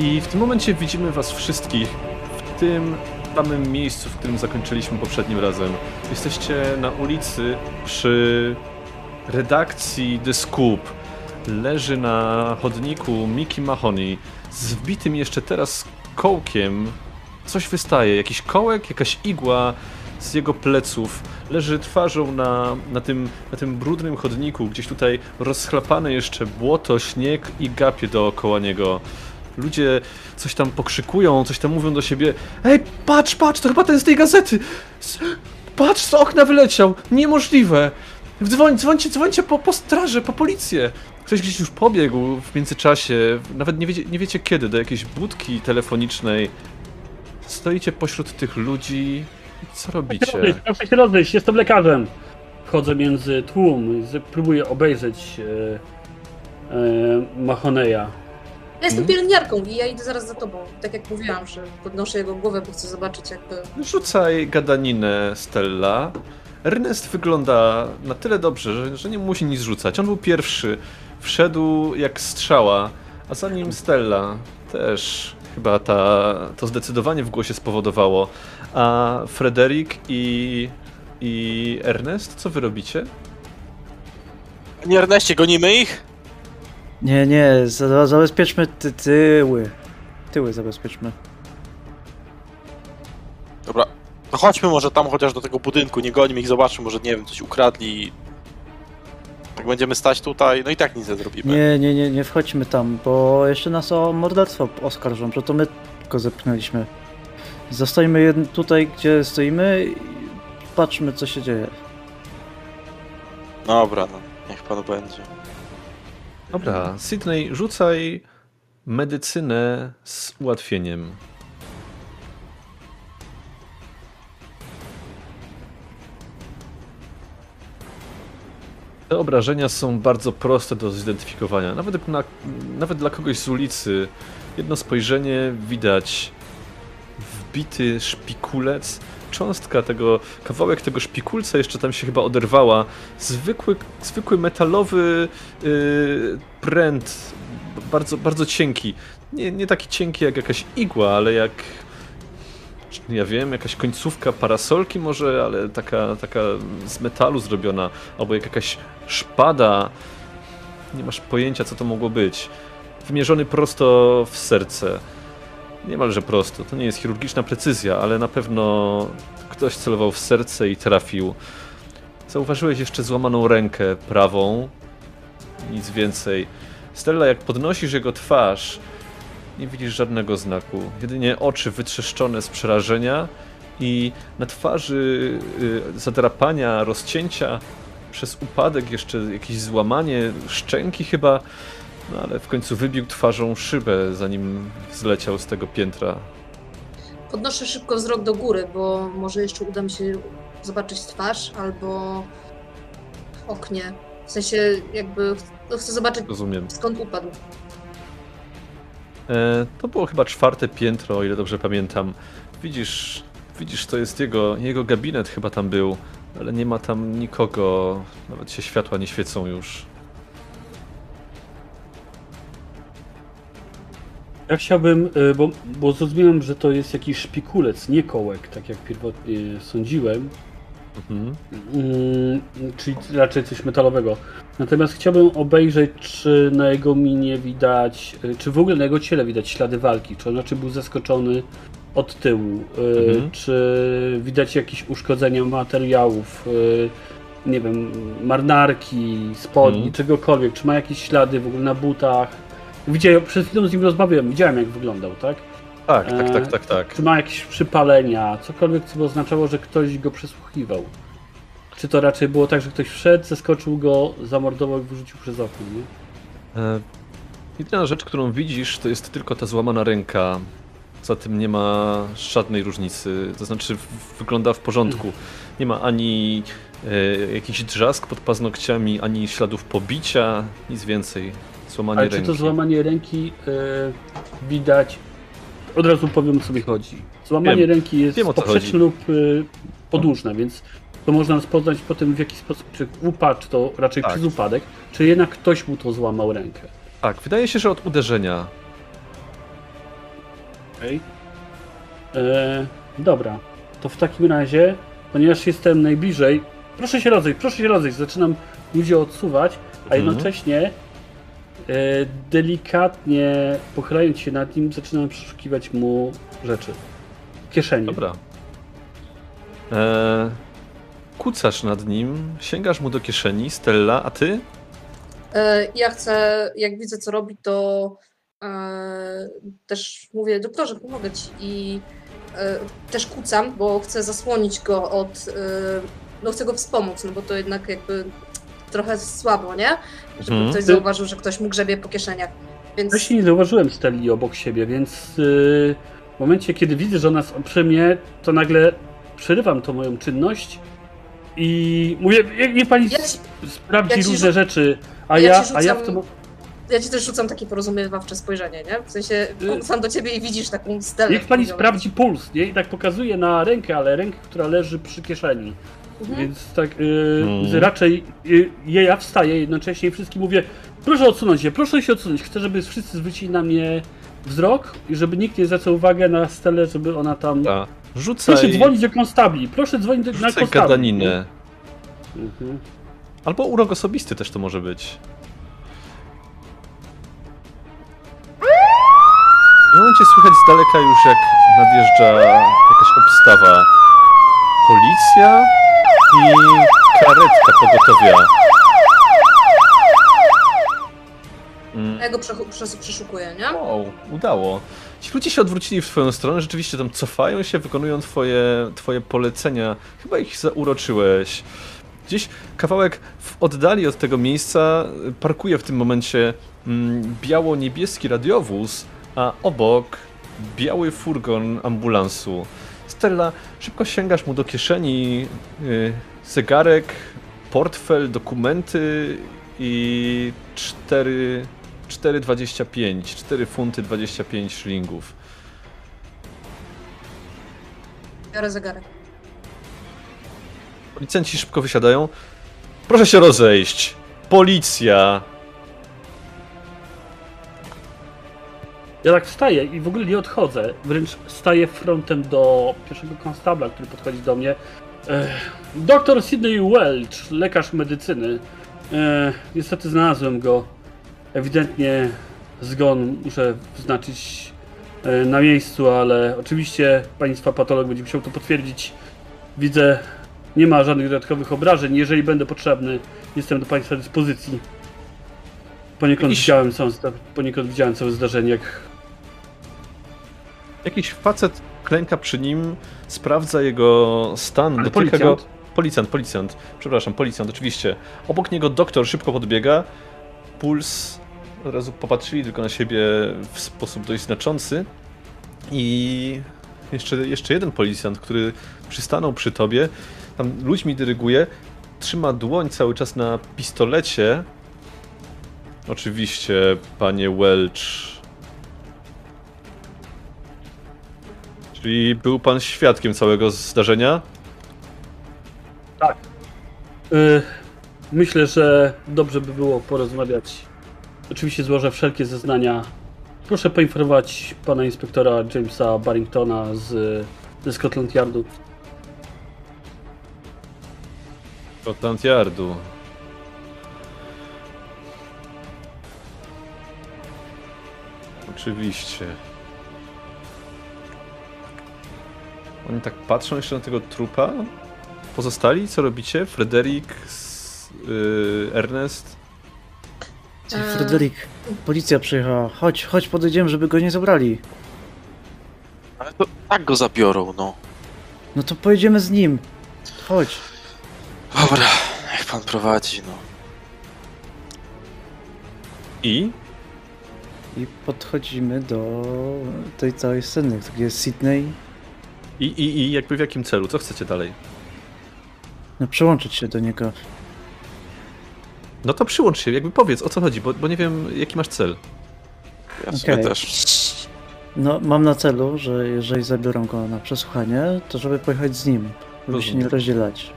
[0.00, 1.88] I w tym momencie widzimy was wszystkich
[2.38, 2.96] w tym
[3.34, 5.72] samym miejscu, w którym zakończyliśmy poprzednim razem.
[6.10, 8.56] Jesteście na ulicy przy
[9.28, 10.80] redakcji The Scoop.
[11.46, 14.18] Leży na chodniku Mickey Mahoney
[14.50, 15.84] z wbitym jeszcze teraz
[16.16, 16.86] kołkiem.
[17.46, 19.74] Coś wystaje, jakiś kołek, jakaś igła
[20.18, 21.22] z jego pleców.
[21.50, 27.52] Leży twarzą na, na, tym, na tym brudnym chodniku, gdzieś tutaj rozchlapane jeszcze błoto, śnieg
[27.60, 29.00] i gapie dookoła niego.
[29.58, 30.00] Ludzie
[30.36, 32.34] coś tam pokrzykują, coś tam mówią do siebie.
[32.64, 34.58] Ej, patrz, patrz, to chyba ten z tej gazety!
[35.76, 36.94] Patrz, z okna wyleciał!
[37.10, 37.90] Niemożliwe!
[38.44, 40.90] Dzwoń, dzwońcie, dzwońcie po, po strażę, po policję!
[41.24, 45.60] Ktoś gdzieś już pobiegł w międzyczasie, nawet nie wiecie, nie wiecie kiedy, do jakiejś budki
[45.60, 46.50] telefonicznej.
[47.46, 49.24] Stoicie pośród tych ludzi
[49.62, 50.26] i co robicie?
[50.32, 52.06] Rozejść, Proszę się rozejść, jestem lekarzem.
[52.64, 58.06] Wchodzę między tłum, z- próbuję obejrzeć e, e, Mahoneya.
[58.80, 60.58] Ja jestem pielęgniarką i ja idę zaraz za tobą.
[60.82, 63.84] Tak jak mówiłam, że podnoszę jego głowę, bo chcę zobaczyć jakby...
[63.84, 66.12] Rzucaj gadaninę, Stella.
[66.64, 69.98] Ernest wygląda na tyle dobrze, że, że nie musi nic rzucać.
[69.98, 70.78] On był pierwszy.
[71.20, 72.90] Wszedł jak strzała,
[73.28, 74.36] a za nim Stella.
[74.72, 78.28] Też chyba ta, to zdecydowanie w głosie spowodowało.
[78.74, 80.68] A Frederick i,
[81.20, 83.04] i Ernest, co wy robicie?
[84.86, 86.07] Nie Erneście, gonimy ich?
[87.02, 89.70] Nie, nie, za, zabezpieczmy ty, tyły.
[90.32, 91.12] Tyły zabezpieczmy.
[93.66, 93.86] Dobra.
[94.32, 97.26] No chodźmy może tam chociaż do tego budynku, nie gonimy ich, zobaczmy, może nie wiem,
[97.26, 98.12] coś ukradli.
[99.56, 101.56] Jak będziemy stać tutaj, no i tak nic nie zrobimy.
[101.56, 105.66] Nie, nie, nie, nie wchodźmy tam, bo jeszcze nas o morderstwo oskarżą, że to my
[106.10, 106.86] go zepchnęliśmy.
[107.70, 109.96] Zostajmy tutaj, gdzie stoimy i
[110.76, 111.66] patrzmy, co się dzieje.
[113.66, 114.18] Dobra, no,
[114.50, 115.37] niech panu będzie.
[116.52, 118.22] Dobra, Sydney, rzucaj
[118.86, 121.12] medycynę z ułatwieniem.
[129.08, 131.74] Te obrażenia są bardzo proste do zidentyfikowania.
[131.74, 132.24] Nawet, na,
[132.78, 134.08] nawet dla kogoś z ulicy
[134.56, 136.32] jedno spojrzenie widać
[137.18, 139.00] wbity szpikulec.
[139.30, 142.84] Cząstka tego, kawałek tego szpikulca jeszcze tam się chyba oderwała.
[143.18, 145.28] Zwykły, zwykły metalowy
[145.62, 147.32] yy, pręt,
[147.92, 148.94] bardzo, bardzo cienki.
[149.32, 151.52] Nie, nie taki cienki jak jakaś igła, ale jak
[153.08, 156.40] ja wiem, jakaś końcówka parasolki może, ale taka, taka
[156.86, 159.90] z metalu zrobiona, albo jak jakaś szpada.
[160.94, 162.48] Nie masz pojęcia, co to mogło być.
[163.06, 164.98] Wymierzony prosto w serce.
[165.84, 166.64] Niemalże prosto.
[166.64, 169.06] To nie jest chirurgiczna precyzja, ale na pewno
[169.48, 171.34] ktoś celował w serce i trafił.
[172.28, 174.68] Zauważyłeś jeszcze złamaną rękę prawą.
[175.70, 176.46] Nic więcej.
[176.94, 178.78] Stella, jak podnosisz jego twarz,
[179.58, 180.82] nie widzisz żadnego znaku.
[181.02, 183.28] Jedynie oczy wytrzeszczone z przerażenia
[183.80, 185.38] i na twarzy
[185.96, 187.60] y, zadrapania, rozcięcia
[188.12, 191.40] przez upadek, jeszcze jakieś złamanie szczęki chyba,
[192.12, 196.16] no ale w końcu wybił twarzą szybę, zanim zleciał z tego piętra.
[197.30, 200.12] Podnoszę szybko wzrok do góry, bo może jeszcze uda mi się
[200.62, 202.22] zobaczyć twarz albo
[203.48, 203.92] oknie.
[204.26, 204.56] W sensie
[204.94, 205.36] jakby
[205.70, 206.70] no chcę zobaczyć Rozumiem.
[206.70, 207.28] skąd upadł.
[209.30, 212.14] E, to było chyba czwarte piętro, o ile dobrze pamiętam.
[212.62, 213.22] Widzisz,
[213.58, 215.96] widzisz, to jest jego, jego gabinet chyba tam był,
[216.40, 219.86] ale nie ma tam nikogo, nawet się światła nie świecą już.
[224.50, 225.50] Ja chciałbym, y, bo,
[225.80, 230.28] bo zrozumiałem, że to jest jakiś szpikulec, nie kołek, tak jak pierwotnie sądziłem.
[231.10, 231.34] Mhm.
[231.74, 232.40] Mm,
[232.76, 234.16] czyli raczej coś metalowego.
[234.58, 239.24] Natomiast chciałbym obejrzeć, czy na jego minie widać, y, czy w ogóle na jego ciele
[239.24, 241.42] widać ślady walki, czy on znaczy był zaskoczony
[241.94, 243.30] od tyłu, y, Mhm.
[243.30, 246.48] czy widać jakieś uszkodzenia materiałów,
[247.46, 247.92] nie wiem,
[248.24, 249.92] marynarki, spodni, Mhm.
[249.92, 252.47] czegokolwiek, czy ma jakieś ślady w ogóle na butach.
[252.88, 255.36] Widziałem, przed chwilą z nim rozmawiałem, widziałem jak wyglądał, tak?
[255.86, 256.94] Tak, tak, E, tak, tak, tak.
[256.94, 260.84] Czy ma jakieś przypalenia, cokolwiek, co by oznaczało, że ktoś go przesłuchiwał?
[261.76, 265.66] Czy to raczej było tak, że ktoś wszedł, zaskoczył go, zamordował i wyrzucił przez okno,
[265.76, 266.62] nie?
[266.62, 266.80] E,
[267.58, 270.40] Jedyna rzecz, którą widzisz, to jest tylko ta złamana ręka.
[271.02, 273.32] Za tym nie ma żadnej różnicy.
[273.38, 273.76] To znaczy,
[274.18, 275.12] wygląda w porządku.
[275.60, 276.42] Nie ma ani
[276.86, 281.32] e, jakiś drzask pod paznokciami, ani śladów pobicia, nic więcej.
[281.78, 282.26] Złamanie Ale czy ręki.
[282.26, 283.50] to złamanie ręki e,
[284.48, 284.98] widać?
[285.76, 286.96] Od razu powiem o co mi chodzi.
[287.26, 287.70] Złamanie Wiem.
[287.70, 289.12] ręki jest Wiem, o co poprzeczne lub e,
[289.90, 290.62] podłużne, więc
[291.06, 294.12] to można rozpoznać po tym w jaki sposób, czy upadł, czy to raczej Tak.
[294.12, 296.60] przez upadek, czy jednak ktoś mu to złamał rękę.
[297.00, 298.46] Tak, wydaje się, że od uderzenia.
[300.78, 301.00] Okej.
[302.14, 302.66] E,
[302.98, 303.38] Dobra,
[303.80, 304.74] to w takim razie,
[305.12, 306.42] ponieważ jestem najbliżej,
[306.78, 308.34] proszę się rozejść, proszę się rozejść, zaczynam
[308.74, 309.58] ludzi odsuwać,
[309.90, 310.04] a Mhm.
[310.06, 310.70] jednocześnie
[312.30, 316.12] delikatnie pochylając się nad nim, zaczynam przeszukiwać mu
[316.44, 316.72] rzeczy.
[317.50, 317.86] W kieszeni.
[317.86, 318.12] Dobra.
[319.72, 320.30] Eee,
[321.18, 324.40] kucasz nad nim, sięgasz mu do kieszeni, Stella, a ty?
[325.34, 327.96] E, Ja chcę, jak widzę co robi, to
[328.44, 329.28] e,
[329.66, 331.80] też mówię, doktorze, pomogę ci i
[332.36, 332.58] e,
[332.90, 335.32] też kucam, bo chcę zasłonić go od, e,
[336.22, 338.04] no chcę go wspomóc, no bo to jednak jakby
[338.70, 339.68] trochę słabo, nie?
[340.20, 340.50] Żeby Mhm.
[340.50, 342.30] ktoś zauważył, że ktoś mu grzebie po kieszeniach.
[342.76, 345.74] Więc Wcześniej nie zauważyłem Steli obok siebie, więc yy,
[346.16, 348.72] w momencie, kiedy widzę, że ona jest przy mnie, to nagle
[349.16, 350.58] przerywam tą moją czynność
[351.36, 353.18] i mówię, "Nie- niech pani Ja ci-
[353.48, 354.78] sprawdzi ja różne rzu- rzeczy,
[355.08, 356.02] a ja ja, ci a ja w rzucam- tym...
[356.70, 358.78] ja ci też rzucam takie porozumiewawcze spojrzenie, nie?
[358.86, 361.10] W sensie Y- sam do ciebie i widzisz taką stelę.
[361.10, 362.44] Niech pani sprawdzi puls, nie?
[362.44, 365.54] I tak pokazuje na rękę, ale rękę, która leży przy kieszeni.
[366.00, 366.18] Mhm.
[366.18, 367.62] Więc tak yy, Mhm.
[367.62, 370.42] raczej yy, ja wstaję jednocześnie i wszystkim mówię,
[370.84, 372.22] proszę odsunąć się, proszę się odsunąć.
[372.22, 373.82] Chcę, żeby wszyscy zwrócili na mnie
[374.26, 377.44] wzrok i żeby nikt nie zwracał uwagę na Stelę, żeby ona tam...
[377.44, 377.66] Ta.
[377.96, 380.60] Rzucaj, Proszę dzwonić do konstabli, proszę dzwonić do, na rzucaj konstabli.
[380.68, 381.24] gadaninę.
[382.16, 382.58] Mhm.
[383.24, 384.98] Albo urok osobisty też to może być.
[389.74, 391.18] W momencie słychać z daleka już jak
[391.58, 393.64] nadjeżdża jakaś obstawa.
[394.68, 395.44] Policja
[396.16, 396.34] i
[397.04, 398.16] karetka pogotowia.
[401.74, 402.18] Mm, Ja go
[402.80, 403.52] przeszukuję, nie?
[403.58, 404.60] Wow, udało.
[405.00, 409.76] Ci ludzie się odwrócili w twoją stronę, rzeczywiście tam cofają się, wykonują twoje, twoje polecenia.
[410.02, 411.42] Chyba ich zauroczyłeś.
[412.06, 416.34] Gdzieś kawałek w oddali od tego miejsca y, parkuje w tym momencie
[416.66, 418.84] mm, biało-niebieski radiowóz,
[419.16, 419.96] a obok
[420.56, 422.46] biały furgon ambulansu.
[422.98, 425.26] Stella, szybko sięgasz mu do kieszeni
[425.62, 425.92] y,
[426.24, 426.94] zegarek,
[427.50, 429.16] portfel, dokumenty
[429.58, 431.46] i 4
[431.88, 435.12] 4,25 4 funty 25 szlingów.
[438.32, 438.84] Biorę zegarek.
[440.94, 442.08] Policjanci szybko wysiadają.
[442.88, 443.94] Proszę się rozejść.
[444.28, 445.22] Policja.
[449.04, 453.88] Ja tak wstaję i w ogóle nie odchodzę, wręcz staję frontem do pierwszego konstabla, który
[453.88, 454.54] podchodzi do mnie.
[455.74, 458.38] Doktor Sidney Welch, lekarz medycyny.
[458.92, 460.64] E, niestety znalazłem go.
[461.34, 462.08] Ewidentnie
[462.60, 464.52] zgon muszę wznaczyć
[465.04, 468.92] e, na miejscu, ale oczywiście państwa patolog będzie musiał to potwierdzić.
[469.58, 469.98] Widzę,
[470.56, 471.96] nie ma żadnych dodatkowych obrażeń.
[471.96, 472.98] Jeżeli będę potrzebny,
[473.36, 474.58] jestem do państwa dyspozycji.
[475.98, 476.90] Poniekąd widziałem, całe,
[477.34, 478.60] poniekąd widziałem całe zdarzenie, jak
[480.88, 482.76] Jakiś facet klęka przy nim,
[483.08, 485.40] sprawdza jego stan, Ale dotyka policjant?
[485.40, 485.46] go.
[485.74, 486.56] Policjant, policjant.
[486.78, 487.96] Przepraszam, policjant, oczywiście.
[488.28, 489.84] Obok niego doktor szybko podbiega.
[490.58, 491.20] Puls.
[491.64, 492.98] Od razu popatrzyli tylko na siebie
[493.52, 494.84] w sposób dość znaczący.
[495.72, 496.40] I
[496.92, 498.52] jeszcze, jeszcze jeden policjant, który
[498.88, 499.88] przystanął przy tobie,
[500.36, 501.46] tam ludźmi dyryguje,
[502.00, 504.44] trzyma dłoń cały czas na pistolecie.
[505.88, 506.54] Oczywiście,
[506.98, 508.17] panie Welch.
[511.82, 514.22] Czyli był pan świadkiem całego zdarzenia?
[517.12, 517.42] Y,
[518.12, 520.66] Myślę, że dobrze by było porozmawiać.
[521.32, 522.84] Oczywiście złożę wszelkie zeznania.
[523.48, 527.26] Proszę poinformować pana inspektora Jamesa Barringtona z,
[527.64, 528.44] ze Scotland Yardu.
[531.82, 532.76] Scotland Yardu.
[538.50, 539.26] Oczywiście.
[542.90, 544.52] Oni tak patrzą jeszcze na tego trupa.
[545.36, 546.46] Pozostali, co robicie?
[546.46, 547.14] Frederik,
[548.08, 549.36] yy, Ernest.
[550.68, 550.96] Ty, Eee.
[550.96, 551.32] Fryderyk,
[551.86, 552.68] policja przyjechała.
[552.68, 554.58] Chodź, chodź, podejdziemy, żeby go nie zabrali.
[556.18, 557.74] Ale to tak go zabiorą, no.
[558.56, 559.58] No to pojedziemy z nim.
[560.28, 560.56] Chodź.
[561.60, 561.86] Dobra,
[562.32, 563.32] niech pan prowadzi, no.
[566.22, 566.50] I?
[567.76, 569.22] I podchodzimy do
[569.98, 571.72] tej całej sceny, gdzie jest Sydney.
[572.60, 573.88] I, i, I jakby w jakim celu?
[573.88, 574.52] Co chcecie dalej?
[576.00, 577.12] No przyłączyć się do niego.
[579.04, 581.68] No to przyłącz się, jakby powiedz o co chodzi, bo, bo nie wiem jaki masz
[581.68, 581.96] cel.
[583.06, 583.44] Ja sobie Okej.
[583.44, 584.28] też.
[584.76, 589.08] No, mam na celu, że jeżeli zabiorą go na przesłuchanie, to żeby pojechać z nim,
[589.48, 589.78] żeby się Rozumiem.
[589.78, 590.52] nie rozdzielać.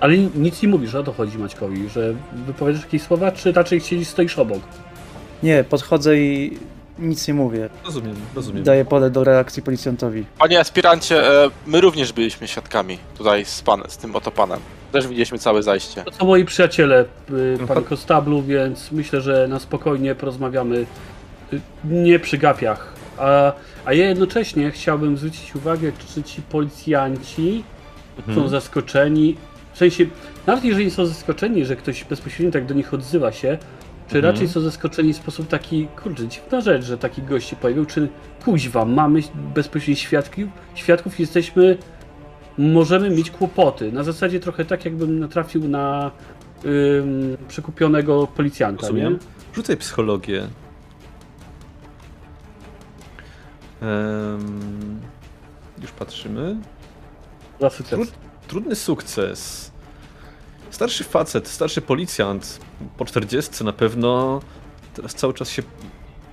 [0.00, 2.14] Ale nic nie mówisz, o to chodzi Maćkowi, że
[2.46, 4.60] wypowiadasz jakieś słowa, czy raczej siedzisz, stoisz obok?
[5.42, 6.58] Nie, podchodzę i
[7.00, 7.68] nic nie mówię.
[7.84, 8.62] Rozumiem, rozumiem.
[8.64, 10.24] Daję pole do reakcji policjantowi.
[10.38, 14.60] Panie aspirancie, e, my również byliśmy świadkami tutaj z, pan, z tym oto panem.
[14.92, 16.02] Też widzieliśmy całe zajście.
[16.04, 20.86] To są moi przyjaciele, y, pan Pan- Kostablu, więc myślę, że na spokojnie porozmawiamy
[21.52, 22.92] y, nie przy gapiach.
[23.18, 23.52] A,
[23.84, 27.64] a ja jednocześnie chciałbym zwrócić uwagę, czy ci policjanci
[28.26, 28.48] są Mhm.
[28.48, 29.36] zaskoczeni.
[29.72, 30.06] W sensie,
[30.46, 33.58] nawet jeżeli są zaskoczeni, że ktoś bezpośrednio tak do nich odzywa się,
[34.10, 34.34] czy Mhm.
[34.34, 38.08] raczej są zaskoczeni w sposób taki, kurczę, dziwna rzecz, że taki gość się pojawił, czy
[38.44, 39.20] kuźwa, mamy
[39.54, 41.78] bezpośrednio świadków, świadków jesteśmy,
[42.58, 43.92] możemy mieć kłopoty.
[43.92, 46.10] Na zasadzie trochę tak, jakbym natrafił na
[46.64, 49.12] ym, przekupionego policjanta, Rozumiem.
[49.12, 49.18] nie?
[49.54, 50.46] Rzucaj psychologię.
[55.82, 56.56] Już patrzymy.
[57.60, 57.90] Za sukces.
[57.98, 58.10] Trud,
[58.48, 59.69] trudny sukces.
[60.70, 62.60] Starszy facet, starszy policjant,
[62.96, 64.40] po 40 na pewno,
[64.94, 65.62] teraz cały czas się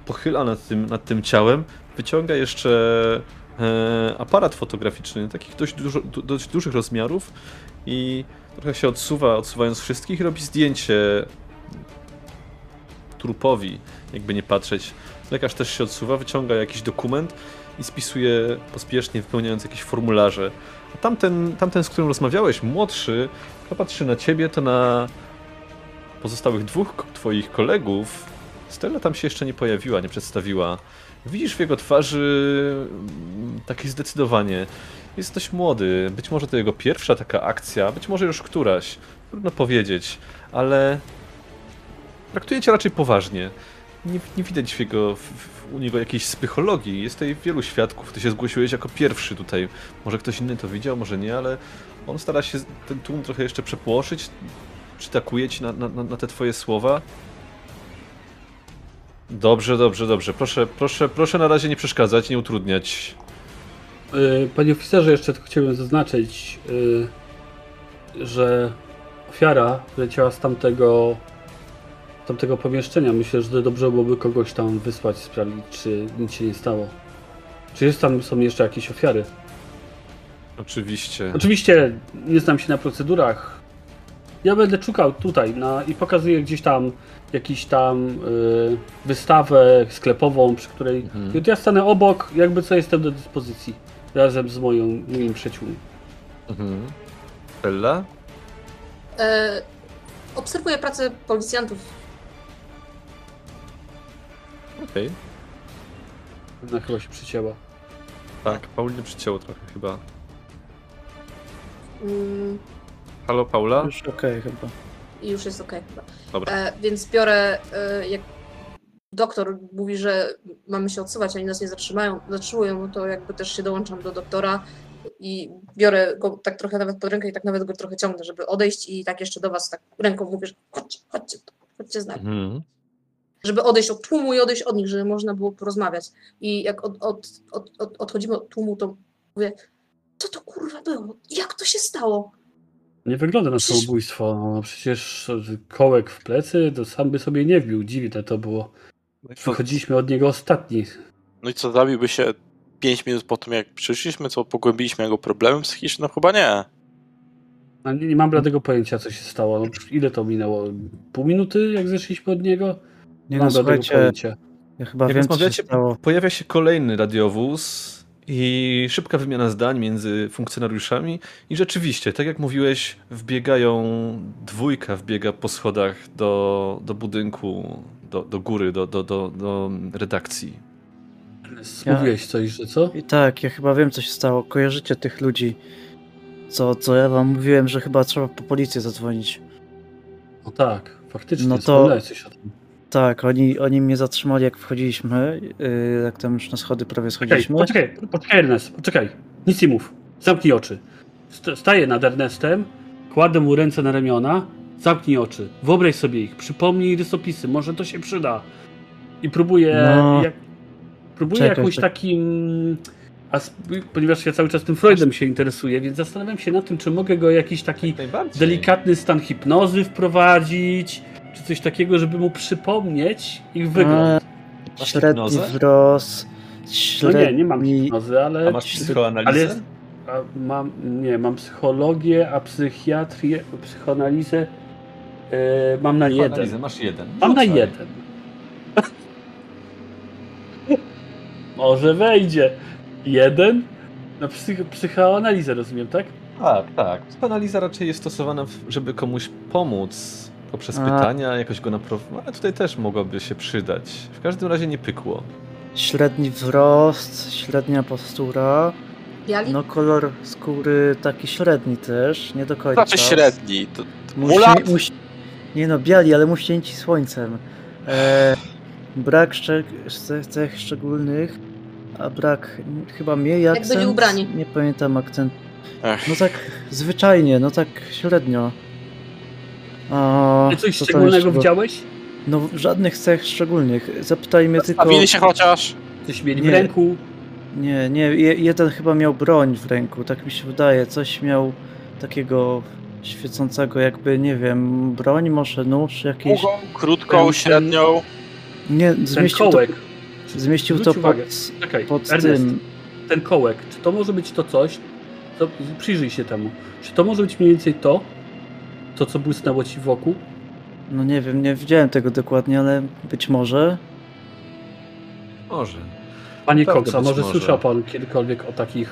[0.05, 1.63] pochyla nad tym, nad tym ciałem.
[1.97, 3.21] Wyciąga jeszcze
[3.59, 7.33] e, aparat fotograficzny, takich dość, dużo, du, dość dużych rozmiarów
[7.85, 8.25] i
[8.55, 11.25] trochę się odsuwa, odsuwając wszystkich, robi zdjęcie
[13.17, 13.79] trupowi,
[14.13, 14.93] jakby nie patrzeć.
[15.31, 17.33] Lekarz też się odsuwa, wyciąga jakiś dokument
[17.79, 20.51] i spisuje pospiesznie, wypełniając jakieś formularze.
[20.95, 23.29] A tamten, tamten, z którym rozmawiałeś, młodszy,
[23.69, 25.07] to patrzy na ciebie, to na
[26.21, 28.25] pozostałych dwóch twoich kolegów.
[28.69, 30.77] Stella tam się jeszcze nie pojawiła, nie przedstawiła.
[31.25, 34.65] Widzisz w jego twarzy mm, takie zdecydowanie.
[35.17, 38.97] Jest dość młody, być może to jego pierwsza taka akcja, być może już któraś.
[39.31, 40.17] Trudno powiedzieć,
[40.51, 40.99] ale
[42.31, 43.49] traktuje cię raczej poważnie.
[44.05, 47.03] Nie, nie widać w jego, w, w, u niego jakiejś psychologii.
[47.03, 48.13] Jest tutaj wielu świadków.
[48.13, 49.69] Ty się zgłosiłeś jako pierwszy tutaj.
[50.05, 51.57] Może ktoś inny to widział, może nie, ale
[52.07, 54.29] on stara się ten tłum trochę jeszcze przepłoszyć.
[54.99, 57.01] Przytakuje ci na, na, na- te twoje słowa.
[59.29, 60.33] Dobrze, dobrze, dobrze.
[60.33, 63.15] Proszę, proszę, proszę na razie nie przeszkadzać, nie utrudniać.
[64.13, 67.07] Y, Panie oficerze, jeszcze tylko chciałbym zaznaczyć, y,
[68.25, 68.71] że
[69.29, 71.17] ofiara leciała z tamtego,
[72.27, 73.13] tamtego pomieszczenia.
[73.13, 76.87] Myślę, że dobrze byłoby kogoś tam wysłać, sprawdzić, czy nic się nie stało.
[77.73, 79.23] Czy jest tam, są jeszcze jakieś ofiary?
[80.57, 81.31] Oczywiście.
[81.35, 81.91] Oczywiście
[82.25, 83.57] nie znam się na procedurach.
[84.43, 86.91] Ja będę szukał tutaj na, i pokazuję gdzieś tam
[87.33, 91.43] jakiś tam y, wystawę sklepową, przy której Mhm.
[91.47, 93.73] ja stanę obok, jakby co jestem do dyspozycji
[94.15, 95.75] razem z moją, moimi przyjaciółmi.
[96.49, 96.81] Mhm.
[97.63, 98.03] Bella?
[99.19, 99.61] E,
[100.35, 101.77] obserwuję pracę policjantów.
[104.83, 105.09] Okej.
[106.69, 107.53] Ona chyba się przycięła.
[108.43, 109.97] Tak, Pauliny przycięło trochę chyba.
[112.01, 112.59] Mm,
[113.27, 113.83] Halo, Paula?
[113.85, 114.67] Już okej chyba.
[115.21, 116.03] I już jest okej chyba.
[116.31, 116.53] Dobra.
[116.53, 118.21] E, więc biorę, e, jak
[119.13, 120.33] doktor mówi, że
[120.67, 124.11] mamy się odsuwać, oni nas nie zatrzymają, zatrzymują, no to jakby też się dołączam do
[124.11, 124.63] doktora
[125.19, 128.45] i biorę go tak trochę nawet pod rękę i tak nawet go trochę ciągnę, żeby
[128.45, 132.05] odejść i tak jeszcze do was tak ręką mówię, że chodźcie, chodźcie, tu, chodźcie z
[132.05, 132.19] nami.
[132.19, 132.61] Mhm.
[133.43, 136.11] Żeby odejść od tłumu i odejść od nich, żeby można było porozmawiać.
[136.41, 138.95] I jak od, od, od, od, odchodzimy od tłumu, to
[139.35, 139.51] mówię,
[140.17, 141.17] co to kurwa było?
[141.29, 142.31] Jak to się stało?
[143.05, 144.35] Nie wygląda na Przecież- samobójstwo.
[144.55, 145.31] No, przecież
[145.67, 147.83] kołek w plecy to sam by sobie nie wbił.
[147.83, 148.71] Dziwne to było.
[149.45, 150.85] Wychodziliśmy od niego ostatni.
[151.43, 152.33] No i co, zabiłby się
[152.79, 156.03] 5 minut po tym, jak przyszliśmy, co pogłębiliśmy jego problemy psychiczne?
[156.07, 156.63] No chyba nie.
[157.83, 159.59] No, nie, nie mam bladego pojęcia, co się stało.
[159.59, 160.63] No, ile to minęło?
[161.13, 162.79] Pół minuty, jak zeszliśmy od niego?
[163.29, 164.37] Nie mam no, bladego pojęcia.
[164.79, 165.95] ja chyba Jak wiem co się stało.
[165.95, 167.96] pojawia się kolejny radiowóz
[168.27, 171.19] i szybka wymiana zdań między funkcjonariuszami
[171.49, 173.83] i rzeczywiście, tak jak mówiłeś, wbiegają,
[174.45, 180.53] dwójka wbiega po schodach do, do budynku, do, do góry, do, do, do, do redakcji.
[181.85, 182.91] Mówiłeś coś, że co?
[182.95, 184.43] I tak, ja chyba wiem co się stało.
[184.43, 185.55] Kojarzycie tych ludzi,
[186.49, 189.41] co, co ja wam mówiłem, że chyba trzeba po policję zadzwonić.
[190.45, 191.47] No tak, faktycznie.
[191.47, 192.56] No to- coś o tym.
[192.89, 197.55] Tak, oni, oni mnie zatrzymali jak wchodziliśmy, yy, jak tam już na schody prawie schodziliśmy.
[197.55, 199.09] poczekaj, poczekaj Ernest, poczekaj.
[199.47, 199.93] Nic nie mów.
[200.21, 200.77] Zamknij oczy.
[201.29, 202.63] St- Staję nad Ernestem,
[203.13, 204.45] kładę mu ręce na ramiona,
[204.79, 205.47] zamknij oczy.
[205.63, 208.41] Wyobraź sobie ich, przypomnij rysopisy, może to się przyda.
[209.23, 210.23] I próbuję, No.
[210.23, 210.33] jak,
[211.15, 211.89] próbuję Czekaj, jakąś czekaj.
[211.91, 212.77] takim...
[213.31, 213.39] A
[213.93, 217.17] ponieważ ja cały czas tym Freudem się interesuję, więc zastanawiam się nad tym, czy mogę
[217.17, 217.93] go jakiś taki
[218.39, 221.01] delikatny stan hipnozy wprowadzić,
[221.37, 224.23] czy coś takiego, żeby mu przypomnieć ich wygląd.
[224.79, 225.47] Masz Średni hipnozę?
[225.47, 226.27] wzrost,
[226.65, 227.21] No średni...
[227.21, 228.47] nie, nie mam hipnozy, ale...
[228.47, 229.29] A masz psychoanalizę?
[229.29, 229.61] Ale jest,
[230.07, 230.71] a mam,
[231.03, 234.47] nie, mam psychologię, a psychiatrię, psychoanalizę
[235.31, 236.59] e, mam na jeden.
[236.59, 237.07] masz jeden.
[237.21, 237.87] Mam na jeden.
[241.57, 242.51] Może wejdzie.
[243.05, 243.63] Jeden?
[244.21, 246.05] Na psych psychoanalizę rozumiem, tak?
[246.39, 247.01] Tak, tak.
[247.01, 250.81] Psychoanaliza raczej jest stosowana, w- żeby komuś pomóc poprzez A.
[250.83, 253.83] pytania, jakoś go naprowadzić, ale tutaj też mogłaby się przydać.
[254.13, 255.23] W każdym razie nie pykło.
[255.75, 258.73] Średni wzrost, średnia postura.
[259.27, 259.51] Biali?
[259.53, 262.85] No kolor skóry taki średni też, nie do końca.
[262.85, 263.67] Znaczy średni.
[263.67, 263.83] To,
[264.17, 264.69] Musi, Mulat?
[264.69, 264.91] musi,
[265.55, 267.37] nie no, biali, ale muścięci słońcem.
[267.87, 268.35] E,
[268.95, 269.65] brak szczeg,
[270.07, 271.39] cech, cech szczególnych,
[271.99, 272.61] a brak
[272.97, 273.67] chyba mniej akcent.
[273.67, 274.27] byli ubrani.
[274.35, 275.33] Nie pamiętam akcent.
[275.83, 276.31] No tak
[276.71, 278.51] zwyczajnie, no tak średnio.
[279.91, 281.81] A, Ty coś szczególnego jeszcze widziałeś?
[282.27, 283.89] No żadnych cech szczególnych.
[284.01, 284.81] Zapytajmy tylko...
[284.83, 285.75] Stawili się chociaż.
[286.07, 286.49] Coś mieli Nie.
[286.49, 286.95] w ręku?
[287.57, 290.85] Nie, nie, je, jeden chyba miał broń w ręku, tak mi się wydaje.
[290.85, 291.51] Coś miał
[292.01, 292.61] takiego
[293.01, 296.41] świecącego jakby, nie wiem, broń, może nóż jakiś.
[296.41, 298.01] Długą, krótką, Ten- średnią.
[298.69, 299.71] Nie, Ten zmieścił to, kołek.
[300.35, 301.15] zmieścił to pod.
[301.61, 302.59] Czekaj, pod Ernest, tym.
[303.09, 304.77] ten kołek, czy to może być to coś,
[305.39, 305.47] to
[305.79, 306.49] przyjrzyj się temu,
[306.81, 308.01] czy to może być mniej więcej to,
[308.97, 310.15] to co błysnęło ci wokół?
[310.91, 313.77] No nie wiem, nie widziałem tego dokładnie, ale być może.
[315.49, 315.77] Może.
[316.45, 317.33] Panie Prawda, Cox, a być może może.
[317.33, 318.91] słyszał pan kiedykolwiek o takich,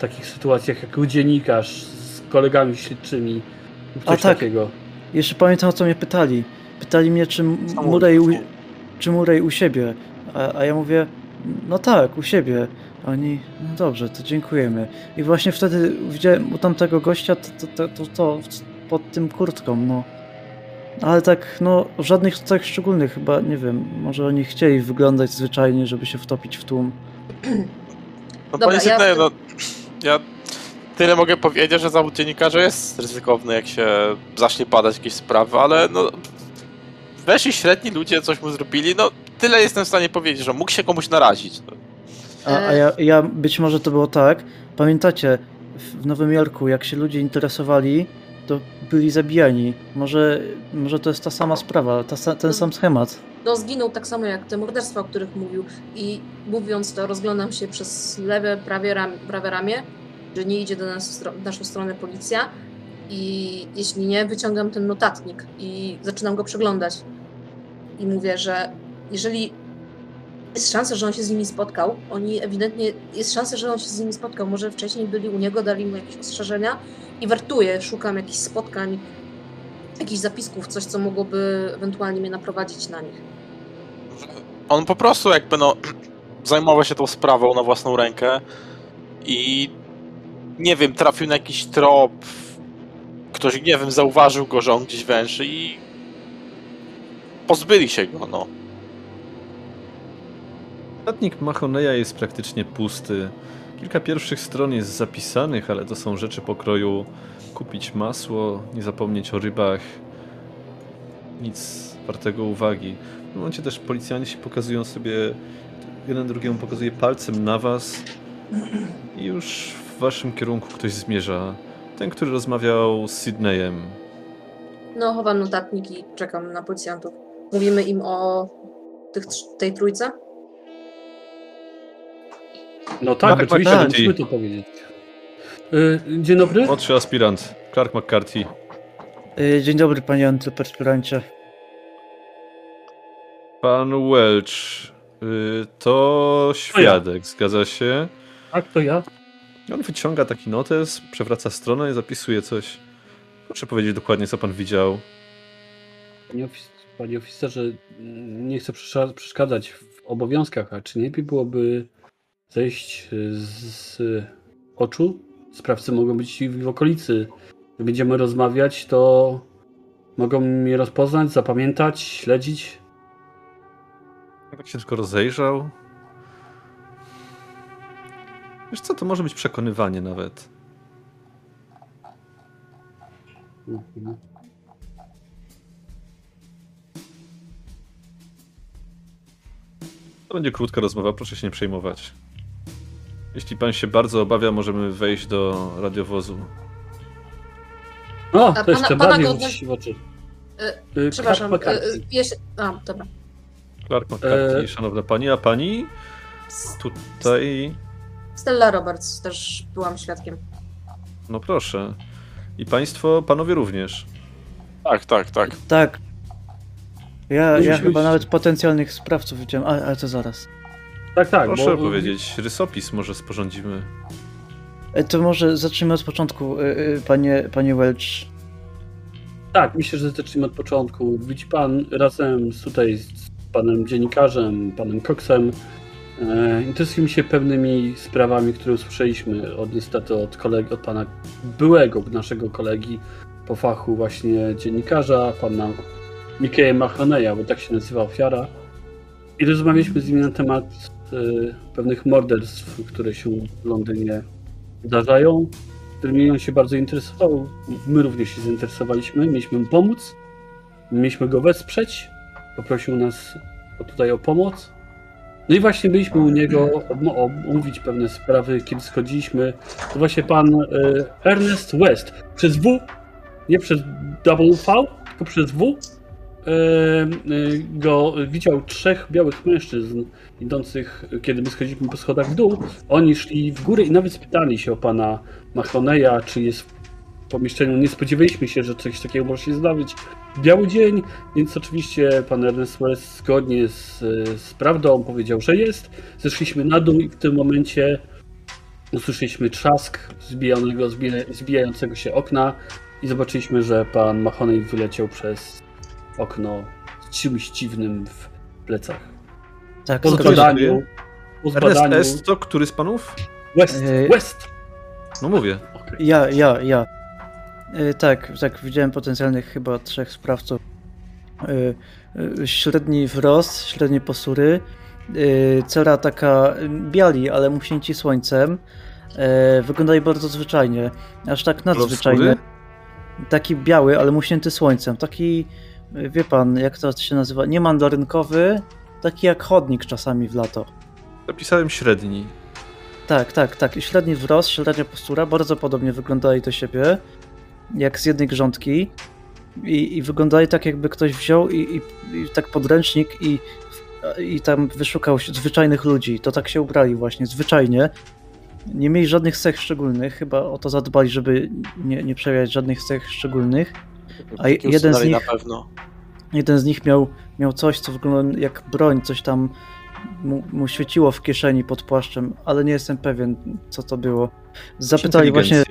[0.00, 3.42] takich sytuacjach jak dziennikarz z kolegami śledczymi?
[3.94, 4.20] Coś A tak.
[4.38, 4.68] takiego.
[5.14, 6.44] Jeszcze pamiętam, o co mnie pytali.
[6.80, 7.90] Pytali mnie, czy M- Samochód.
[7.90, 8.28] Murray u,
[8.98, 9.94] czy Murray u siebie.
[10.34, 11.06] A, a ja mówię,
[11.68, 12.66] no tak, u siebie.
[13.06, 14.88] A Oni, no dobrze, to dziękujemy.
[15.16, 18.38] I właśnie wtedy widziałem u tamtego gościa to, to, to, to, to
[18.88, 20.02] pod tym kurtką, no.
[21.02, 26.06] Ale tak, no, żadnych cech szczególnych chyba, nie wiem, może oni chcieli wyglądać zwyczajnie, żeby
[26.06, 26.92] się wtopić w tłum.
[28.52, 29.14] No Dobra, ja- ja...
[29.14, 29.30] no,
[30.02, 30.20] ja
[30.98, 33.86] tyle mogę powiedzieć, że zawód dziennikarza jest ryzykowny, jak się
[34.36, 36.10] zacznie badać jakieś sprawy, ale no
[37.26, 40.84] weszli średni ludzie, coś mu zrobili, no tyle jestem w stanie powiedzieć, że mógł się
[40.84, 41.60] komuś narazić.
[41.66, 41.76] No.
[42.52, 44.44] A, a ja, ja, być może to było tak,
[44.76, 45.38] pamiętacie,
[45.78, 48.06] w Nowym Jorku, jak się ludzie interesowali,
[48.46, 49.74] to byli zabijani.
[49.96, 50.40] Może,
[50.74, 53.18] może to jest ta sama sprawa, ta, ten sam schemat.
[53.44, 55.64] No zginął tak samo jak te morderstwa, o których mówił.
[55.96, 59.82] I mówiąc to, rozglądam się przez lewe, prawie, ram, prawe ramię,
[60.36, 62.48] że nie idzie do nas w naszą stronę policja.
[63.10, 67.00] I jeśli nie, wyciągam ten notatnik i zaczynam go przeglądać.
[67.98, 68.70] I mówię, że
[69.12, 69.52] jeżeli
[70.56, 73.88] jest szansa, że on się z nimi spotkał, oni ewidentnie, jest szansa, że on się
[73.88, 74.46] z nimi spotkał.
[74.46, 76.78] Może wcześniej byli u niego, dali mu jakieś ostrzeżenia
[77.20, 78.98] i wartuję, szukam jakichś spotkań,
[80.00, 83.20] jakichś zapisków, coś, co mogłoby ewentualnie mnie naprowadzić na nich.
[84.68, 85.76] On po prostu jakby no
[86.44, 88.40] zajmował się tą sprawą na własną rękę
[89.26, 89.70] i
[90.58, 92.12] nie wiem, trafił na jakiś trop,
[93.32, 95.78] ktoś, nie wiem, zauważył go, że on gdzieś węży i
[97.46, 98.46] pozbyli się go, no.
[101.06, 103.28] Notatnik Mahoneya jest praktycznie pusty.
[103.80, 107.04] Kilka pierwszych stron jest zapisanych, ale to są rzeczy pokroju
[107.54, 109.80] kupić masło, nie zapomnieć o rybach.
[111.42, 112.96] Nic wartego uwagi.
[113.32, 115.12] W momencie też policjanci pokazują sobie,
[116.08, 118.02] jeden drugiemu pokazuje palcem na was
[119.16, 121.54] i już w waszym kierunku ktoś zmierza.
[121.98, 123.82] Ten, który rozmawiał z Sydneyem.
[124.96, 127.14] No, chowam notatnik i czekam na policjantów.
[127.52, 128.48] Mówimy im o
[129.12, 129.24] tych,
[129.58, 130.25] tej trójce?
[133.02, 133.88] No tak, Mark oczywiście, McCarthy.
[133.92, 134.66] musimy to powiedzieć.
[135.74, 136.66] Y, dzień dobry.
[136.66, 138.44] Młodszy aspirant, Clark McCarthy.
[139.40, 141.22] Y, Dzień dobry, panie antyperspirancie.
[143.60, 144.52] Pan Welch,
[145.22, 148.08] y, to świadek, zgadza się?
[148.52, 149.02] Tak, to ja.
[149.74, 152.78] On wyciąga taki notes, przewraca stronę i zapisuje coś.
[153.46, 154.98] Proszę powiedzieć dokładnie, co pan widział.
[156.28, 156.68] Panie, ofis
[156.98, 157.60] panie oficerze,
[158.38, 161.86] nie chcę przeszkadzać w obowiązkach, a czy nie lepiej byłoby
[162.56, 164.02] zejść y, z
[164.76, 165.18] oczu?
[165.52, 167.28] Sprawcy mogą być w okolicy.
[167.78, 169.40] Jak będziemy rozmawiać, to
[170.16, 172.78] mogą mnie rozpoznać, zapamiętać, śledzić.
[174.50, 175.70] Tak się tylko rozejrzał.
[178.70, 180.48] Wiesz co, to może być przekonywanie nawet.
[190.28, 192.12] To będzie krótka rozmowa, proszę się nie przejmować.
[193.36, 196.38] Jeśli pan się bardzo obawia, możemy wejść do radiowozu.
[198.32, 199.90] O, A to pana- jeszcze pana bardziej godność- w oczy.
[200.96, 202.00] Y, Y, Przepraszam, Clark y, McCarthy.
[202.10, 202.36] jeśli...
[202.56, 203.04] A, dobra.
[203.86, 205.86] Clark McCarthy, E- szanowna pani, a pani
[206.80, 207.74] tutaj...
[208.34, 210.36] Stella Roberts, też byłam świadkiem.
[211.28, 211.94] No proszę.
[212.58, 214.06] I państwo, panowie również.
[214.84, 215.50] Tak, tak, tak.
[215.68, 215.98] Tak.
[217.28, 220.48] Ja, ja chyba nawet potencjalnych sprawców widziałem, ale, ale to zaraz.
[221.16, 221.46] Tak, tak.
[221.46, 223.82] Proszę bo, opowiedzieć, rysopis może sporządzimy.
[224.92, 227.98] E, To może zacznijmy od początku, e, e, panie, panie Welch.
[229.52, 231.18] Tak, myślę, że zacznijmy od początku.
[231.18, 235.50] Widzi pan razem z tutaj z panem dziennikarzem, panem Coxem,
[236.22, 241.06] e, interesujemy się pewnymi sprawami, które usłyszeliśmy od niestety od kolegi, od pana
[241.58, 243.00] byłego naszego kolegi
[243.46, 245.68] po fachu właśnie dziennikarza, pana
[246.40, 248.46] Mikeja Mahoneya, bo tak się nazywa ofiara.
[249.38, 250.64] I rozmawialiśmy z nim na temat
[251.74, 253.30] pewnych morderstw, które się
[253.62, 254.22] w Londynie
[254.84, 255.46] zdarzają
[255.98, 257.48] którymi on się bardzo interesował.
[257.86, 260.14] My również się zainteresowaliśmy, mieliśmy mu pomóc,
[260.92, 262.10] mieliśmy go wesprzeć,
[262.56, 263.38] poprosił nas
[263.88, 264.72] tutaj o pomoc.
[265.48, 269.52] No i właśnie byliśmy u niego om- omówić pewne sprawy, kiedy schodziliśmy.
[269.92, 270.64] To właśnie pan e,
[271.24, 272.78] Ernest West przez W,
[273.48, 273.80] nie przez
[274.24, 275.76] V, tylko przez W
[277.74, 280.04] go widział trzech białych mężczyzn
[280.40, 282.62] idących, kiedy my schodziliśmy po schodach w dół.
[282.88, 285.18] Oni szli w górę i nawet spytali się o pana
[285.54, 286.74] Mahoneya, czy jest w
[287.30, 287.76] pomieszczeniu.
[287.76, 289.94] Nie spodziewaliśmy się, że coś takiego może się zdarzyć
[290.42, 291.02] biały dzień,
[291.36, 292.78] więc oczywiście pan Ernest
[293.18, 293.98] zgodnie z,
[294.40, 295.90] z prawdą powiedział, że jest.
[296.18, 297.98] Zeszliśmy na dół i w tym momencie
[298.92, 302.54] usłyszeliśmy trzask zbijanego, zbija- zbijającego się okna
[303.02, 305.65] i zobaczyliśmy, że pan Mahoney wyleciał przez
[306.18, 306.64] okno
[307.00, 308.28] z czymś dziwnym w
[308.66, 309.00] plecach.
[309.84, 310.82] Tak, Po zbadaniu,
[311.42, 312.22] po Ernest zbadaniu S.
[312.22, 313.16] to który z panów?
[313.56, 314.48] West, Yy, West!
[315.22, 315.58] No mówię.
[315.74, 316.06] Okej.
[316.06, 316.86] Ja, ja, ja.
[317.74, 320.62] E, tak, tak, widziałem potencjalnych chyba trzech sprawców.
[321.42, 321.74] E,
[322.42, 324.60] e, średni wzrost, średnie posury,
[325.10, 326.54] e, cera taka
[326.90, 328.58] biali, ale muśnięci słońcem.
[329.16, 330.90] E, wyglądali bardzo zwyczajnie,
[331.26, 332.36] aż tak nadzwyczajnie.
[333.28, 334.96] Taki biały, ale muśnięty słońcem.
[334.96, 335.46] Taki,
[335.92, 338.60] wie pan, jak to się nazywa, nie mandarynkowy,
[339.02, 340.66] taki jak chodnik czasami w lato.
[341.26, 342.26] Zapisałem średni.
[343.06, 343.74] Tak, tak, tak.
[343.74, 346.98] Średni wzrost, średnia postura, bardzo podobnie wyglądali do siebie,
[347.74, 348.90] jak z jednej grządki.
[349.64, 351.80] I, i wyglądali tak, jakby ktoś wziął i, i,
[352.16, 353.38] i tak podręcznik i,
[354.18, 356.20] i tam wyszukał zwyczajnych ludzi.
[356.20, 357.90] To tak się ubrali właśnie, zwyczajnie.
[358.74, 361.50] Nie mieli żadnych cech szczególnych, chyba o to zadbali, żeby
[361.84, 363.72] nie, nie przejawiać żadnych cech szczególnych.
[364.38, 365.68] A jeden z nich- na pewno.
[366.32, 369.48] Jeden z nich miał, miał coś, co wygląda jak broń, coś tam
[370.22, 374.30] mu, mu świeciło w kieszeni pod płaszczem, ale nie jestem pewien, co to było.
[374.78, 375.62] Zapytali właśnie.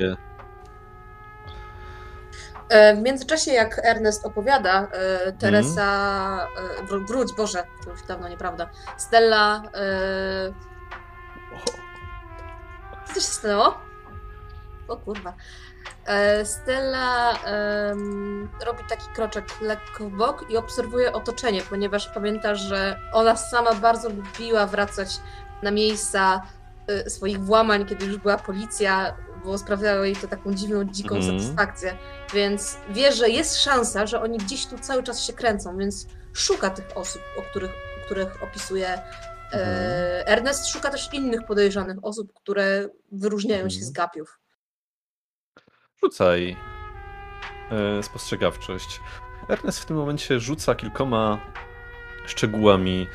[2.69, 6.47] E, W międzyczasie, jak Ernest opowiada, e, Teresa.
[6.89, 8.69] wró- Wróć, Boże, to już dawno nieprawda.
[8.97, 9.63] Stella.
[13.07, 13.77] Co się stanęło?
[14.87, 15.33] O kurwa.
[16.05, 22.99] E, Stella em, robi taki kroczek lekko w bok i obserwuje otoczenie, ponieważ pamięta, że
[23.13, 25.09] ona sama bardzo lubiła wracać
[25.63, 26.41] na miejsca
[26.87, 31.39] e, swoich włamań, kiedy już była policja, bo sprawiało jej to taką dziwną, dziką Mhm.
[31.39, 31.97] satysfakcję.
[32.33, 36.69] Więc wie, że jest szansa, że oni gdzieś tu cały czas się kręcą, więc szuka
[36.69, 37.71] tych osób, o których,
[38.05, 39.01] których opisuje e,
[39.51, 40.23] Mhm.
[40.27, 40.67] Ernest.
[40.67, 43.85] Szuka też innych podejrzanych osób, które wyróżniają się Mhm.
[43.85, 44.39] z gapiów.
[46.05, 46.55] Rzucaj
[47.71, 48.99] e, spostrzegawczość.
[49.49, 51.37] Ernest w tym momencie rzuca kilkoma
[52.25, 53.07] szczegółami.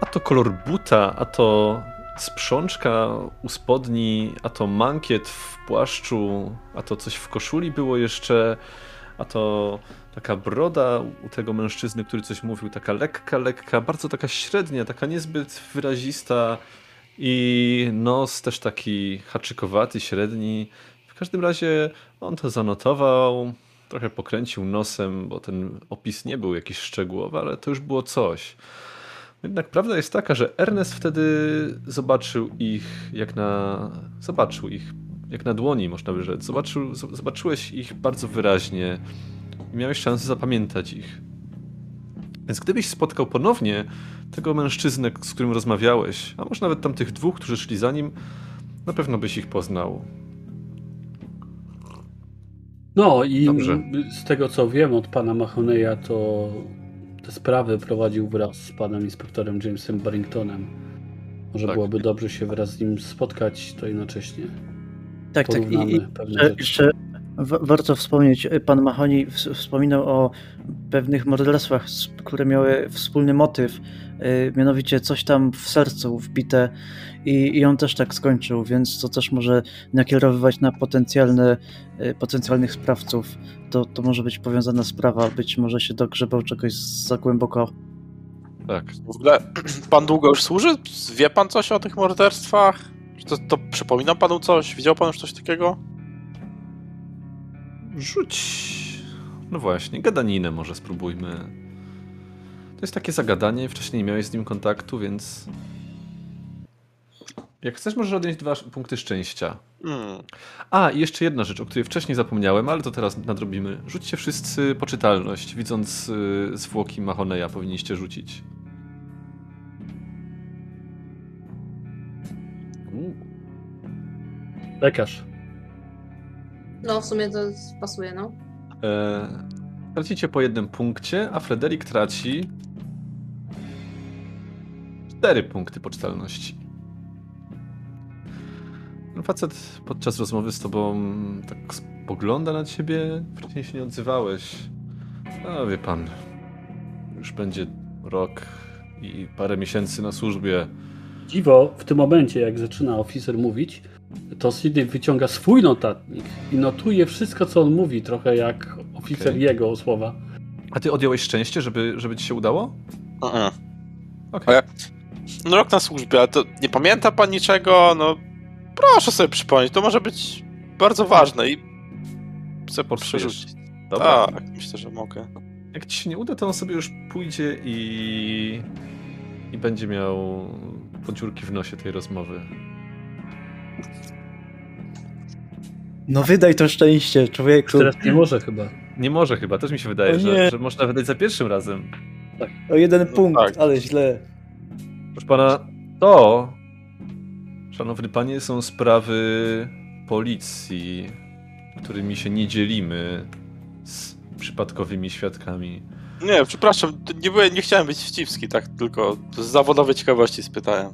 [0.00, 1.80] A to kolor buta, a to
[2.18, 3.08] sprzączka
[3.42, 8.56] u spodni, a to mankiet w płaszczu, a to coś w koszuli było jeszcze,
[9.18, 9.78] a to
[10.14, 15.06] taka broda u tego mężczyzny, który coś mówił, taka lekka, lekka, bardzo taka średnia, taka
[15.06, 16.58] niezbyt wyrazista
[17.18, 20.70] i nos też taki haczykowaty, średni.
[21.18, 23.52] W każdym razie on to zanotował,
[23.88, 28.56] trochę pokręcił nosem, bo ten opis nie był jakiś szczegółowy, ale to już było coś.
[29.42, 31.22] Jednak prawda jest taka, że Ernest wtedy
[31.86, 33.90] zobaczył ich jak na.
[34.20, 34.92] Zobaczył ich
[35.30, 36.44] jak na dłoni, można by rzec.
[36.44, 38.98] Zobaczył, zobaczyłeś ich bardzo wyraźnie
[39.74, 41.20] i miałeś szansę zapamiętać ich.
[42.46, 43.84] Więc gdybyś spotkał ponownie
[44.30, 48.10] tego mężczyznę, z którym rozmawiałeś, a może nawet tamtych dwóch, którzy szli za nim,
[48.86, 50.04] na pewno byś ich poznał.
[52.98, 53.78] No i Dobrze.
[54.10, 56.48] z tego co wiem od pana Mahoneya, to
[57.22, 60.66] te sprawy prowadził wraz z panem inspektorem Jamesem Barringtonem.
[61.52, 61.76] Może Tak.
[61.76, 64.44] byłoby dobrze się wraz z nim spotkać, to jednocześnie
[65.32, 65.56] Tak, tak.
[65.56, 66.90] I, porównamy i pewne jeszcze,
[67.62, 70.30] warto wspomnieć, pan Mahoni ws- wspominał o
[70.90, 71.86] pewnych morderstwach,
[72.24, 76.68] które miały wspólny motyw, y, mianowicie coś tam w sercu wbite
[77.24, 81.56] i, i on też tak skończył, więc to też może nakierowywać na potencjalne,
[82.00, 83.38] y, potencjalnych sprawców.
[83.70, 87.72] To, to może być powiązana sprawa, być może się dogrzebał czegoś za głęboko.
[88.66, 88.84] Tak.
[89.06, 89.38] W ogóle
[89.90, 90.68] pan długo już służy?
[91.16, 92.84] Wie pan coś o tych morderstwach?
[93.18, 94.74] Czy To, to przypomina panu coś?
[94.74, 95.76] Widział pan już coś takiego?
[97.96, 98.77] Rzuć.
[99.50, 101.30] No właśnie, gadaninę może spróbujmy.
[102.76, 105.46] To jest takie zagadanie, wcześniej nie miałeś z nim kontaktu, więc.
[107.62, 109.56] Jak chcesz, możesz odnieść dwa punkty szczęścia.
[109.82, 110.22] Hmm.
[110.70, 113.80] A, i jeszcze jedna rzecz, o której wcześniej zapomniałem, ale to teraz nadrobimy.
[113.86, 115.54] Rzućcie wszyscy poczytalność.
[115.54, 118.42] Widząc y, zwłoki Mahoneya, powinniście rzucić.
[124.80, 125.24] Lekarz.
[126.82, 127.38] No, w sumie to
[127.80, 128.47] pasuje, no.
[128.82, 129.28] E,
[129.94, 132.48] tracicie po jednym punkcie, a Frederik traci
[135.18, 136.54] 4 punkty poczytalności.
[139.14, 140.96] Ten facet podczas rozmowy z tobą
[141.48, 143.24] tak spogląda na ciebie.
[143.36, 144.56] Wcześniej się nie odzywałeś.
[145.48, 146.04] A wie pan,
[147.18, 147.66] już będzie
[148.04, 148.42] rok
[149.02, 150.66] i parę miesięcy na służbie.
[151.28, 153.82] Dziwo, w tym momencie, jak zaczyna oficer mówić,
[154.38, 159.42] to Sidney wyciąga swój notatnik i notuje wszystko, co on mówi, trochę jak oficer Okej.
[159.42, 160.14] jego słowa.
[160.70, 162.74] A ty odjąłeś szczęście, żeby, żeby ci się udało?
[163.20, 163.50] Mm-mm.
[164.32, 164.54] Okej.
[164.54, 164.62] Ale-
[165.44, 167.94] No rok na służbie, ale to nie pamięta pan niczego?
[167.98, 168.16] No
[168.74, 170.44] proszę sobie przypomnieć, to może być
[170.78, 171.56] bardzo ważne i
[172.68, 173.52] chcę przerzucić.
[173.90, 174.26] Dobra.
[174.26, 175.26] Tak, myślę, że mogę.
[175.74, 178.62] Jak ci się nie uda, to on sobie już pójdzie i.
[179.52, 180.48] i będzie miał
[181.06, 182.40] podziurki w nosie tej rozmowy.
[186.08, 187.78] No wydaj to szczęście, Już człowieku.
[187.78, 188.68] teraz nie może chyba.
[188.98, 190.50] Nie może chyba, też mi się wydaje, że, nie.
[190.50, 191.90] że można wydać za pierwszym razem.
[192.70, 193.56] O jeden No punkt, tak.
[193.58, 194.18] ale źle.
[195.12, 195.66] Proszę pana,
[196.00, 196.52] to,
[197.70, 199.68] szanowny panie, są sprawy
[200.08, 201.06] policji,
[201.84, 203.24] którymi się nie dzielimy
[203.84, 205.82] z przypadkowymi świadkami.
[206.22, 206.92] Nie, przepraszam,
[207.22, 210.92] nie, byłem, nie chciałem być wścibski, tak tylko z zawodowej ciekawości spytałem.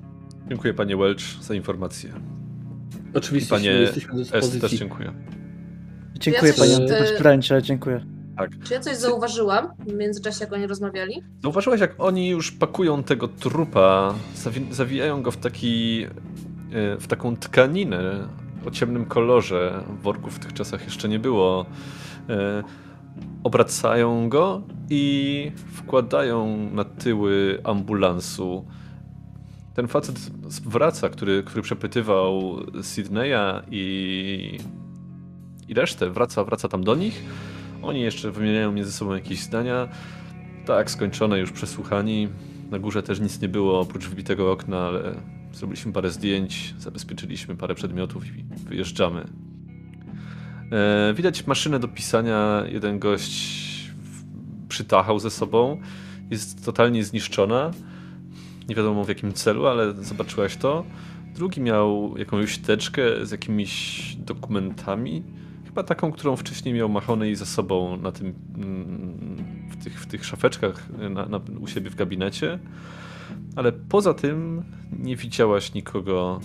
[0.49, 2.11] Dziękuję panie Welch za informację.
[3.15, 4.79] Oczywiście Panie jesteśmy do S też dyspozycji.
[4.79, 5.13] dziękuję.
[6.15, 8.05] Dziękuję Ja panie aspirantcie, dziękuję.
[8.65, 11.23] Czy ja coś zauważyłam w międzyczasie, jak oni rozmawiali?
[11.43, 16.05] Zauważyłeś, jak oni już pakują tego trupa, zawi- zawijają go w taki.
[16.73, 18.29] e, w taką tkaninę
[18.67, 19.85] o ciemnym kolorze.
[20.03, 21.67] Worków w tych czasach jeszcze nie było.
[22.29, 22.63] E,
[23.45, 28.65] Obracają go i wkładają na tyły ambulansu.
[29.75, 30.19] Ten facet
[30.65, 34.59] wraca, który, który przepytywał Sydneya i,
[35.69, 36.11] i resztę.
[36.11, 37.23] Wraca, wraca tam do nich.
[37.83, 39.89] Oni jeszcze wymieniają między sobą jakieś zdania.
[40.67, 42.29] Tak, skończone już przesłuchani.
[42.71, 45.15] Na górze też nic nie było oprócz wybitego okna, ale
[45.53, 49.25] zrobiliśmy parę zdjęć, zabezpieczyliśmy parę przedmiotów i wyjeżdżamy.
[50.73, 52.65] E, widać maszynę do pisania.
[52.69, 53.65] Jeden gość
[54.69, 55.81] przytachał ze sobą.
[56.31, 57.71] Jest totalnie zniszczona.
[58.69, 60.85] Nie wiadomo w jakim celu, ale zobaczyłaś to.
[61.35, 65.23] Drugi miał jakąś teczkę z jakimiś dokumentami.
[65.65, 70.25] Chyba taką, którą wcześniej miał Mahoney ze sobą na tym, mm, w, tych, w tych
[70.25, 72.59] szafeczkach na, na, u siebie w gabinecie.
[73.57, 74.63] Ale poza tym
[74.99, 76.41] nie widziałaś nikogo,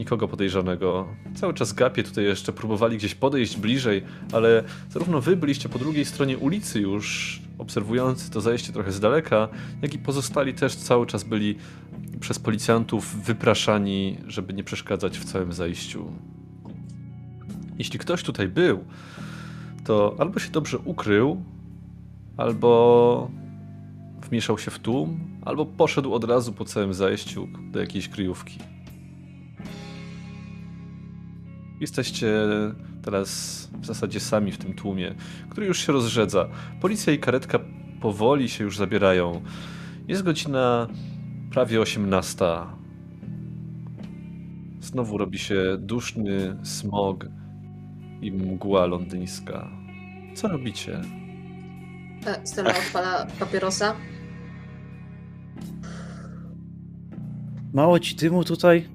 [0.00, 1.08] nikogo podejrzanego.
[1.34, 6.04] Cały czas gapie tutaj jeszcze próbowali gdzieś podejść bliżej, ale zarówno wy byliście po drugiej
[6.04, 9.48] stronie ulicy już, obserwujący to zajście trochę z daleka,
[9.82, 11.56] jak i pozostali też cały czas byli
[12.20, 16.12] przez policjantów wypraszani, żeby nie przeszkadzać w całym zajściu.
[17.78, 18.84] Jeśli ktoś tutaj był,
[19.84, 21.42] to albo się dobrze ukrył,
[22.36, 23.30] albo
[24.30, 28.58] wmieszał się w tłum, albo poszedł od razu po całym zajściu do jakiejś kryjówki.
[31.80, 32.32] Jesteście
[33.02, 33.30] teraz
[33.80, 35.14] w zasadzie sami w tym tłumie,
[35.50, 36.48] który już się rozrzedza.
[36.80, 37.58] Policja i karetka
[38.00, 39.42] powoli się już zabierają.
[40.08, 40.88] Jest godzina
[41.50, 42.44] prawie 18.
[44.80, 47.26] Znowu robi się duszny smog
[48.22, 49.68] i mgła londyńska.
[50.34, 51.00] Co robicie?
[52.26, 53.94] E, Stella odpala papierosa.
[57.72, 58.88] Mało ci dymu tutaj?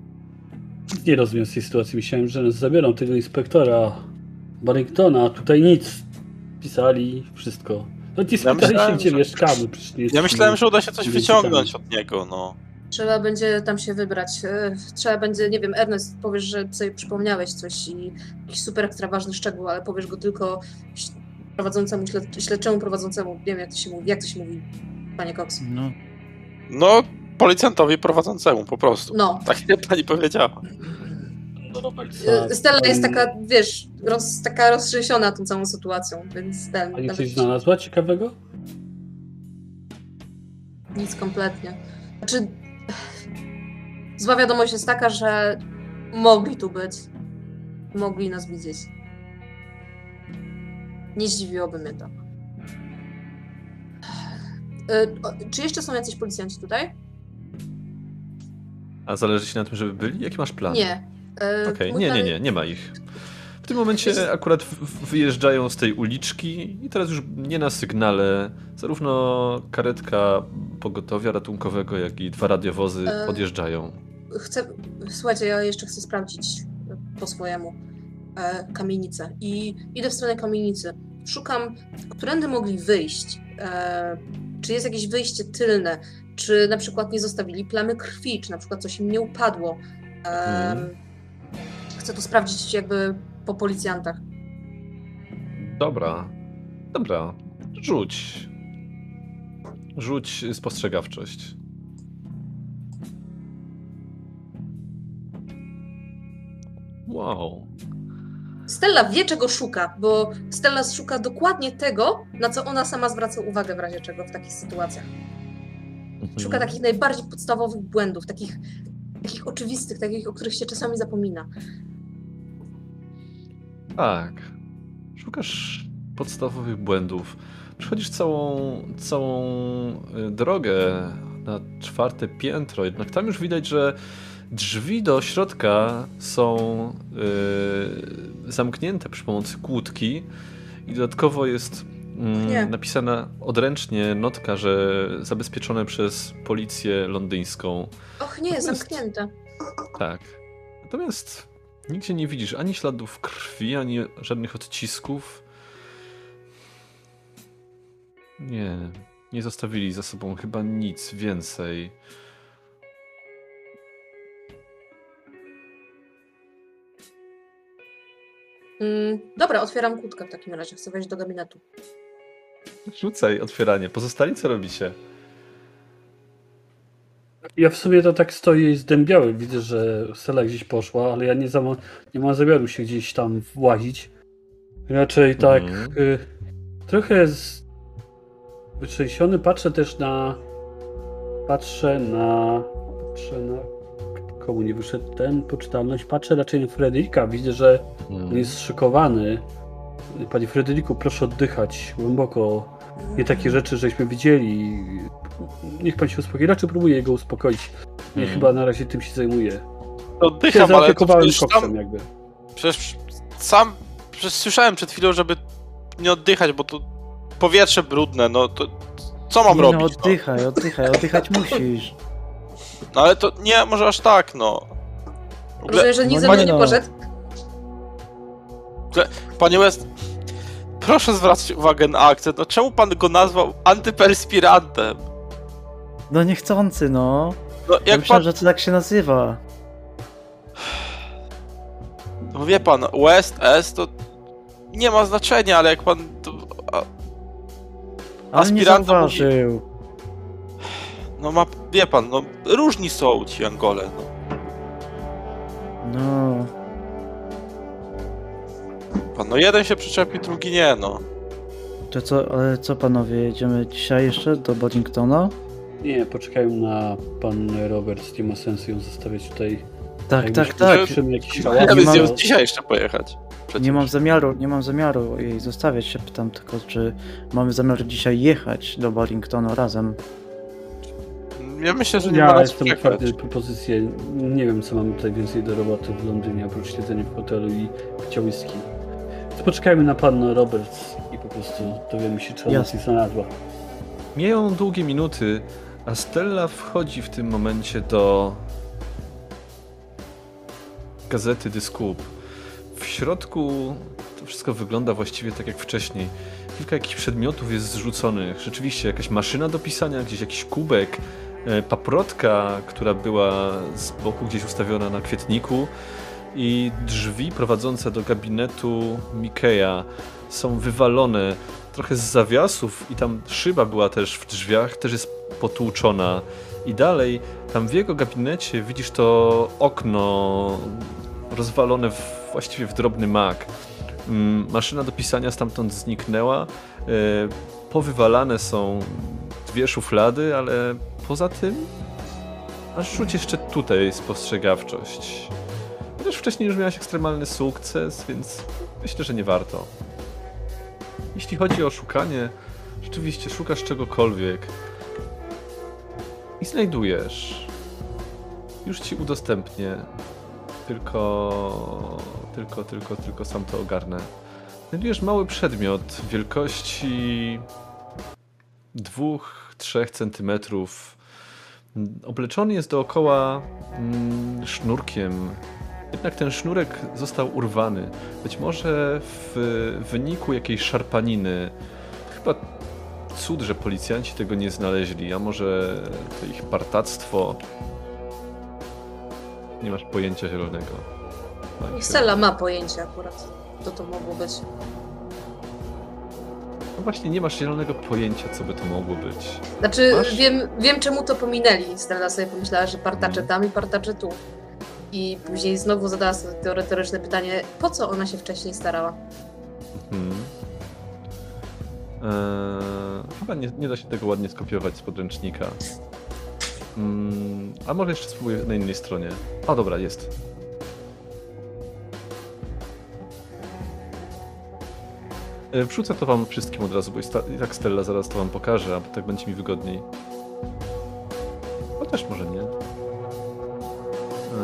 [1.06, 1.96] Nie rozumiem z tej sytuacji.
[1.96, 3.96] Myślałem, że nas zabiorą tego inspektora
[4.62, 6.04] Barringtona, a tutaj nic.
[6.62, 7.86] Pisali wszystko.
[8.18, 9.68] No nie spytali myślałem, się, gdzie że- mieszkamy.
[9.72, 12.56] Przecież Ja myślałem, że uda się coś wyciągnąć od niego, no.
[12.90, 14.30] Trzeba będzie tam się wybrać.
[14.44, 18.12] E, Trzeba będzie, nie wiem, Ernest, powiesz, że sobie przypomniałeś coś i
[18.48, 20.60] jakiś super ekstra ważny szczegół, ale powiesz go tylko
[21.56, 23.36] prowadzącemu, śled, śledczemu prowadzącemu.
[23.36, 24.10] Nie wiem, jak to się mówi.
[24.10, 24.62] Jak to się mówi,
[25.18, 25.62] panie Cox?
[25.70, 25.92] No.
[26.70, 27.04] No,
[27.38, 29.14] policjantowi prowadzącemu, po prostu.
[29.18, 29.40] No.
[29.46, 30.62] Tak nie pani powiedziała.
[32.28, 36.92] E, Stella jest taka, wiesz, roz, taka roztrzęsiona tą całą sytuacją, więc ten...
[36.92, 38.32] Pani coś znalazła ciekawego?
[40.98, 41.78] Nic kompletnie.
[42.18, 42.48] Znaczy,
[44.18, 45.60] zła wiadomość jest taka, że
[46.14, 46.92] mogli tu być.
[47.96, 48.78] Mogli nas widzieć.
[51.18, 52.06] Nie zdziwiłoby mnie to.
[55.24, 56.92] O, Czy jeszcze są jacyś policjanci tutaj?
[59.06, 60.20] A zależy ci na tym, żeby byli?
[60.24, 60.74] Jaki masz plan?
[60.74, 61.08] Nie.
[61.42, 62.92] E, Okej, mój nie, nie, nie, nie ma ich.
[63.64, 64.64] W tym momencie akurat
[65.12, 68.52] wyjeżdżają z tej uliczki i teraz już nie na sygnale.
[68.76, 70.44] Zarówno karetka
[70.80, 73.92] pogotowia ratunkowego, jak i dwa radiowozy E, odjeżdżają.
[74.40, 74.66] Chcę,
[75.10, 76.48] słuchajcie, ja jeszcze chcę sprawdzić
[77.20, 77.74] po swojemu
[78.38, 80.94] e, kamienicę i idę w stronę kamienicy.
[81.28, 81.76] Szukam,
[82.10, 83.40] którędy mogli wyjść.
[83.60, 84.18] E,
[84.62, 86.00] czy jest jakieś wyjście tylne?
[86.36, 88.42] Czy na przykład nie zostawili plamy krwi?
[88.42, 89.78] Czy na przykład coś im nie upadło?
[90.18, 90.90] Mhm.
[91.98, 94.18] Chcę to sprawdzić jakby po policjantach.
[95.80, 96.30] Dobra,
[96.92, 97.34] dobra,
[97.82, 98.48] rzuć.
[99.98, 101.56] Rzuć spostrzegawczość.
[107.08, 107.68] Wow.
[108.68, 113.76] Stella wie, czego szuka, bo Stella szuka dokładnie tego, na co ona sama zwraca uwagę
[113.76, 115.06] w razie czego w takich sytuacjach.
[116.22, 116.40] Mhm.
[116.40, 118.58] Szuka takich najbardziej podstawowych błędów, takich,
[119.24, 121.48] takich oczywistych, takich, o których się czasami zapomina.
[123.96, 124.34] Tak.
[125.16, 127.38] Szukasz podstawowych błędów.
[127.78, 129.44] Przechodzisz całą, całą
[130.28, 130.74] y, drogę
[131.46, 133.96] na czwarte piętro, jednak tam już widać, że
[134.52, 136.58] drzwi do środka są
[138.48, 140.24] y, zamknięte przy pomocy kłódki
[140.88, 142.66] i dodatkowo jest Nie.
[142.66, 147.88] napisana odręcznie notka, że zabezpieczone przez policję londyńską.
[148.20, 149.28] Och nie, Natomiast- zamknięte.
[150.00, 150.22] Tak.
[150.84, 151.48] Natomiast
[151.90, 155.44] nigdzie nie widzisz ani śladów krwi, ani żadnych odcisków.
[158.40, 158.78] Nie,
[159.34, 161.92] nie zostawili za sobą chyba nic więcej.
[168.82, 170.76] Mm, dobra, otwieram kłódkę w takim razie.
[170.76, 171.60] Chcę wejść do gabinetu.
[173.02, 173.90] Rzucaj otwieranie.
[173.90, 174.92] Pozostali co robicie?
[177.58, 179.34] Ja w sumie to tak stoję i zdębiały.
[179.34, 181.76] Widzę, że Stella gdzieś poszła, ale ja nie, zama-
[182.14, 184.10] nie mam zamiaru się gdzieś tam włazić.
[184.90, 185.92] Raczej tak Mhm.
[185.98, 186.20] y,
[186.88, 187.64] trochę z...
[188.80, 190.36] wytrzęsiony patrzę też na
[191.48, 192.64] patrzę na
[193.10, 193.58] patrzę na
[194.46, 196.06] komu nie wyszedł ten poczytalność.
[196.06, 197.28] Patrzę raczej na Fredrika.
[197.28, 198.28] Widzę, że Hmm.
[198.30, 199.38] on jest zszokowany.
[200.32, 202.70] Panie Frederiku, proszę oddychać głęboko.
[203.18, 204.80] Nie takie rzeczy, żeśmy widzieli.
[205.82, 206.46] Niech pan się uspokoi.
[206.48, 207.72] Raczej próbuję go uspokoić.
[208.16, 208.40] Nie, Mhm.
[208.40, 209.52] chyba na razie tym się zajmuję.
[209.52, 209.60] Się
[210.20, 211.98] Oddycham, ale to przecież koksem tam, jakby.
[212.56, 212.96] przecież
[213.38, 213.74] sam
[214.12, 215.36] przecież słyszałem przed chwilą, żeby
[216.00, 216.80] nie oddychać, bo to
[217.40, 218.68] powietrze brudne, no to
[219.30, 219.98] co mam Nie no, robić?
[219.98, 220.04] No?
[220.04, 221.96] oddychaj, oddychaj, oddychać musisz.
[222.96, 224.62] no ale to nie, może aż tak, no.
[225.62, 226.60] Ogóle, Rozumiem, że nikt no ze mną nie nie no.
[226.60, 226.88] poszedł.
[229.40, 229.88] Panie West,
[230.80, 234.98] proszę zwracać uwagę na akcent, no czemu pan go nazwał antyperspirantem?
[236.12, 237.34] No niechcący, no.
[237.70, 239.38] No Ja jak myślałem, pan, że to tak się nazywa.
[242.34, 243.88] no wie pan, West, S to
[244.74, 245.98] nie ma znaczenia, ale jak pan...
[246.22, 246.32] To,
[248.32, 249.62] a, nie zauważył.
[251.20, 254.04] no ma, wie pan, no różni są ci Angole, no.
[256.00, 256.46] No.
[259.18, 261.00] Pan, no jeden się przyczepi, drugi nie, no.
[261.92, 265.30] To co, ale co panowie, jedziemy dzisiaj jeszcze do Boddingtona?
[265.84, 268.18] Nie, poczekają na pan Roberts.
[268.18, 269.60] Nie ma sensu ją zostawiać tutaj.
[270.10, 270.80] Tak, tak, tak.
[271.68, 273.18] Ja bym z mam- dzisiaj jeszcze pojechać.
[273.48, 273.66] Przecież.
[273.66, 276.94] Nie mam zamiaru, nie mam zamiaru jej zostawiać się, pytam tylko, czy
[277.34, 279.94] mamy zamiar dzisiaj jechać do Boddingtonu razem.
[281.62, 283.88] Ja myślę, że nie ma Ja co jestem otwarty na propozycję.
[284.14, 287.68] Nie wiem, co mamy tutaj więcej do roboty w Londynie, oprócz siedzenia w hotelu i
[288.04, 288.54] picia whisky.
[289.36, 292.80] Więc poczekajmy na pan Roberts i po prostu dowiemy się, czy ona Jasne.
[292.80, 293.24] się znalazła.
[294.18, 295.42] Mijają długie minuty,
[295.86, 298.36] a Stella wchodzi w tym momencie do
[301.10, 302.02] gazety Scoop.
[302.76, 303.76] W środku
[304.20, 306.08] to wszystko wygląda właściwie tak jak wcześniej.
[306.58, 308.40] Kilka jakichś przedmiotów jest zrzuconych.
[308.42, 310.98] Rzeczywiście jakaś maszyna do pisania, gdzieś jakiś kubek,
[311.46, 315.68] e, paprotka, która była z boku gdzieś ustawiona na kwietniku
[316.36, 319.84] i drzwi prowadzące do gabinetu Mikeja
[320.30, 321.36] są wywalone
[321.74, 325.08] trochę z zawiasów i tam szyba była też w drzwiach, też jest
[325.42, 326.22] potłuczona.
[326.66, 327.20] I dalej,
[327.54, 330.60] tam w jego gabinecie widzisz to okno
[331.38, 333.46] rozwalone w, właściwie w drobny mak.
[334.08, 336.42] Mm, Maszyna do pisania stamtąd zniknęła.
[336.42, 336.86] E,
[337.72, 338.80] Powywalane są
[339.48, 340.76] dwie szuflady, ale
[341.08, 341.56] poza tym
[342.78, 345.28] aż rzuć jeszcze tutaj spostrzegawczość.
[346.06, 348.44] Chociaż wcześniej już miałaś ekstremalny sukces, więc
[348.82, 349.68] myślę, że nie warto.
[351.16, 352.30] Jeśli chodzi o szukanie,
[352.84, 354.48] rzeczywiście szukasz czegokolwiek
[356.42, 357.48] i znajdujesz.
[358.66, 359.78] Już ci udostępnię.
[360.68, 362.00] Tylko,
[362.36, 363.98] tylko, tylko, tylko sam to ogarnę.
[364.70, 367.40] Znajdujesz mały przedmiot wielkości
[368.76, 370.98] 2-3 centymetrów.
[372.04, 373.42] Obleczony jest dookoła
[373.78, 375.30] mm, sznurkiem.
[375.92, 377.90] Jednak ten sznurek został urwany.
[378.24, 381.50] Być może w wyniku jakiejś szarpaniny.
[382.16, 382.36] Chyba
[383.18, 385.76] cud, że policjanci tego nie znaleźli, a może
[386.20, 387.36] to ich partactwo.
[389.64, 390.66] Nie masz pojęcia zielonego.
[391.60, 393.28] Tak, Stella ma pojęcie akurat,
[393.64, 394.32] co to mogło być.
[396.78, 399.28] No właśnie, nie masz zielonego pojęcia, co by to mogło być.
[399.60, 400.16] Znaczy, Masz?
[400.16, 401.66] wiem, wiem czemu to pominęli.
[401.78, 403.28] Stella sobie pomyślała, że partacze Mhm.
[403.28, 404.10] tam i partacze tu.
[404.96, 408.94] I później znowu zadała sobie to retoryczne pytanie, po co ona się wcześniej starała?
[409.92, 410.12] Mhm.
[412.04, 415.48] Eee, chyba nie, nie da się tego ładnie skopiować z podręcznika.
[416.78, 419.10] Mm, a może jeszcze spróbuję na innej stronie.
[419.48, 420.20] A dobra, jest.
[425.52, 427.00] E, Wrzucę to wam wszystkim od razu, bo
[427.36, 429.82] i tak Stella zaraz to wam pokaże, a tak będzie mi wygodniej.
[431.80, 432.55] Chociaż może nie.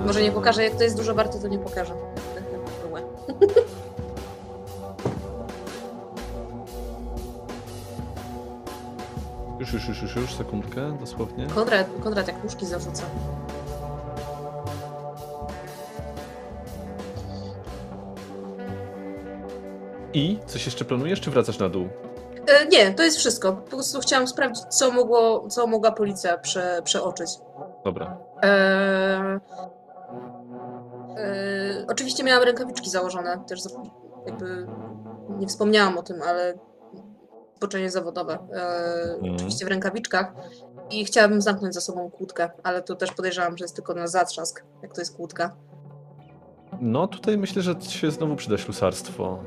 [0.05, 1.93] Może nie pokaże, jak to jest dużo warte, to nie pokaże.
[2.91, 3.01] Łe.
[9.59, 11.47] Już, już, już, już, już, sekundkę, dosłownie.
[11.47, 13.03] Konrad, Konrad jak nóżki zarzuca.
[20.13, 21.89] I coś jeszcze planujesz, czy wracasz na dół?
[22.47, 23.53] E, nie, to jest wszystko.
[23.53, 27.29] Po prostu chciałam sprawdzić, co, mogło, co mogła policja prze, przeoczyć.
[27.83, 28.17] Dobra.
[28.43, 29.39] E,
[31.17, 33.59] e, oczywiście miałam rękawiczki założone, też
[34.25, 34.67] jakby
[35.39, 36.53] nie wspomniałam o tym, ale
[37.57, 38.33] zboczenie zawodowe.
[38.53, 39.35] E, Mhm.
[39.35, 40.33] Oczywiście w rękawiczkach.
[40.89, 44.63] I chciałabym zamknąć za sobą kłódkę, ale to też podejrzewam, że jest tylko na zatrzask,
[44.81, 45.55] jak to jest kłódka.
[46.81, 49.39] No tutaj myślę, że się znowu przyda ślusarstwo.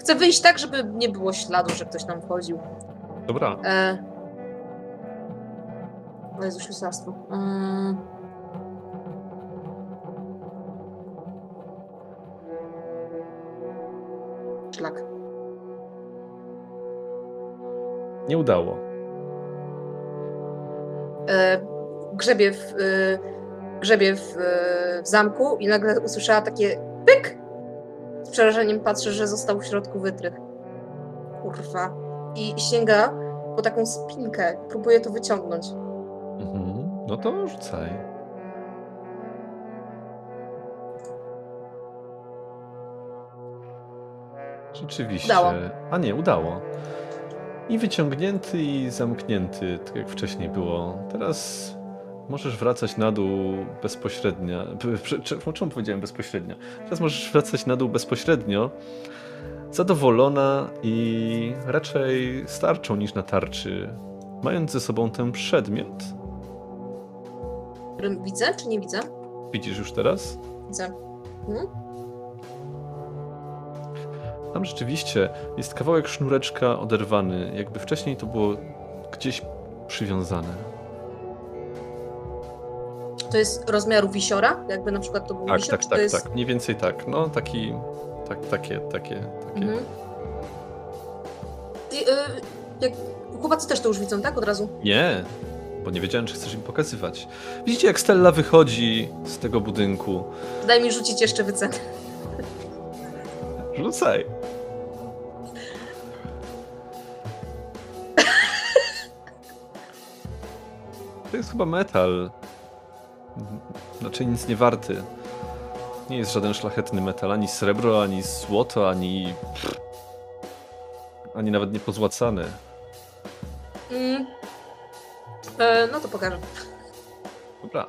[0.00, 2.58] Chcę wyjść tak, żeby nie było śladu, że ktoś tam wchodził.
[3.26, 3.56] Dobra.
[3.64, 4.04] E...
[6.40, 7.14] O Jezu, ślusarstwo.
[7.30, 7.96] Mm.
[14.82, 15.02] Szlak.
[18.28, 18.76] Nie udało.
[21.28, 21.60] E,
[22.12, 23.18] grzebie w, e,
[23.80, 27.38] grzebie w, e, w zamku i nagle usłyszała takie pyk!
[28.22, 30.34] Z przerażeniem patrzę, że został w środku wytrych.
[31.42, 31.94] Kurwa.
[32.36, 33.14] I sięga
[33.56, 34.56] po taką spinkę.
[34.68, 35.66] Próbuje to wyciągnąć.
[36.38, 36.88] Mhm.
[37.08, 38.11] No to rzucaj.
[44.74, 45.26] Rzeczywiście.
[45.32, 45.52] Udało.
[45.90, 46.60] A nie, udało.
[47.68, 50.98] I wyciągnięty, i zamknięty, tak jak wcześniej było.
[51.12, 51.70] Teraz
[52.28, 53.28] możesz wracać na dół
[53.82, 54.64] bezpośrednio.
[55.54, 56.54] Czemu powiedziałem bezpośrednio?
[56.84, 58.70] Teraz możesz wracać na dół bezpośrednio.
[59.70, 63.88] Zadowolona i raczej starczą niż na tarczy.
[64.42, 66.02] Mając ze sobą ten przedmiot,
[67.94, 69.00] Którym widzę, czy nie widzę?
[69.52, 70.38] widzisz już teraz?
[70.68, 70.84] Widzę.
[71.48, 71.66] Mhm.
[74.54, 78.56] Tam rzeczywiście jest kawałek sznureczka oderwany, jakby wcześniej to było
[79.12, 79.42] gdzieś
[79.86, 80.48] przywiązane.
[83.30, 84.64] To jest rozmiaru wisiora?
[84.68, 85.78] Jakby na przykład to był Tak, wisior?
[85.78, 86.24] tak, tak, jest...
[86.24, 86.32] tak.
[86.32, 87.06] Mniej więcej tak.
[87.06, 87.72] No taki,
[88.28, 89.16] tak, takie, takie,
[89.54, 89.66] takie.
[89.66, 89.78] Mhm.
[91.92, 91.96] I,
[92.84, 92.92] y.
[93.40, 94.38] Chłopacy też to już widzą, tak?
[94.38, 94.68] Od razu.
[94.84, 95.24] Nie,
[95.84, 97.28] bo nie wiedziałem, czy chcesz im pokazywać.
[97.66, 100.24] Widzicie, jak Stella wychodzi z tego budynku.
[100.66, 101.74] Daj mi rzucić jeszcze wycenę.
[103.76, 104.26] Rzucaj.
[111.30, 112.30] To jest chyba metal.
[114.00, 115.02] Znaczy nic nie warty.
[116.10, 119.34] Nie jest żaden szlachetny metal, ani srebro, ani złoto, ani...
[121.34, 122.44] Ani nawet nie pozłacany.
[123.90, 124.26] Mm.
[125.58, 126.38] E, no to pokażę.
[127.62, 127.86] Dobra.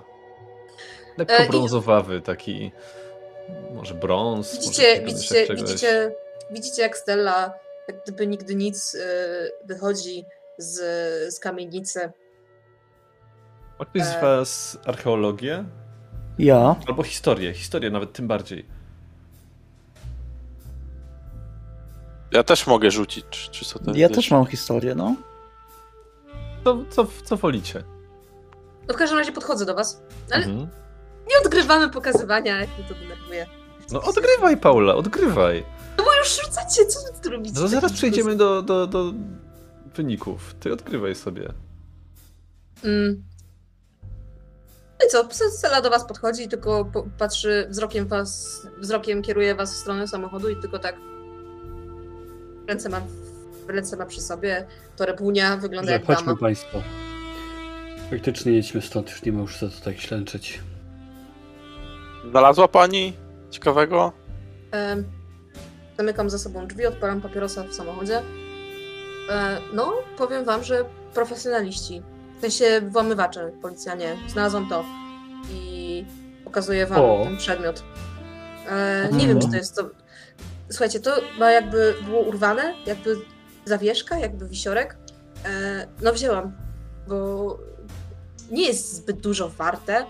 [1.17, 2.71] Lekko E, brązowawy, taki...
[3.73, 6.11] Może brąz, może Widzicie, jakiś widzicie, widzicie,
[6.51, 7.53] widzicie jak Stella,
[7.87, 8.99] jak gdyby nigdy nic, y,
[9.65, 10.25] wychodzi
[10.57, 10.75] z,
[11.33, 12.11] z kamienicy.
[13.79, 15.65] Ma ktoś z e- was archeologię?
[16.39, 16.75] Ja?
[16.87, 18.65] Albo historię, historię nawet tym bardziej.
[22.31, 24.15] Ja też mogę rzucić, czy, czy co to Ja wiesz?
[24.17, 25.15] też mam historię, no.
[26.63, 27.83] Co, co, co wolicie?
[28.87, 30.01] No w każdym razie podchodzę do was.
[30.31, 30.67] Ale Mhm.
[31.30, 33.47] Nie odgrywamy pokazywania, jak mnie to denerwuje.
[33.91, 35.65] No odgrywaj, Paula, odgrywaj.
[35.97, 37.59] No bo już rzucacie, co wy tu robicie?
[37.61, 39.13] No zaraz przejdziemy do, do, do
[39.95, 40.55] wyników.
[40.59, 41.53] Ty odgrywaj sobie.
[42.84, 43.24] Mm.
[44.99, 49.74] No i co, Sela do was podchodzi i tylko patrzy wzrokiem was, wzrokiem kieruje was
[49.74, 50.95] w stronę samochodu i tylko tak
[52.67, 53.01] ręce ma,
[53.67, 56.39] ręce ma przy sobie, torebunia, wygląda Dobrze, jak chodźmy dama.
[56.39, 56.82] Państwo.
[58.09, 60.59] Faktycznie jedźmy stąd, już nie ma już co tutaj ślęczeć.
[62.30, 63.13] Znalazła pani
[63.49, 64.11] ciekawego?
[64.71, 65.03] Em,
[65.97, 68.21] Zamykam za sobą drzwi, odpalam papierosa w samochodzie.
[69.30, 72.01] E, No, powiem wam, że profesjonaliści,
[72.38, 74.84] w sensie włamywacze, policjanie, znalazłam to
[75.51, 76.05] i
[76.43, 77.19] pokazuję wam O.
[77.24, 77.84] ten przedmiot.
[78.69, 79.89] E, Nie wiem, czy to jest to...
[80.69, 83.15] Słuchajcie, to ma jakby było urwane, jakby
[83.65, 84.97] zawieszka, jakby wisiorek.
[85.45, 86.51] E, No wzięłam,
[87.07, 87.57] bo
[88.51, 90.05] nie jest zbyt dużo warte.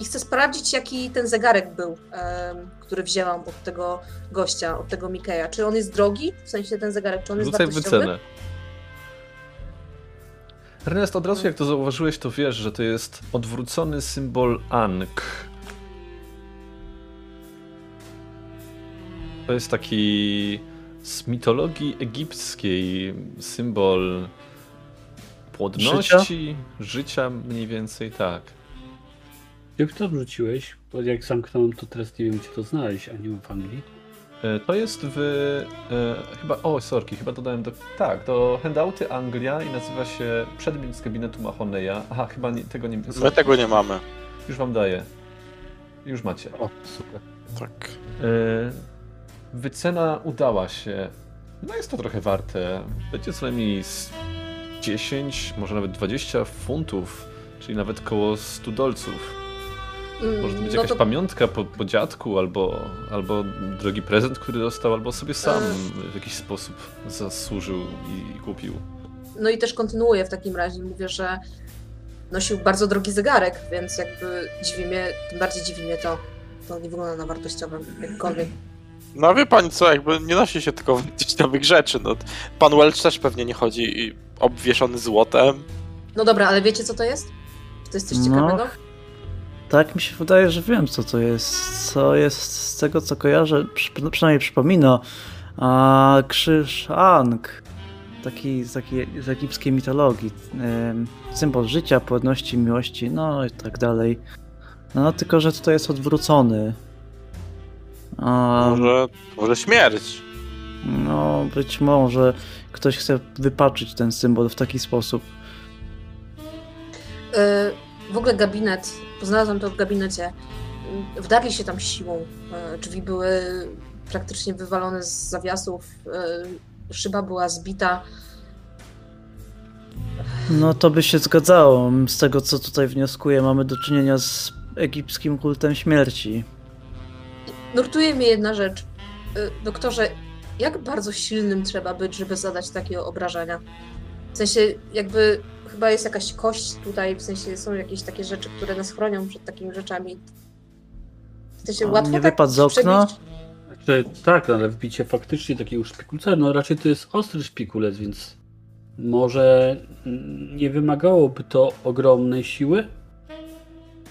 [0.00, 1.98] I chcę sprawdzić, jaki ten zegarek był,
[2.80, 4.00] który wzięłam od tego
[4.32, 5.48] gościa, od tego Mikeja.
[5.48, 6.32] Czy on jest drogi?
[6.44, 7.98] W sensie ten zegarek, czy on jest Rzucaj wartościowy?
[7.98, 8.18] wycenę.
[10.86, 15.48] Ernest, od razu jak to zauważyłeś, to wiesz, że to jest odwrócony symbol Ankh.
[19.46, 20.60] To jest taki
[21.02, 24.28] z mitologii egipskiej symbol
[25.52, 28.42] płodności, życia, mniej więcej tak.
[29.78, 30.76] Gdzie to wrzuciłeś?
[30.92, 33.82] Bo jak zamknąłem, to teraz nie wiem, gdzie to znaleźć, a nie mam w Anglii.
[34.42, 35.18] E, To jest w.
[35.90, 36.56] E, chyba.
[36.62, 37.72] O, sorki, chyba dodałem do.
[37.98, 42.02] Tak, to Handouty Anglia i nazywa się Przedmiot z gabinetu Mahoneya.
[42.10, 42.96] Aha, chyba nie, tego nie.
[43.22, 43.98] My tego nie mamy.
[44.48, 45.02] Już wam daję.
[46.06, 46.52] Już macie.
[46.58, 47.20] O, super.
[47.58, 47.88] Tak.
[48.22, 48.70] E,
[49.54, 51.08] wycena udała się.
[51.62, 52.82] No jest to trochę warte.
[53.12, 54.10] Będzie co najmniej z
[54.80, 57.28] 10, może nawet 20 funtów,
[57.60, 59.47] czyli nawet koło 100 dolców.
[60.22, 63.44] Mm, Może to być no jakaś pamiątka po, po dziadku, albo, albo
[63.80, 65.62] drogi prezent, który dostał, albo sobie sam
[66.12, 66.74] w jakiś sposób
[67.08, 67.78] zasłużył
[68.36, 68.74] i kupił.
[69.40, 70.82] No i też kontynuuję w takim razie.
[70.82, 71.38] Mówię, że
[72.32, 76.18] nosił bardzo drogi zegarek, więc jakby dziwi mnie, tym bardziej dziwi mnie to.
[76.68, 78.48] To nie wygląda na wartościowym, jakkolwiek.
[79.14, 81.98] No wie pani co, jakby nie nosi się tylko wartościowych rzeczy.
[82.02, 82.16] No,
[82.58, 85.62] pan Welch też pewnie nie chodzi i obwieszony złotem.
[86.16, 87.26] No dobra, ale wiecie co to jest?
[87.84, 88.24] Czy to jest coś No.
[88.24, 88.66] ciekawego?
[89.68, 91.92] Tak mi się wydaje, że wiem co to jest.
[91.92, 95.00] Co jest z tego co kojarzę, przy, przynajmniej przypomina.
[95.56, 97.62] A krzyż Ankh.
[98.24, 100.30] Taki z, takiej, z egipskiej mitologii.
[101.34, 104.18] Symbol życia, płodności, miłości, no i tak dalej.
[104.94, 106.72] No tylko, że tutaj jest odwrócony.
[108.18, 109.06] A, Może,
[109.36, 110.22] może śmierć.
[110.84, 112.34] no być może
[112.72, 115.22] ktoś chce wypaczyć ten symbol w taki sposób.
[117.34, 117.70] E,
[118.12, 118.92] W ogóle gabinet,
[119.22, 120.32] znalazłam to w gabinecie.
[121.20, 122.26] Wdarli się tam siłą.
[122.52, 123.28] E, Drzwi były
[124.10, 128.02] praktycznie wywalone z zawiasów, e, szyba była zbita.
[130.50, 131.90] No to by się zgadzało.
[132.08, 136.44] Z tego co tutaj wnioskuję, mamy do czynienia z egipskim kultem śmierci.
[137.74, 138.80] Nurtuje mnie jedna rzecz.
[139.36, 140.10] E, Doktorze,
[140.58, 143.60] jak bardzo silnym trzeba być, żeby zadać takie obrażenia?
[144.34, 144.60] W sensie,
[144.92, 145.40] jakby
[145.78, 149.44] chyba jest jakaś kość tutaj, w sensie są jakieś takie rzeczy, które nas chronią przed
[149.44, 150.18] takimi rzeczami.
[151.56, 153.06] W sensie A łatwo nie tak wypadł z okna?
[153.66, 158.36] Znaczy, tak, ale wbicie faktycznie takiego szpikulca, no raczej to jest ostry szpikulec, więc
[158.98, 159.76] może
[160.56, 162.88] nie wymagałoby to ogromnej siły.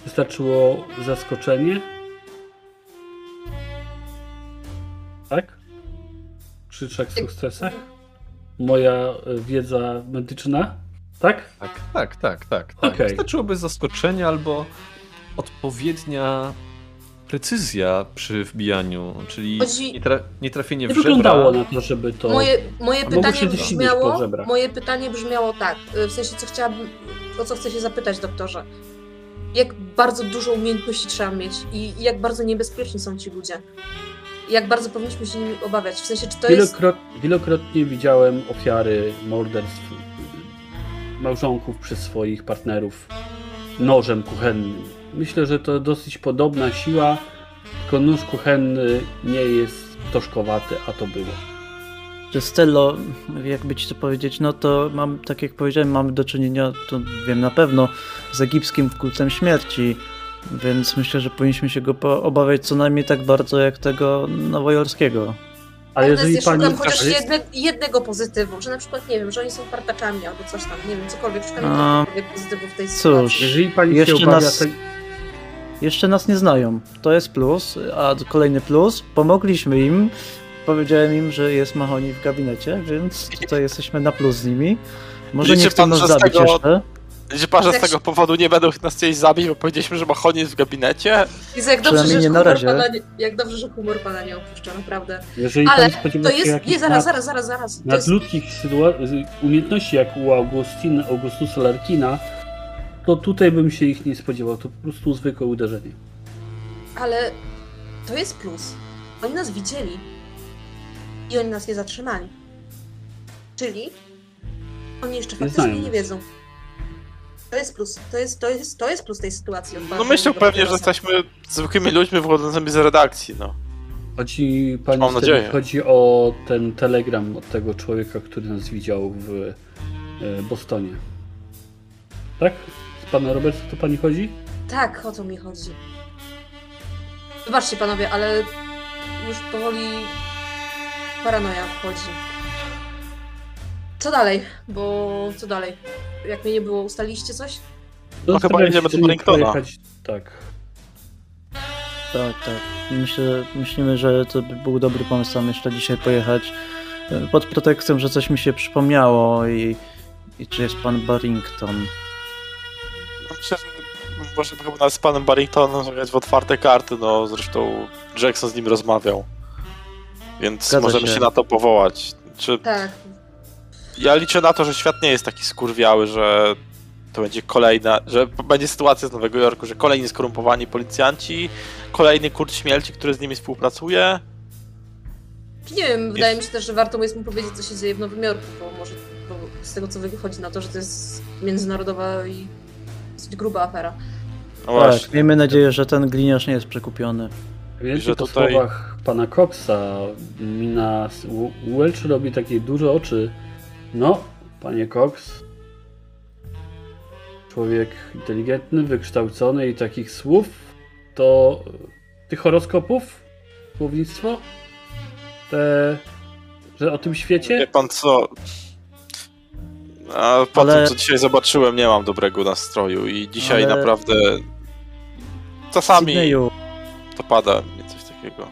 [0.03, 1.81] Wystarczyło zaskoczenie.
[5.29, 5.57] Tak?
[6.69, 7.73] Przy trzech sukcesach?
[8.59, 10.86] Moja wiedza medyczna?
[11.19, 11.41] Tak?
[11.59, 12.73] Tak, tak, tak, tak.
[12.73, 12.93] tak.
[12.93, 13.07] Okej.
[13.07, 14.65] Wystarczyłoby zaskoczenie albo
[15.37, 16.53] odpowiednia
[17.27, 21.15] precyzja przy wbijaniu, czyli Chodzi- nie, tra nie trafienie Nie w żebra.
[21.15, 22.29] wyglądało na to, żeby to...
[22.29, 26.89] Moje, moje pytanie brzmiało, moje pytanie brzmiało tak, y, w sensie co chciałabym,
[27.41, 28.63] o co chcę się zapytać doktorze.
[29.55, 33.61] Jak bardzo dużo umiejętności trzeba mieć i jak bardzo niebezpieczni są ci ludzie.
[34.49, 35.95] Jak bardzo powinniśmy się nimi obawiać.
[35.95, 36.71] W sensie, czy to jest...
[36.79, 39.81] Wielokrot, Wielokrotnie widziałem ofiary morderstw
[41.21, 43.07] małżonków przez swoich partnerów
[43.79, 44.83] nożem kuchennym.
[45.13, 47.17] Myślę, że to dosyć podobna siła,
[47.81, 51.25] tylko nóż kuchenny nie jest toszkowaty, a to było.
[52.39, 52.97] Stello,
[53.43, 57.39] jakby ci to powiedzieć, no to mam, tak jak powiedziałem, mamy do czynienia, to wiem
[57.39, 57.89] na pewno,
[58.31, 59.95] z egipskim kultem śmierci,
[60.51, 65.33] więc myślę, że powinniśmy się go obawiać co najmniej tak bardzo jak tego nowojorskiego.
[65.97, 66.75] Ale jeżeli ja szukam pani...
[66.77, 70.43] chociaż ale- jedne, jednego pozytywu, że na przykład, nie wiem, że oni są partakami albo
[70.51, 72.95] coś tam, nie wiem, cokolwiek, szukam A, pozytywu w tej cóż.
[72.97, 73.45] sytuacji.
[73.45, 74.37] Jeżeli pani się Jeszcze obawia...
[74.39, 74.65] nas- te-
[75.81, 76.79] Jeszcze nas nie znają.
[77.01, 79.03] To jest plus, a kolejny plus.
[79.15, 80.09] Pommogliśmy im.
[80.65, 84.77] Powiedziałem im, że jest Mahoni w gabinecie, więc tutaj jesteśmy na plus z nimi.
[85.33, 86.81] Może Liczy nie chcą pan, nas zabić tego- jeszcze.
[87.33, 90.55] Że z tego powodu nie będą nas chcieli zabić, bo powiedzieliśmy, że Mahoni jest w
[90.55, 91.25] gabinecie?
[91.57, 92.67] I jak dobrze, że nie na humor razie.
[92.67, 95.19] pana nie, jak dobrze, że humor pana nie opuszcza, naprawdę.
[95.37, 95.89] Jeżeli Ale
[96.23, 97.73] To jest, nie, zaraz, nad- zaraz, zaraz, zaraz.
[97.75, 98.93] Jest, nadludzkich sytua-
[99.43, 102.19] umiejętności jak u Augustin, Augustusa Larkina,
[103.05, 104.57] to tutaj bym się ich nie spodziewał.
[104.57, 105.91] To po prostu zwykłe uderzenie.
[106.95, 107.31] ale
[108.07, 108.73] to jest plus.
[109.23, 109.97] Oni nas widzieli
[111.31, 112.27] i oni nas nie zatrzymali.
[113.55, 113.89] Czyli
[115.03, 116.19] oni jeszcze Nie faktycznie nie wiedzą.
[117.49, 117.99] To jest plus.
[118.11, 119.77] To jest, to jest, to jest plus tej sytuacji.
[119.97, 121.09] No myślę pewnie, że jesteśmy
[121.49, 123.53] zwykłymi ludźmi wychodzącymi z redakcji, no.
[124.17, 125.49] Chodzi, pani Mam wtedy nadzieję.
[125.51, 129.53] chodzi o ten telegram od tego człowieka, który nas widział w e,
[130.43, 130.89] Bostonie.
[132.39, 132.53] Tak?
[133.07, 134.29] Z panem Roberta to pani chodzi?
[134.69, 135.69] Tak, o to mi chodzi.
[137.45, 138.43] Wybaczcie panowie, ale
[139.27, 139.87] już powoli
[141.23, 142.09] paranoja wchodzi.
[143.99, 144.41] Co dalej?
[144.67, 145.77] Bo co dalej?
[146.27, 147.59] Jak mnie nie było, ustaliliście coś?
[148.27, 149.51] No chyba starałem jedziemy do Wellingtona.
[149.51, 150.31] pojechać- Tak.
[152.13, 152.55] Tak, tak.
[152.91, 156.53] Myślę, myślimy, że to by był dobry pomysł tam jeszcze dzisiaj pojechać.
[157.11, 159.75] E, Pod pretekstem, że coś mi się przypomniało i,
[160.39, 161.85] i czy jest pan Barrington.
[163.29, 163.63] No Myślę, że
[164.37, 167.87] możemy chyba nawet z panem Barringtonem zagrać w otwarte karty, no zresztą
[168.21, 169.25] Jackson z nim rozmawiał.
[170.39, 171.13] Więc Zgadza możemy się.
[171.13, 171.19] się.
[171.19, 172.11] na to powołać.
[172.37, 172.91] Czy Tak.
[173.97, 176.55] Ja liczę na to, że świat nie jest taki skurwiały, że
[177.13, 181.49] to będzie kolejna, że będzie sytuacja z Nowego Jorku, że kolejni skorumpowani policjanci,
[181.91, 184.19] kolejny kurt śmierci, który z nimi współpracuje.
[185.75, 187.99] Nie wiem, wydaje mi się też, że warto jest mu powiedzieć, co się dzieje w
[187.99, 188.93] Nowym Jorku, bo może
[189.29, 192.47] bo z tego, co wychodzi na to, że to jest międzynarodowa i
[193.15, 193.93] dosyć gruba afera.
[194.65, 195.01] No właśnie.
[195.01, 197.29] Tak, miejmy nadzieję, że ten gliniarz nie jest przekupiony.
[197.81, 199.97] Wiecie, że po tutaj- słowach pana Coxa
[200.39, 201.09] mina
[201.67, 203.31] Welch robi takie duże oczy.
[203.93, 204.23] No,
[204.61, 205.43] panie Cox,
[207.53, 210.47] człowiek inteligentny, wykształcony i takich słów,
[211.15, 211.59] to
[212.29, 213.03] tych horoskopów,
[213.77, 214.37] słownictwo,
[215.51, 215.97] te,
[216.79, 218.27] że o tym świecie, Wie pan co?
[220.15, 224.13] A po Ale- tym, co dzisiaj zobaczyłem, nie mam dobrego nastroju i dzisiaj Ale- naprawdę
[225.73, 226.51] czasami Sydneyu,
[227.17, 228.47] to pada mnie coś takiego.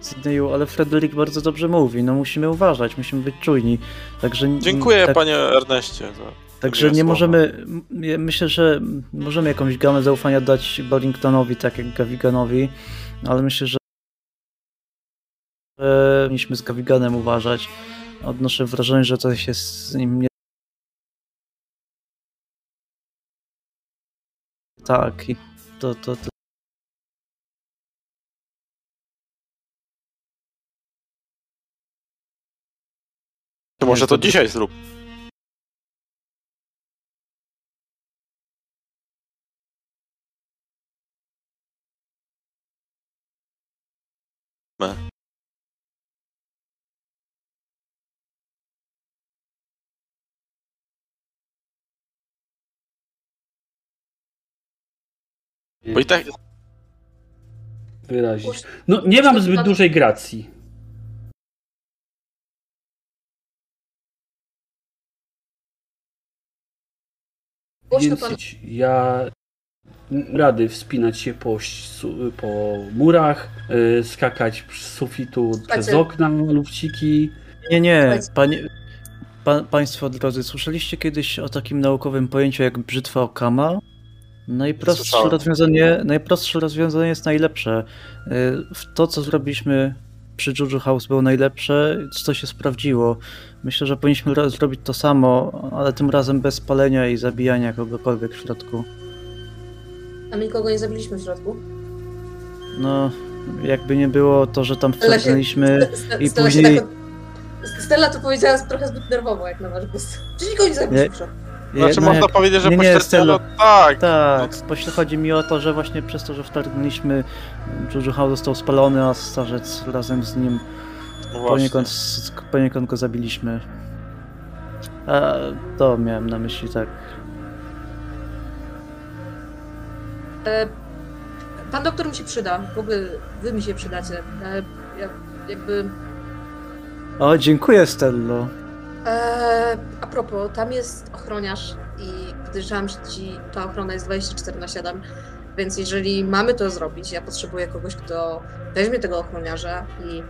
[0.00, 2.02] Sydneyu, ale Frederick bardzo dobrze mówi.
[2.02, 3.78] No musimy uważać, musimy być czujni.
[4.20, 6.14] Także, Dziękuję tak, panie Erneście.
[6.14, 6.50] Za...
[6.60, 7.66] Także nie możemy.
[8.00, 8.80] ja Myślę, że
[9.12, 12.68] możemy jakąś gamę zaufania dać Barringtonowi, tak jak Gaviganowi,
[13.26, 13.78] ale myślę, że
[15.76, 17.68] powinniśmy z Gaviganem uważać.
[18.24, 20.28] Odnoszę wrażenie, że coś jest z nim nie
[24.84, 25.36] tak i
[25.80, 26.29] to, to, to
[33.80, 34.70] Czy może to dzisiaj zrób?
[55.94, 56.24] Bo i tak
[58.08, 58.62] wyrazić.
[58.88, 60.59] No, nie mam zbyt dużej gracji.
[67.90, 69.24] Głośno pan Więc ja
[70.32, 71.58] rady wspinać się po,
[72.36, 73.48] po murach,
[74.00, 77.30] y, skakać z sufitu przez okna, lufciki.
[77.70, 78.68] Nie, nie, panie,
[79.44, 83.78] pa, państwo drodzy, słyszeliście kiedyś o takim naukowym pojęciu jak brzytwa Okama?
[84.48, 87.84] Najprostsze rozwiązanie, najprostsze rozwiązanie jest najlepsze.
[88.26, 88.30] Y,
[88.74, 89.94] w To, co zrobiliśmy
[90.40, 93.16] przy Juju House było najlepsze, co się sprawdziło.
[93.64, 98.32] Myślę, że powinniśmy ro- zrobić to samo, ale tym razem bez palenia i zabijania kogokolwiek
[98.34, 98.84] w środku.
[100.32, 101.56] A my nikogo nie zabiliśmy w środku.
[102.78, 103.10] No,
[103.62, 104.92] jakby nie było to, że tam
[105.94, 106.76] Ste- i później...
[106.76, 110.18] tak Stella to powiedziała trochę zbyt nerwowo, jak na wasz gust.
[110.38, 111.36] Czy nikogo nie zabiliśmy w środku?
[111.74, 113.32] Znaczy no można jak- powiedzieć, że nie, nie, pośrednio, Stella.
[113.32, 113.98] no tak.
[113.98, 117.24] Tak, właśnie chodzi mi o to, że właśnie przez to, że wtargnęliśmy,
[117.94, 120.60] Juju House został spalony, a starzec razem z nim
[121.34, 121.90] No poniekąd,
[122.52, 123.60] poniekąd go zabiliśmy.
[125.06, 125.32] A
[125.78, 126.88] to miałem na myśli, tak.
[130.46, 130.66] E,
[131.72, 132.96] Pan doktor mi się przyda, w ogóle
[133.42, 134.18] wy mi się przydacie.
[134.44, 134.62] E,
[135.00, 135.08] ja-
[135.48, 135.84] Jakby
[137.18, 138.46] O, dziękuję, Stello.
[139.06, 144.68] Eee, a propos, tam jest ochroniarz i podejrzewam, że ci ta ochrona jest 24 na
[144.68, 145.02] 7,
[145.58, 148.42] więc jeżeli mamy to zrobić, ja potrzebuję kogoś, kto
[148.74, 150.22] weźmie tego ochroniarza i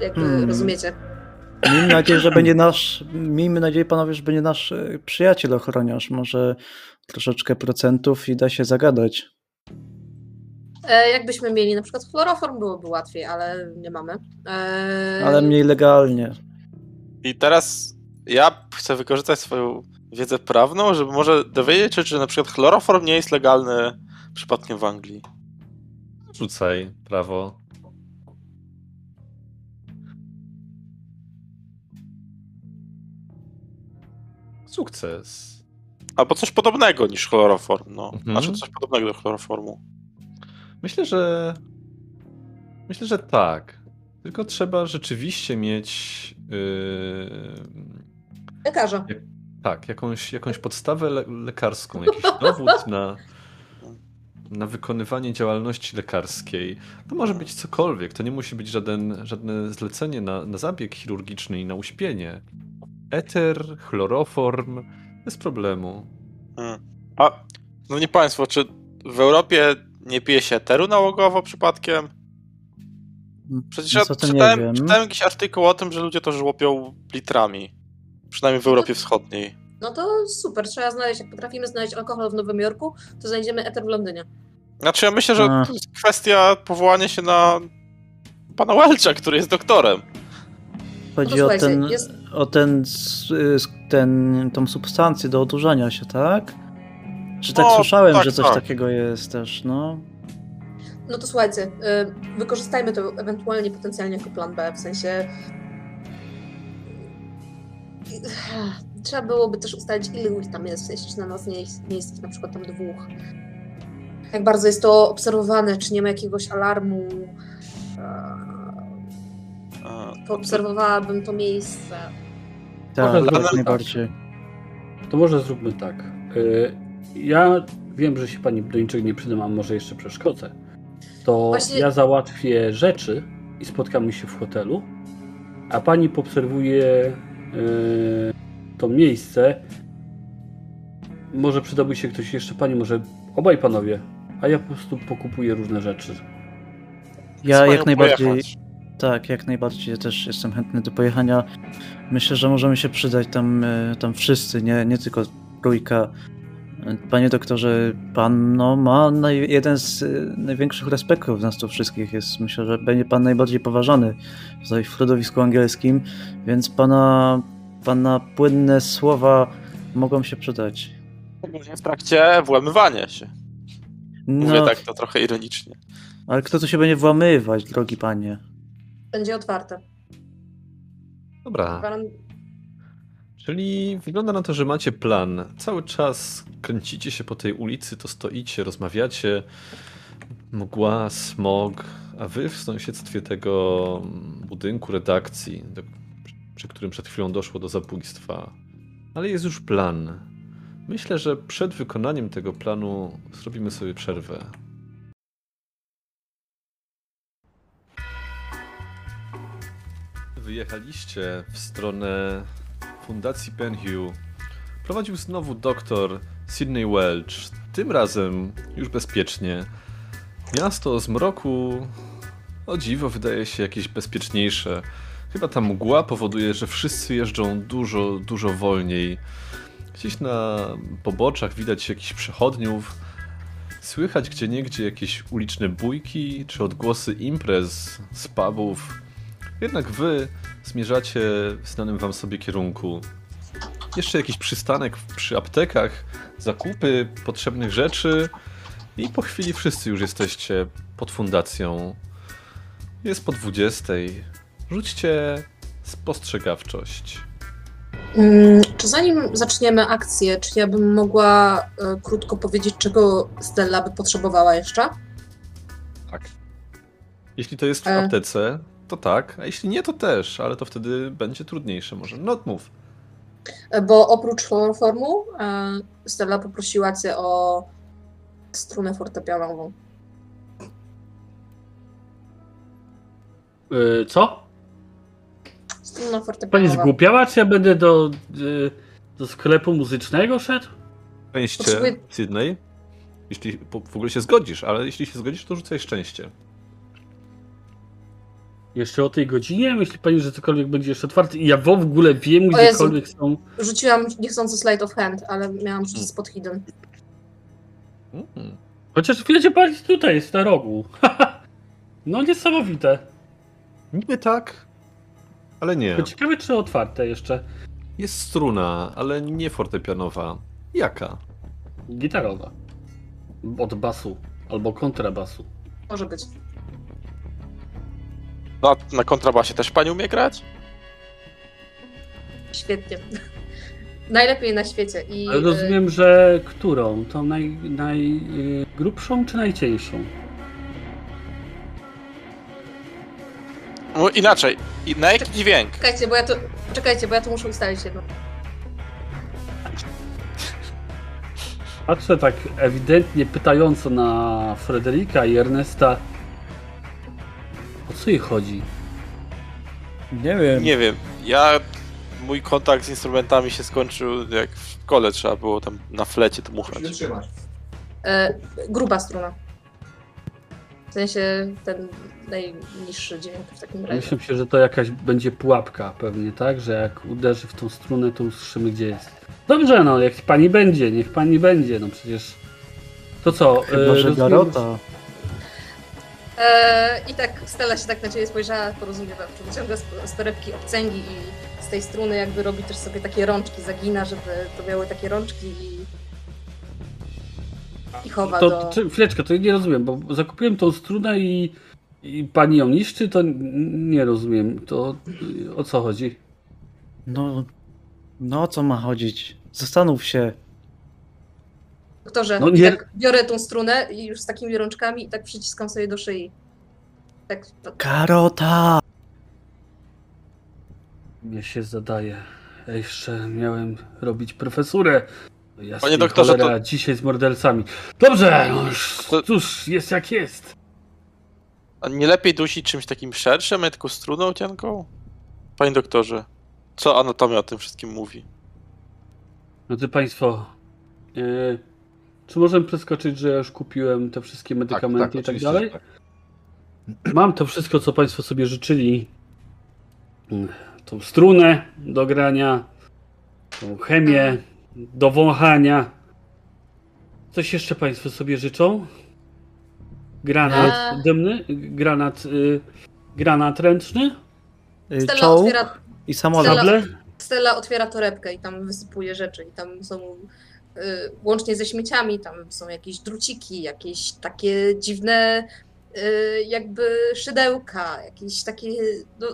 [0.00, 0.48] jakby Hmm.
[0.48, 0.92] rozumiecie.
[1.72, 6.10] Miejmy nadzieję, że będzie nasz, miejmy nadzieję, panowie, że będzie nasz e, przyjaciel ochroniarz.
[6.10, 6.56] Może
[7.06, 9.26] troszeczkę procentów i da się zagadać.
[10.88, 14.12] E, jakbyśmy mieli na przykład chloroform, byłoby łatwiej, ale nie mamy.
[14.48, 16.32] E, Ale mniej legalnie.
[17.28, 17.94] I teraz
[18.26, 23.12] ja chcę wykorzystać swoją wiedzę prawną, żeby może dowiedzieć się, czy na przykład chloroform nie
[23.12, 23.98] jest legalny
[24.34, 25.22] przypadkiem w Anglii.
[26.34, 27.60] Rzucaj prawo.
[34.66, 35.58] Sukces.
[36.16, 38.12] Albo coś podobnego niż chloroform, no.
[38.14, 38.24] Mhm.
[38.24, 39.80] Znaczy coś podobnego do chloroformu.
[40.82, 41.54] Myślę, że.
[42.88, 43.78] Myślę, że tak.
[44.22, 46.37] Tylko trzeba rzeczywiście mieć.
[46.48, 47.62] Yy...
[48.64, 49.06] Lekarza.
[49.62, 53.16] Tak, jakąś, jakąś podstawę le lekarską, jakiś dowód na,
[54.50, 56.76] na wykonywanie działalności lekarskiej.
[57.08, 61.60] To może być cokolwiek, to nie musi być żaden, żadne zlecenie na, na zabieg chirurgiczny
[61.60, 62.40] i na uśpienie.
[63.10, 64.84] Eter, chloroform,
[65.24, 66.06] bez problemu.
[66.56, 66.80] Hmm.
[67.16, 67.30] A,
[67.90, 68.64] no nie państwo, czy
[69.04, 69.74] w Europie
[70.06, 72.17] nie pije się eteru nałogowo przypadkiem?
[73.70, 77.74] Przecież No ja czytałem, czytałem jakiś artykuł o tym, że ludzie to żłopią litrami.
[78.30, 79.56] Przynajmniej w Europie Wschodniej.
[79.80, 83.84] No to super, trzeba znaleźć, jak potrafimy znaleźć alkohol w Nowym Jorku, to znajdziemy eter
[83.84, 84.24] w Londynie.
[84.80, 85.64] Znaczy ja myślę, że A.
[85.66, 87.60] to jest kwestia powołania się na
[88.56, 90.02] pana Welcha, który jest doktorem.
[91.16, 96.54] Chodzi No o ten, jest- o ten, s- ten, tą substancję do odurzania się, tak?
[97.42, 98.54] Czy tak No, słyszałem, tak, że coś tak.
[98.54, 99.98] takiego jest też, no?
[101.10, 101.68] No to słuchajcie, y,
[102.38, 105.28] wykorzystajmy to ewentualnie potencjalnie jako plan B, w sensie
[108.06, 111.60] y, trzeba byłoby też ustalić, ile ludzi tam jest, w sensie, czy na nas nie
[111.60, 113.06] jest, nie jest ich na przykład tam dwóch.
[114.32, 117.08] Jak bardzo jest to obserwowane, czy nie ma jakiegoś alarmu.
[117.98, 118.48] E,
[120.28, 121.96] Poobserwowałabym to miejsce.
[122.94, 123.52] Tak, jak tak.
[123.54, 124.08] najbardziej.
[125.10, 126.04] To może zróbmy tak.
[126.36, 126.72] Y,
[127.14, 127.64] Ja
[127.96, 130.50] wiem, że się pani do niczego nie przydam, a może jeszcze przeszkodzę.
[131.28, 133.22] To Właśnie- ja załatwię rzeczy
[133.60, 134.82] i spotkamy się w hotelu,
[135.70, 138.32] a pani poobserwuje y,
[138.78, 139.54] to miejsce.
[141.34, 143.00] Może przydałby się ktoś jeszcze, pani, może
[143.36, 144.00] obaj panowie,
[144.40, 146.14] a ja po prostu pokupuję różne rzeczy.
[147.44, 148.54] Ja jak najbardziej, pojechać.
[148.98, 151.44] tak, jak najbardziej też jestem chętny do pojechania.
[152.10, 155.22] Myślę, że możemy się przydać tam, e, tam wszyscy, nie, nie tylko
[155.62, 156.08] trójka.
[157.10, 160.06] Panie doktorze, pan no, ma naj, jeden z e,
[160.36, 162.12] największych respektów z nas tu wszystkich.
[162.12, 164.14] Jest, myślę, że będzie pan najbardziej poważany
[164.62, 166.00] tutaj w środowisku angielskim,
[166.46, 167.42] więc pana,
[167.84, 169.50] pana płynne słowa
[169.94, 170.90] mogą się przydać.
[171.38, 173.26] Szczególnie w trakcie włamywania się.
[174.26, 175.74] Mówię No, tak to trochę ironicznie.
[176.26, 178.38] ale kto tu się będzie włamywać, drogi panie?
[179.12, 179.78] Będzie otwarte.
[181.44, 182.27] Dobra, Gwaran-
[183.48, 185.44] czyli wygląda na to, że macie plan.
[185.58, 189.42] Cały czas kręcicie się po tej ulicy, to stoicie, rozmawiacie.
[190.52, 191.84] Mgła, smog,
[192.18, 194.02] a wy w sąsiedztwie tego
[194.46, 195.82] budynku redakcji, do,
[196.54, 198.52] przy którym przed chwilą doszło do zabójstwa.
[199.14, 200.20] Ale jest już plan.
[200.88, 204.44] Myślę, że przed wykonaniem tego planu zrobimy sobie przerwę.
[210.36, 212.42] Wyjechaliście w stronę
[213.08, 214.12] Fundacji Penhue.
[214.84, 217.50] Prowadził znowu doktor Sidney Welch.
[217.72, 219.64] Tym razem już bezpiecznie.
[220.56, 221.86] Miasto o zmroku,
[222.66, 224.82] o dziwo, wydaje się jakieś bezpieczniejsze.
[225.32, 229.18] Chyba ta mgła powoduje, że wszyscy jeżdżą dużo, dużo wolniej.
[229.94, 230.58] Gdzieś na
[231.02, 232.94] poboczach widać jakichś przechodniów.
[233.80, 239.07] Słychać gdzieniegdzie jakieś uliczne bójki czy odgłosy imprez z pubów.
[239.60, 240.28] Jednak wy
[240.64, 241.20] zmierzacie
[241.62, 243.00] w znanym wam sobie kierunku.
[243.96, 245.90] Jeszcze jakiś przystanek przy aptekach,
[246.38, 248.28] zakupy potrzebnych rzeczy
[248.96, 251.94] i po chwili wszyscy już jesteście pod fundacją.
[253.04, 253.92] Jest po 20.
[254.70, 255.42] Rzućcie
[255.82, 257.20] spostrzegawczość.
[258.16, 261.64] Mm, Czy zanim zaczniemy akcję, czy ja bym mogła e,
[262.02, 264.88] krótko powiedzieć, czego Stella by potrzebowała jeszcze?
[266.10, 266.22] Tak.
[267.36, 268.04] Jeśli to jest w E.
[268.04, 268.58] aptece,
[268.88, 272.16] to tak, a jeśli nie, to też, ale to wtedy będzie trudniejsze może.
[272.16, 272.70] No mów.
[273.82, 275.72] Bo oprócz chloroformu e,
[276.06, 277.62] Stella poprosiła cię o
[278.52, 278.94] strunę
[285.82, 286.74] struna Pani fortepianowa.
[286.74, 288.10] zgłupiała, czy ja będę do,
[288.40, 288.70] y,
[289.18, 290.66] do sklepu muzycznego szedł?
[291.30, 292.56] Szczęście, Potrzebuję- Sydney.
[293.30, 293.58] Jeśli
[293.90, 296.30] w ogóle się zgodzisz, ale jeśli się zgodzisz, to rzucaj szczęście.
[298.78, 299.74] Jeszcze o tej godzinie?
[299.74, 301.38] Myśli pani, że cokolwiek będzie jeszcze otwarte?
[301.38, 302.56] I ja w ogóle wiem, Jezu.
[302.56, 303.36] gdziekolwiek są.
[303.58, 306.62] Rzuciłam niechcący slide of hand, ale miałam rzucić spod hidden.
[308.14, 308.56] Mm.
[308.94, 310.84] Chociaż wiecie, pani tutaj jest na rogu.
[312.06, 312.98] no niesamowite.
[313.92, 314.66] Niby tak,
[315.60, 315.96] ale nie.
[315.96, 317.44] To ciekawe, czy otwarte jeszcze.
[317.98, 320.38] Jest struna, ale nie fortepianowa.
[320.74, 321.16] Jaka?
[321.90, 322.50] Gitarowa.
[323.58, 324.16] Od basu.
[324.50, 325.44] Albo kontrabasu.
[325.90, 326.20] Może być.
[328.62, 330.42] Na, na kontrabasie też pani umie grać?
[332.52, 332.98] Świetnie.
[334.10, 335.02] Najlepiej na świecie.
[335.02, 337.04] I Ale e, rozumiem, że którą?
[337.04, 340.04] Tą naj, najgrubszą czy najcieńszą?
[343.96, 344.56] No, inaczej.
[344.86, 345.70] I na jaki dźwięk?
[345.70, 346.34] Czekajcie, bo ja to.
[346.72, 348.02] Czekajcie, bo ja tu muszę ustalić jedno.
[351.86, 355.96] Patrzę tak ewidentnie pytająco na Frederika i Ernesta.
[357.98, 358.62] O co jej chodzi?
[360.12, 360.62] Nie wiem.
[360.62, 360.96] Nie wiem.
[361.24, 361.60] Ja.
[362.26, 366.82] Mój kontakt z instrumentami się skończył jak w szkole trzeba było tam na flecie dmuchać.
[368.04, 368.34] E,
[368.68, 369.34] gruba struna.
[370.90, 371.88] W sensie ten
[372.28, 373.96] najniższy dźwięk w takim razie.
[373.96, 376.60] Myślę się, że to jakaś będzie pułapka pewnie, tak?
[376.60, 379.10] Że jak uderzy w tą strunę, to usłyszymy gdzie jest.
[379.48, 382.34] Dobrze, no, jak pani będzie, niech pani będzie, no przecież...
[383.24, 383.60] To co?
[383.60, 384.78] Chyba, e, że rozumiem- Garota.
[387.10, 390.98] I tak Stella się tak na ciebie spojrzała, porozumiewa, że wyciąga z, z torebki obcęgi
[390.98, 395.08] i z tej struny jakby robi też sobie takie rączki, zagina, żeby to miały takie
[395.08, 395.78] rączki i,
[398.06, 398.70] i chowa To, do...
[398.72, 401.52] czy, chwileczkę, to nie rozumiem, bo zakupiłem tą strunę i,
[402.02, 403.22] i pani ją niszczy, to
[403.72, 404.58] nie rozumiem.
[404.58, 404.96] To
[405.56, 406.16] o co chodzi?
[407.06, 407.44] No,
[408.20, 409.36] no o co ma chodzić?
[409.52, 410.32] Zastanów się.
[412.08, 415.68] Doktorze, No nie- tak biorę tą strunę i już z takimi rączkami i tak przyciskam
[415.68, 416.30] sobie do szyi.
[417.28, 418.80] Tak, to, Karota!
[421.22, 422.16] Mnie się zadaje.
[422.66, 425.02] Ja jeszcze miałem robić profesurę.
[425.58, 427.64] Jasnej Panie doktorze, to- cholera, dzisiaj z mordercami.
[427.98, 430.54] Dobrze, no już, To- cóż, jest jak jest.
[431.80, 434.84] A nie lepiej dusić czymś takim szerszym, a tylko struną cienką?
[435.58, 436.24] Panie doktorze,
[436.76, 438.24] co anatomia o tym wszystkim mówi?
[439.68, 440.46] Drodzy Państwo,
[441.16, 441.67] e,
[442.28, 445.64] czy możemy przeskoczyć, że ja już kupiłem te wszystkie medykamenty i tak oczywiście, dalej?
[445.64, 447.14] że tak.
[447.14, 449.08] Mam to wszystko, co Państwo sobie życzyli.
[450.84, 452.64] Tą strunę do grania,
[453.60, 454.36] tą chemię
[454.76, 455.90] do wąchania.
[457.32, 458.86] Coś jeszcze Państwo sobie życzą?
[460.24, 461.02] Granat Eee.
[461.02, 461.44] dymny?
[461.48, 462.60] Granat, y,
[463.16, 464.10] granat ręczny?
[464.92, 465.74] Y, Stella Czołg otwiera,
[466.06, 466.58] i samolot.
[466.58, 466.82] Stella-?
[467.18, 470.16] Stella otwiera torebkę i tam wysypuje rzeczy i tam są
[471.24, 475.48] łącznie ze śmieciami, tam są jakieś druciki, jakieś takie dziwne
[475.96, 476.82] y, jakby
[477.14, 478.68] szydełka, jakieś takie
[479.20, 479.26] no,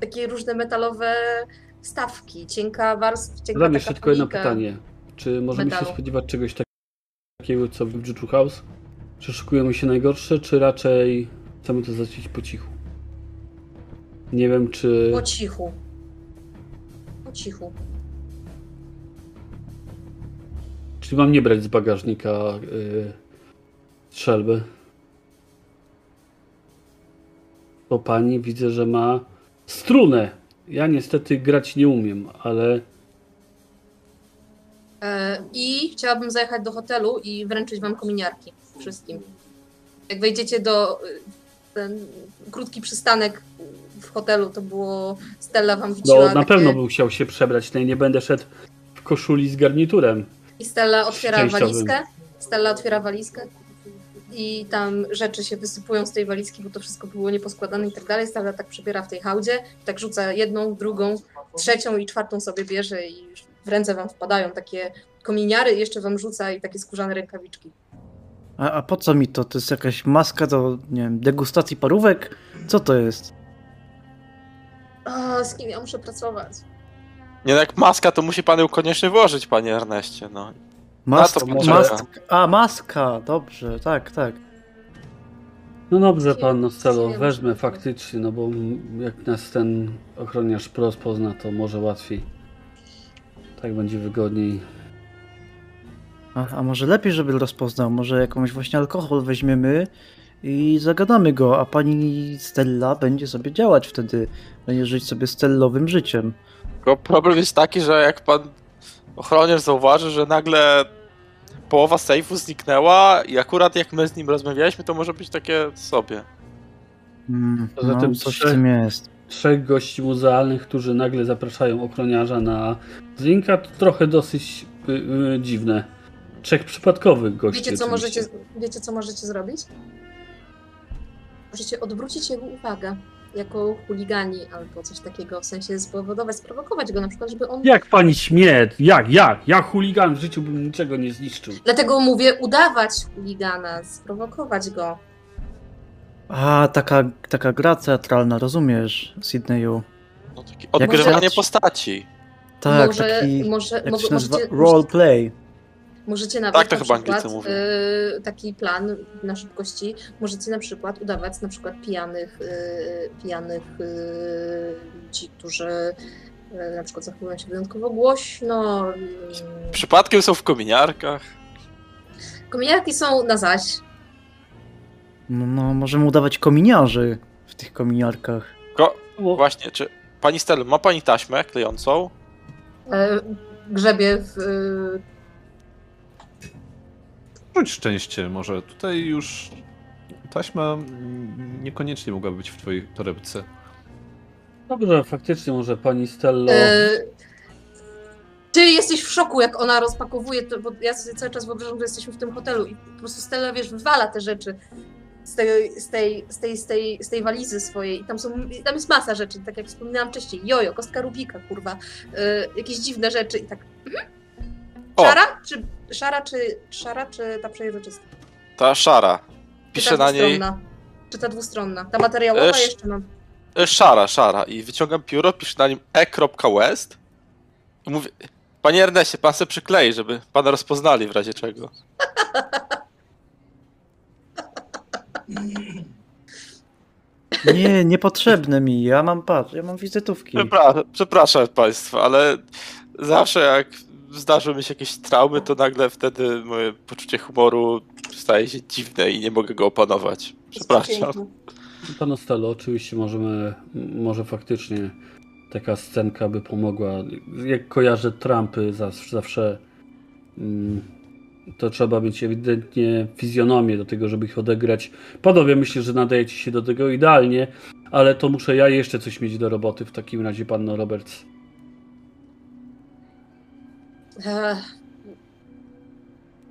[0.00, 1.14] takie różne metalowe
[1.82, 4.76] stawki, cienka warstwa, cienka taka jeszcze tylko jedno pytanie.
[5.16, 5.94] Czy możemy się metalu.
[5.94, 6.54] spodziewać czegoś
[7.40, 8.62] takiego, co w Juju House?
[9.18, 11.28] Czy szykujemy się najgorsze, czy raczej
[11.62, 12.68] chcemy to zacząć po cichu?
[14.32, 15.10] Nie wiem, czy...
[15.12, 15.72] Po cichu.
[17.24, 17.72] Po cichu.
[21.08, 22.30] Czy mam nie brać z bagażnika
[22.72, 23.12] yy,
[24.10, 24.62] strzelby?
[27.90, 29.20] Bo pani widzę, że ma
[29.66, 30.30] strunę.
[30.68, 32.80] Ja niestety grać nie umiem, ale
[35.02, 39.20] E, I chciałabym zajechać do hotelu i wręczyć wam kominiarki wszystkim.
[40.08, 41.20] Jak wejdziecie do y,
[41.74, 41.98] ten
[42.50, 43.42] krótki przystanek
[44.00, 46.46] w hotelu, to było Stella wam wrzuciła no, na takie...
[46.46, 47.72] pewno bym chciał się przebrać.
[47.72, 48.44] No i nie będę szedł
[48.94, 50.24] w koszuli z garniturem.
[50.58, 51.68] I Stella otwiera Szczęściowym.
[51.68, 52.02] walizkę.
[52.38, 53.42] Stella otwiera walizkę
[54.32, 58.04] i tam rzeczy się wysypują z tej walizki, bo to wszystko było nieposkładane i tak
[58.04, 58.26] dalej.
[58.26, 61.14] Stella tak przebiera w tej hałdzie, tak rzuca jedną, drugą,
[61.56, 63.26] trzecią i czwartą sobie bierze i
[63.64, 64.92] w ręce wam wpadają takie
[65.22, 67.70] kominiary jeszcze wam rzuca i takie skórzane rękawiczki.
[68.56, 69.44] A, a po co mi to?
[69.44, 72.36] To jest jakaś maska do, nie wiem, degustacji parówek?
[72.68, 73.32] Co to jest?
[75.04, 76.52] O, z kim ja muszę pracować?
[77.46, 80.52] Nie no jak maska, to musi pan ją koniecznie włożyć, panie Erneście, no.
[81.06, 81.96] Maska, to maska.
[82.28, 84.34] A, maska, dobrze, tak, tak.
[85.90, 86.60] No dobrze, pan
[87.18, 88.48] weźmę muszę faktycznie, no bo
[88.98, 92.24] jak nas ten ochroniarz pros pozna, to może łatwiej.
[93.62, 94.60] Tak będzie wygodniej.
[96.34, 97.90] A, a może lepiej, żeby rozpoznał?
[97.90, 99.86] Może jakąś właśnie alkohol weźmiemy
[100.42, 104.28] i zagadamy go, a pani Stella będzie sobie działać wtedy.
[104.66, 106.32] Będzie żyć sobie stellowym życiem.
[106.86, 108.40] Tylko problem jest taki, że jak pan
[109.16, 110.84] ochroniarz zauważy, że nagle
[111.68, 116.22] połowa sejfu zniknęła i akurat jak my z nim rozmawialiśmy, to może być takie sobie.
[117.30, 119.10] Mm, Poza no, tym coś w trzech- tym jest.
[119.28, 122.76] Trzech gości muzealnych, którzy nagle zapraszają ochroniarza na
[123.18, 125.84] drinka, to trochę dosyć y, y, dziwne.
[126.42, 127.64] Trzech przypadkowych gości.
[127.64, 128.20] Wiecie co, oczywiście.
[128.20, 129.60] możecie, wiecie, co możecie zrobić?
[131.52, 132.96] Możecie odwrócić jego uwagę
[133.36, 137.60] jako chuligani albo coś takiego, w sensie spowodować, sprowokować go na przykład, żeby on...
[137.64, 138.68] Jak pani śmie?
[138.78, 139.48] Jak, jak?
[139.48, 141.54] Ja chuligan w życiu bym niczego nie zniszczył.
[141.64, 144.98] Dlatego mówię udawać chuligana, sprowokować go.
[146.28, 149.82] A, taka, taka gra teatralna, rozumiesz, Sydneyu.
[150.36, 152.06] No, takie odgrywanie postaci.
[152.60, 155.32] Tak, może, taki, może, jak możecie, roleplay.
[156.06, 157.50] Możecie nawet Tak to na chyba przykład, Anglicy
[158.18, 164.74] y, taki plan na szybkości, możecie na przykład udawać na przykład pijanych, y, pijanych y,
[165.04, 168.88] ludzi, którzy y, na przykład zachowują się wyjątkowo głośno.
[168.90, 171.22] y, Przypadkiem są w kominiarkach.
[172.50, 173.62] Kominiarki są na zaś.
[175.30, 178.44] No, no, możemy udawać kominiarzy w tych kominiarkach.
[178.76, 179.88] Ko Bo właśnie, czy
[180.20, 182.10] pani Stella, ma pani taśmę klejącą?
[182.92, 183.20] E,
[183.70, 184.36] grzebie w...
[187.56, 188.62] Rzuć szczęście może.
[188.62, 189.50] Tutaj już
[190.30, 190.78] taśma
[191.62, 193.44] niekoniecznie mogłaby być w twojej torebce.
[194.68, 196.52] Dobrze, faktycznie może pani Stello...
[196.52, 196.88] e,
[198.52, 201.84] ty jesteś w szoku, jak ona rozpakowuje, to, bo ja sobie cały czas wyobrażam, że
[201.84, 204.58] jesteśmy w tym hotelu i po prostu Stella, wiesz, wywala te rzeczy
[205.24, 208.30] z tej, z tej, z tej, z tej, z tej walizy swojej i tam są,
[208.64, 211.78] tam jest masa rzeczy, tak jak wspominałam wcześniej, jojo, kostka Rubika, kurwa,
[212.14, 213.58] e, jakieś dziwne rzeczy i tak.
[214.96, 215.40] O, Szara?
[215.46, 215.62] Czy,
[215.92, 216.36] szara, czy,
[216.70, 218.04] szara, czy ta przejrzysta?
[218.56, 219.18] ta szara.
[219.72, 220.40] Piszę ta na niej?
[221.10, 221.84] Czy ta dwustronna?
[221.84, 223.02] Ta materiałowa Esz- jeszcze mam.
[223.58, 224.42] e, szara, szara.
[224.42, 226.98] I wyciągam pióro, piszę na nim e.west
[227.86, 228.10] i mówię,
[228.62, 231.70] panie Erneście, pan se przyklei, żeby pana rozpoznali w razie czego.
[237.54, 240.36] Nie, niepotrzebne mi, ja mam, patrz, ja mam wizytówki.
[240.36, 242.36] Przepra przepraszam państwa, ale
[242.98, 243.68] zawsze jak
[244.16, 247.80] zdarzą mi się jakieś traumy, to nagle wtedy moje poczucie humoru
[248.12, 250.36] staje się dziwne i nie mogę go opanować.
[250.50, 251.12] Przepraszam.
[251.12, 251.26] Piękne.
[251.98, 253.54] Panu Stello, oczywiście możemy,
[253.94, 254.90] może faktycznie
[255.50, 256.92] taka scenka by pomogła.
[257.44, 259.58] Jak kojarzę Trumpy zawsze, zawsze
[260.38, 260.82] mm,
[261.58, 264.90] to trzeba mieć ewidentnie fizjonomię do tego, żeby ich odegrać.
[265.22, 267.46] Panowie, myślę, że nadajecie się do tego idealnie,
[267.90, 271.24] ale to muszę ja jeszcze coś mieć do roboty w takim razie, panno Roberts.
[274.18, 274.76] Ech.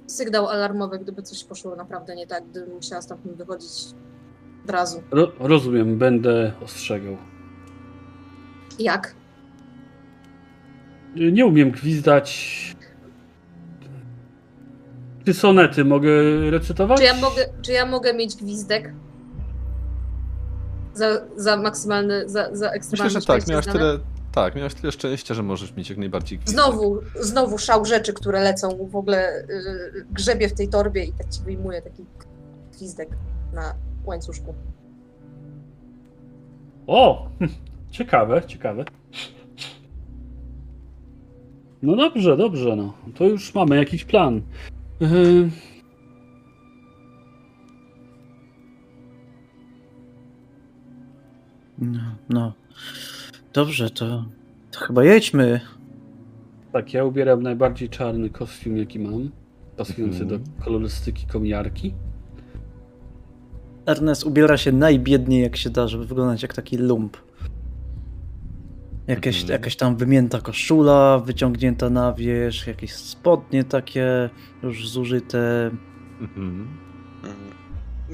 [0.07, 3.71] Sygnał alarmowy, gdyby coś poszło naprawdę nie tak, gdybym musiała stamtąd wychodzić
[4.63, 5.03] od razu.
[5.11, 7.17] Ro rozumiem, będę ostrzegał.
[8.79, 9.15] Jak?
[11.15, 12.75] Nie umiem gwizdać.
[15.25, 16.11] Czy sonety mogę
[16.51, 16.97] recytować?
[16.97, 18.93] Czy ja mogę, czy ja mogę mieć gwizdek?
[20.93, 21.05] Za,
[21.35, 23.99] za maksymalny, za, za ekstremalny Myślę, że tak, miałaś tyle,
[24.35, 26.63] tak, miałaś tyle szczęścia, że możesz mieć jak najbardziej gwizdek.
[26.63, 29.45] Znowu, znowu szał rzeczy, które lecą, w ogóle
[29.93, 32.05] yy, grzebie w tej torbie i tak ci wyjmuje taki
[32.73, 33.09] gwizdek
[33.53, 33.73] na
[34.05, 34.53] łańcuszku.
[36.87, 37.29] O!
[37.91, 38.85] Ciekawe, ciekawe.
[41.81, 42.93] No dobrze, dobrze, no.
[43.15, 44.41] To już mamy jakiś plan.
[44.99, 45.49] Yy,
[51.77, 52.53] No, no.
[53.55, 54.25] Dobrze, to,
[54.71, 55.59] to chyba jedźmy.
[56.73, 59.31] tak, ja ubieram najbardziej czarny kostium, jaki mam.
[59.77, 60.27] Pasujący Mhm.
[60.43, 61.93] do kolorystyki komiarki.
[63.85, 67.17] Ernest ubiera się najbiedniej jak się da, żeby wyglądać jak taki lump.
[69.07, 69.51] Jakieś, Mhm.
[69.51, 74.29] Jakaś tam wymięta koszula, wyciągnięta na wierzch, jakieś spodnie takie
[74.63, 75.71] już zużyte.
[76.21, 76.67] Mhm.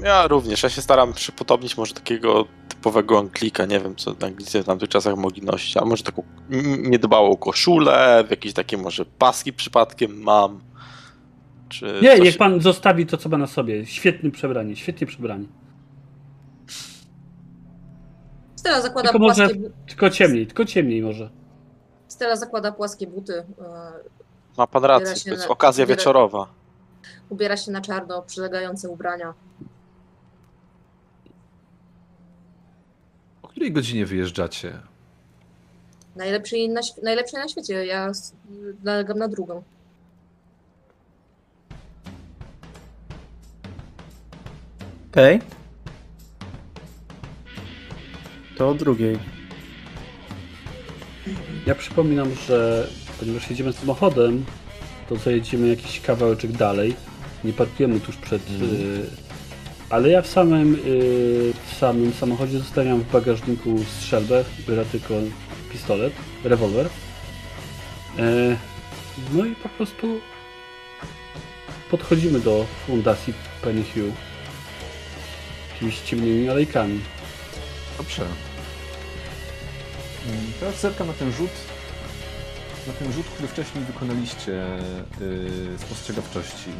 [0.02, 4.66] Ja również, ja się staram przypodobnić może takiego typowego Anglika, nie wiem co Anglicy w
[4.66, 6.22] tamtych czasach mogli nosić, a może taką
[6.82, 10.60] niedbałą koszulę, jakieś takie może paski przypadkiem mam.
[11.68, 12.20] Czy Nie, coś...
[12.24, 13.86] niech pan zostawi to, co ma na sobie.
[13.86, 15.46] Świetne przebranie, świetnie przebranie.
[18.56, 21.30] Stella zakłada Tylko może- płaskie, bu- Tylko ciemniej, tylko ciemniej może.
[22.08, 23.64] Stella zakłada płaskie buty, yy,
[24.58, 26.46] Ma pan rację, to jest na- okazja ubiera- wieczorowa.
[27.28, 29.34] ubiera się na czarno, przylegające ubrania.
[33.52, 34.78] której godzinie wyjeżdżacie?
[36.16, 36.80] Najlepszej na,
[37.32, 37.86] na świecie.
[37.86, 38.12] Ja
[38.84, 39.62] nalegam na drugą.
[45.10, 45.36] Okej.
[45.36, 45.48] Okay.
[48.56, 49.18] To o drugiej.
[51.66, 52.88] Ja przypominam, że
[53.20, 54.44] ponieważ jedziemy samochodem,
[55.08, 56.96] to zajedziemy jakiś kawałeczek dalej.
[57.44, 58.62] Nie parkujemy tuż przed mm.
[58.62, 59.06] y,
[59.92, 65.14] ale ja w samym, y, w samym samochodzie zostawiam w bagażniku strzelbę, biorę tylko
[65.72, 66.12] pistolet,
[66.44, 66.88] rewolwer.
[68.18, 68.56] E,
[69.32, 70.20] no i po prostu
[71.90, 74.14] podchodzimy do fundacji Penny Hugh.
[75.72, 77.00] Jakimiś ciemnymi alejkami.
[77.98, 78.22] Dobrze.
[78.22, 78.32] Mm,
[80.60, 81.50] Teraz zerkam na ten rzut.
[82.86, 84.52] Na ten rzut, który wcześniej wykonaliście
[85.20, 86.70] yy, spostrzegawczości.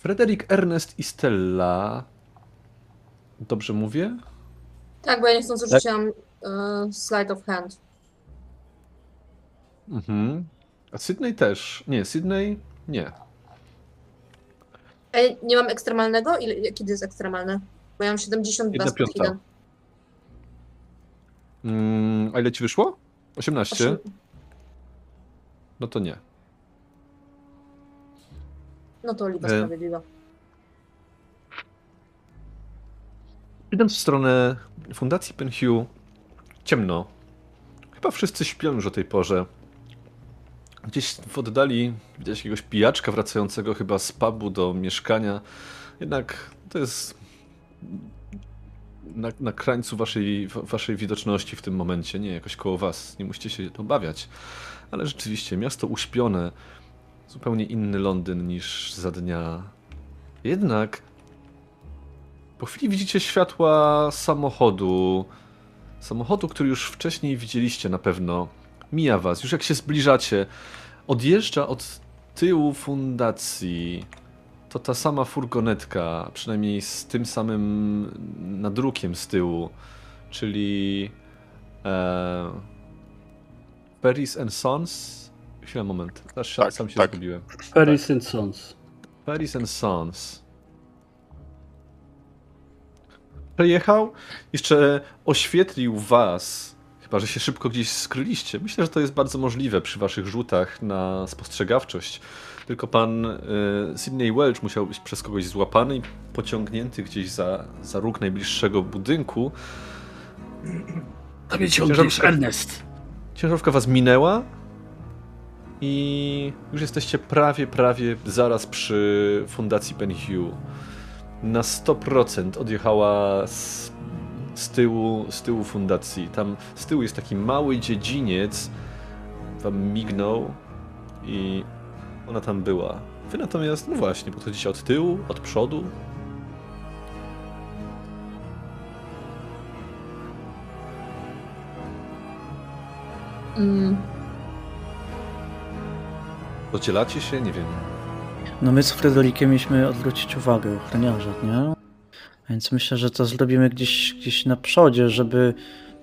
[0.00, 2.04] Frederick, Ernest i Stella.
[3.40, 4.16] Dobrze mówię?
[5.02, 6.08] Tak, bo ja niechcący rzuciłam
[6.42, 7.80] e, slide of hand.
[9.88, 10.44] Mhm.
[10.92, 11.84] A Sydney też.
[11.86, 13.12] Nie, Sydney nie.
[15.12, 16.38] Ej, nie mam ekstremalnego?
[16.38, 17.60] Ile, kiedy jest ekstremalne?
[17.98, 19.36] Bo ja mam 72 Jedna piąta.
[21.64, 22.96] Mm, a ile ci wyszło?
[23.36, 23.96] 18?
[25.80, 26.29] No to nie.
[29.04, 29.58] No to lipa E.
[29.58, 30.00] sprawiedliwa.
[33.72, 34.56] Idąc w stronę
[34.94, 35.86] Fundacji Penhue,
[36.64, 37.06] ciemno.
[37.92, 39.46] Chyba wszyscy śpią już o tej porze.
[40.84, 45.40] Gdzieś w oddali widać jakiegoś pijaczka wracającego chyba z pubu do mieszkania.
[46.00, 47.18] Jednak to jest
[49.14, 53.18] na, na krańcu waszej, wa- waszej widoczności w tym momencie, nie jakoś koło was.
[53.18, 54.28] Nie musicie się obawiać.
[54.90, 56.52] Ale rzeczywiście, miasto uśpione,
[57.30, 59.62] zupełnie inny Londyn niż za dnia.
[60.44, 61.02] Jednak
[62.58, 65.24] po chwili widzicie światła samochodu.
[66.00, 68.48] Samochodu, który już wcześniej widzieliście na pewno.
[68.92, 70.46] Mija was, już jak się zbliżacie.
[71.06, 72.00] Odjeżdża od
[72.34, 74.06] tyłu fundacji.
[74.68, 78.10] To ta sama furgonetka, przynajmniej z tym samym
[78.60, 79.70] nadrukiem z tyłu,
[80.30, 81.10] czyli
[81.84, 82.50] e,
[84.02, 85.29] Paris and Sons.
[85.62, 86.22] Chwilę, moment.
[86.36, 87.10] Aż Tak, sam się tak.
[87.10, 87.42] zgubiłem.
[87.74, 88.76] Paris and Sons.
[89.26, 90.42] Paris and Sons.
[93.56, 94.12] Przejechał,
[94.52, 98.58] jeszcze oświetlił was, chyba że się szybko gdzieś skryliście.
[98.58, 102.20] Myślę, że to jest bardzo możliwe przy waszych rzutach na spostrzegawczość.
[102.66, 103.38] Tylko pan y,
[103.96, 106.02] Sydney Welch musiał być przez kogoś złapany i
[106.32, 109.52] pociągnięty gdzieś za, za róg najbliższego budynku.
[111.48, 112.82] Tobie ciągniesz, Ernest.
[113.34, 114.42] Ciężarówka was minęła
[115.80, 120.52] i już jesteście prawie, prawie zaraz przy fundacji Penhue.
[121.42, 123.92] Na 100% odjechała z,
[124.54, 126.28] z, tyłu, z tyłu fundacji.
[126.28, 128.70] Tam z tyłu jest taki mały dziedziniec,
[129.60, 130.50] wam mignął
[131.24, 131.64] i
[132.28, 133.00] ona tam była.
[133.30, 135.84] Wy natomiast, no właśnie, podchodzicie od tyłu, od przodu.
[143.56, 143.96] Mm,
[146.72, 147.64] Rozdzielacie się, nie wiem.
[148.62, 151.74] No my z Frederikiem mieliśmy odwrócić uwagę ochroniarza, nie?
[152.50, 155.54] Więc myślę, że to zrobimy gdzieś, gdzieś na przodzie, żeby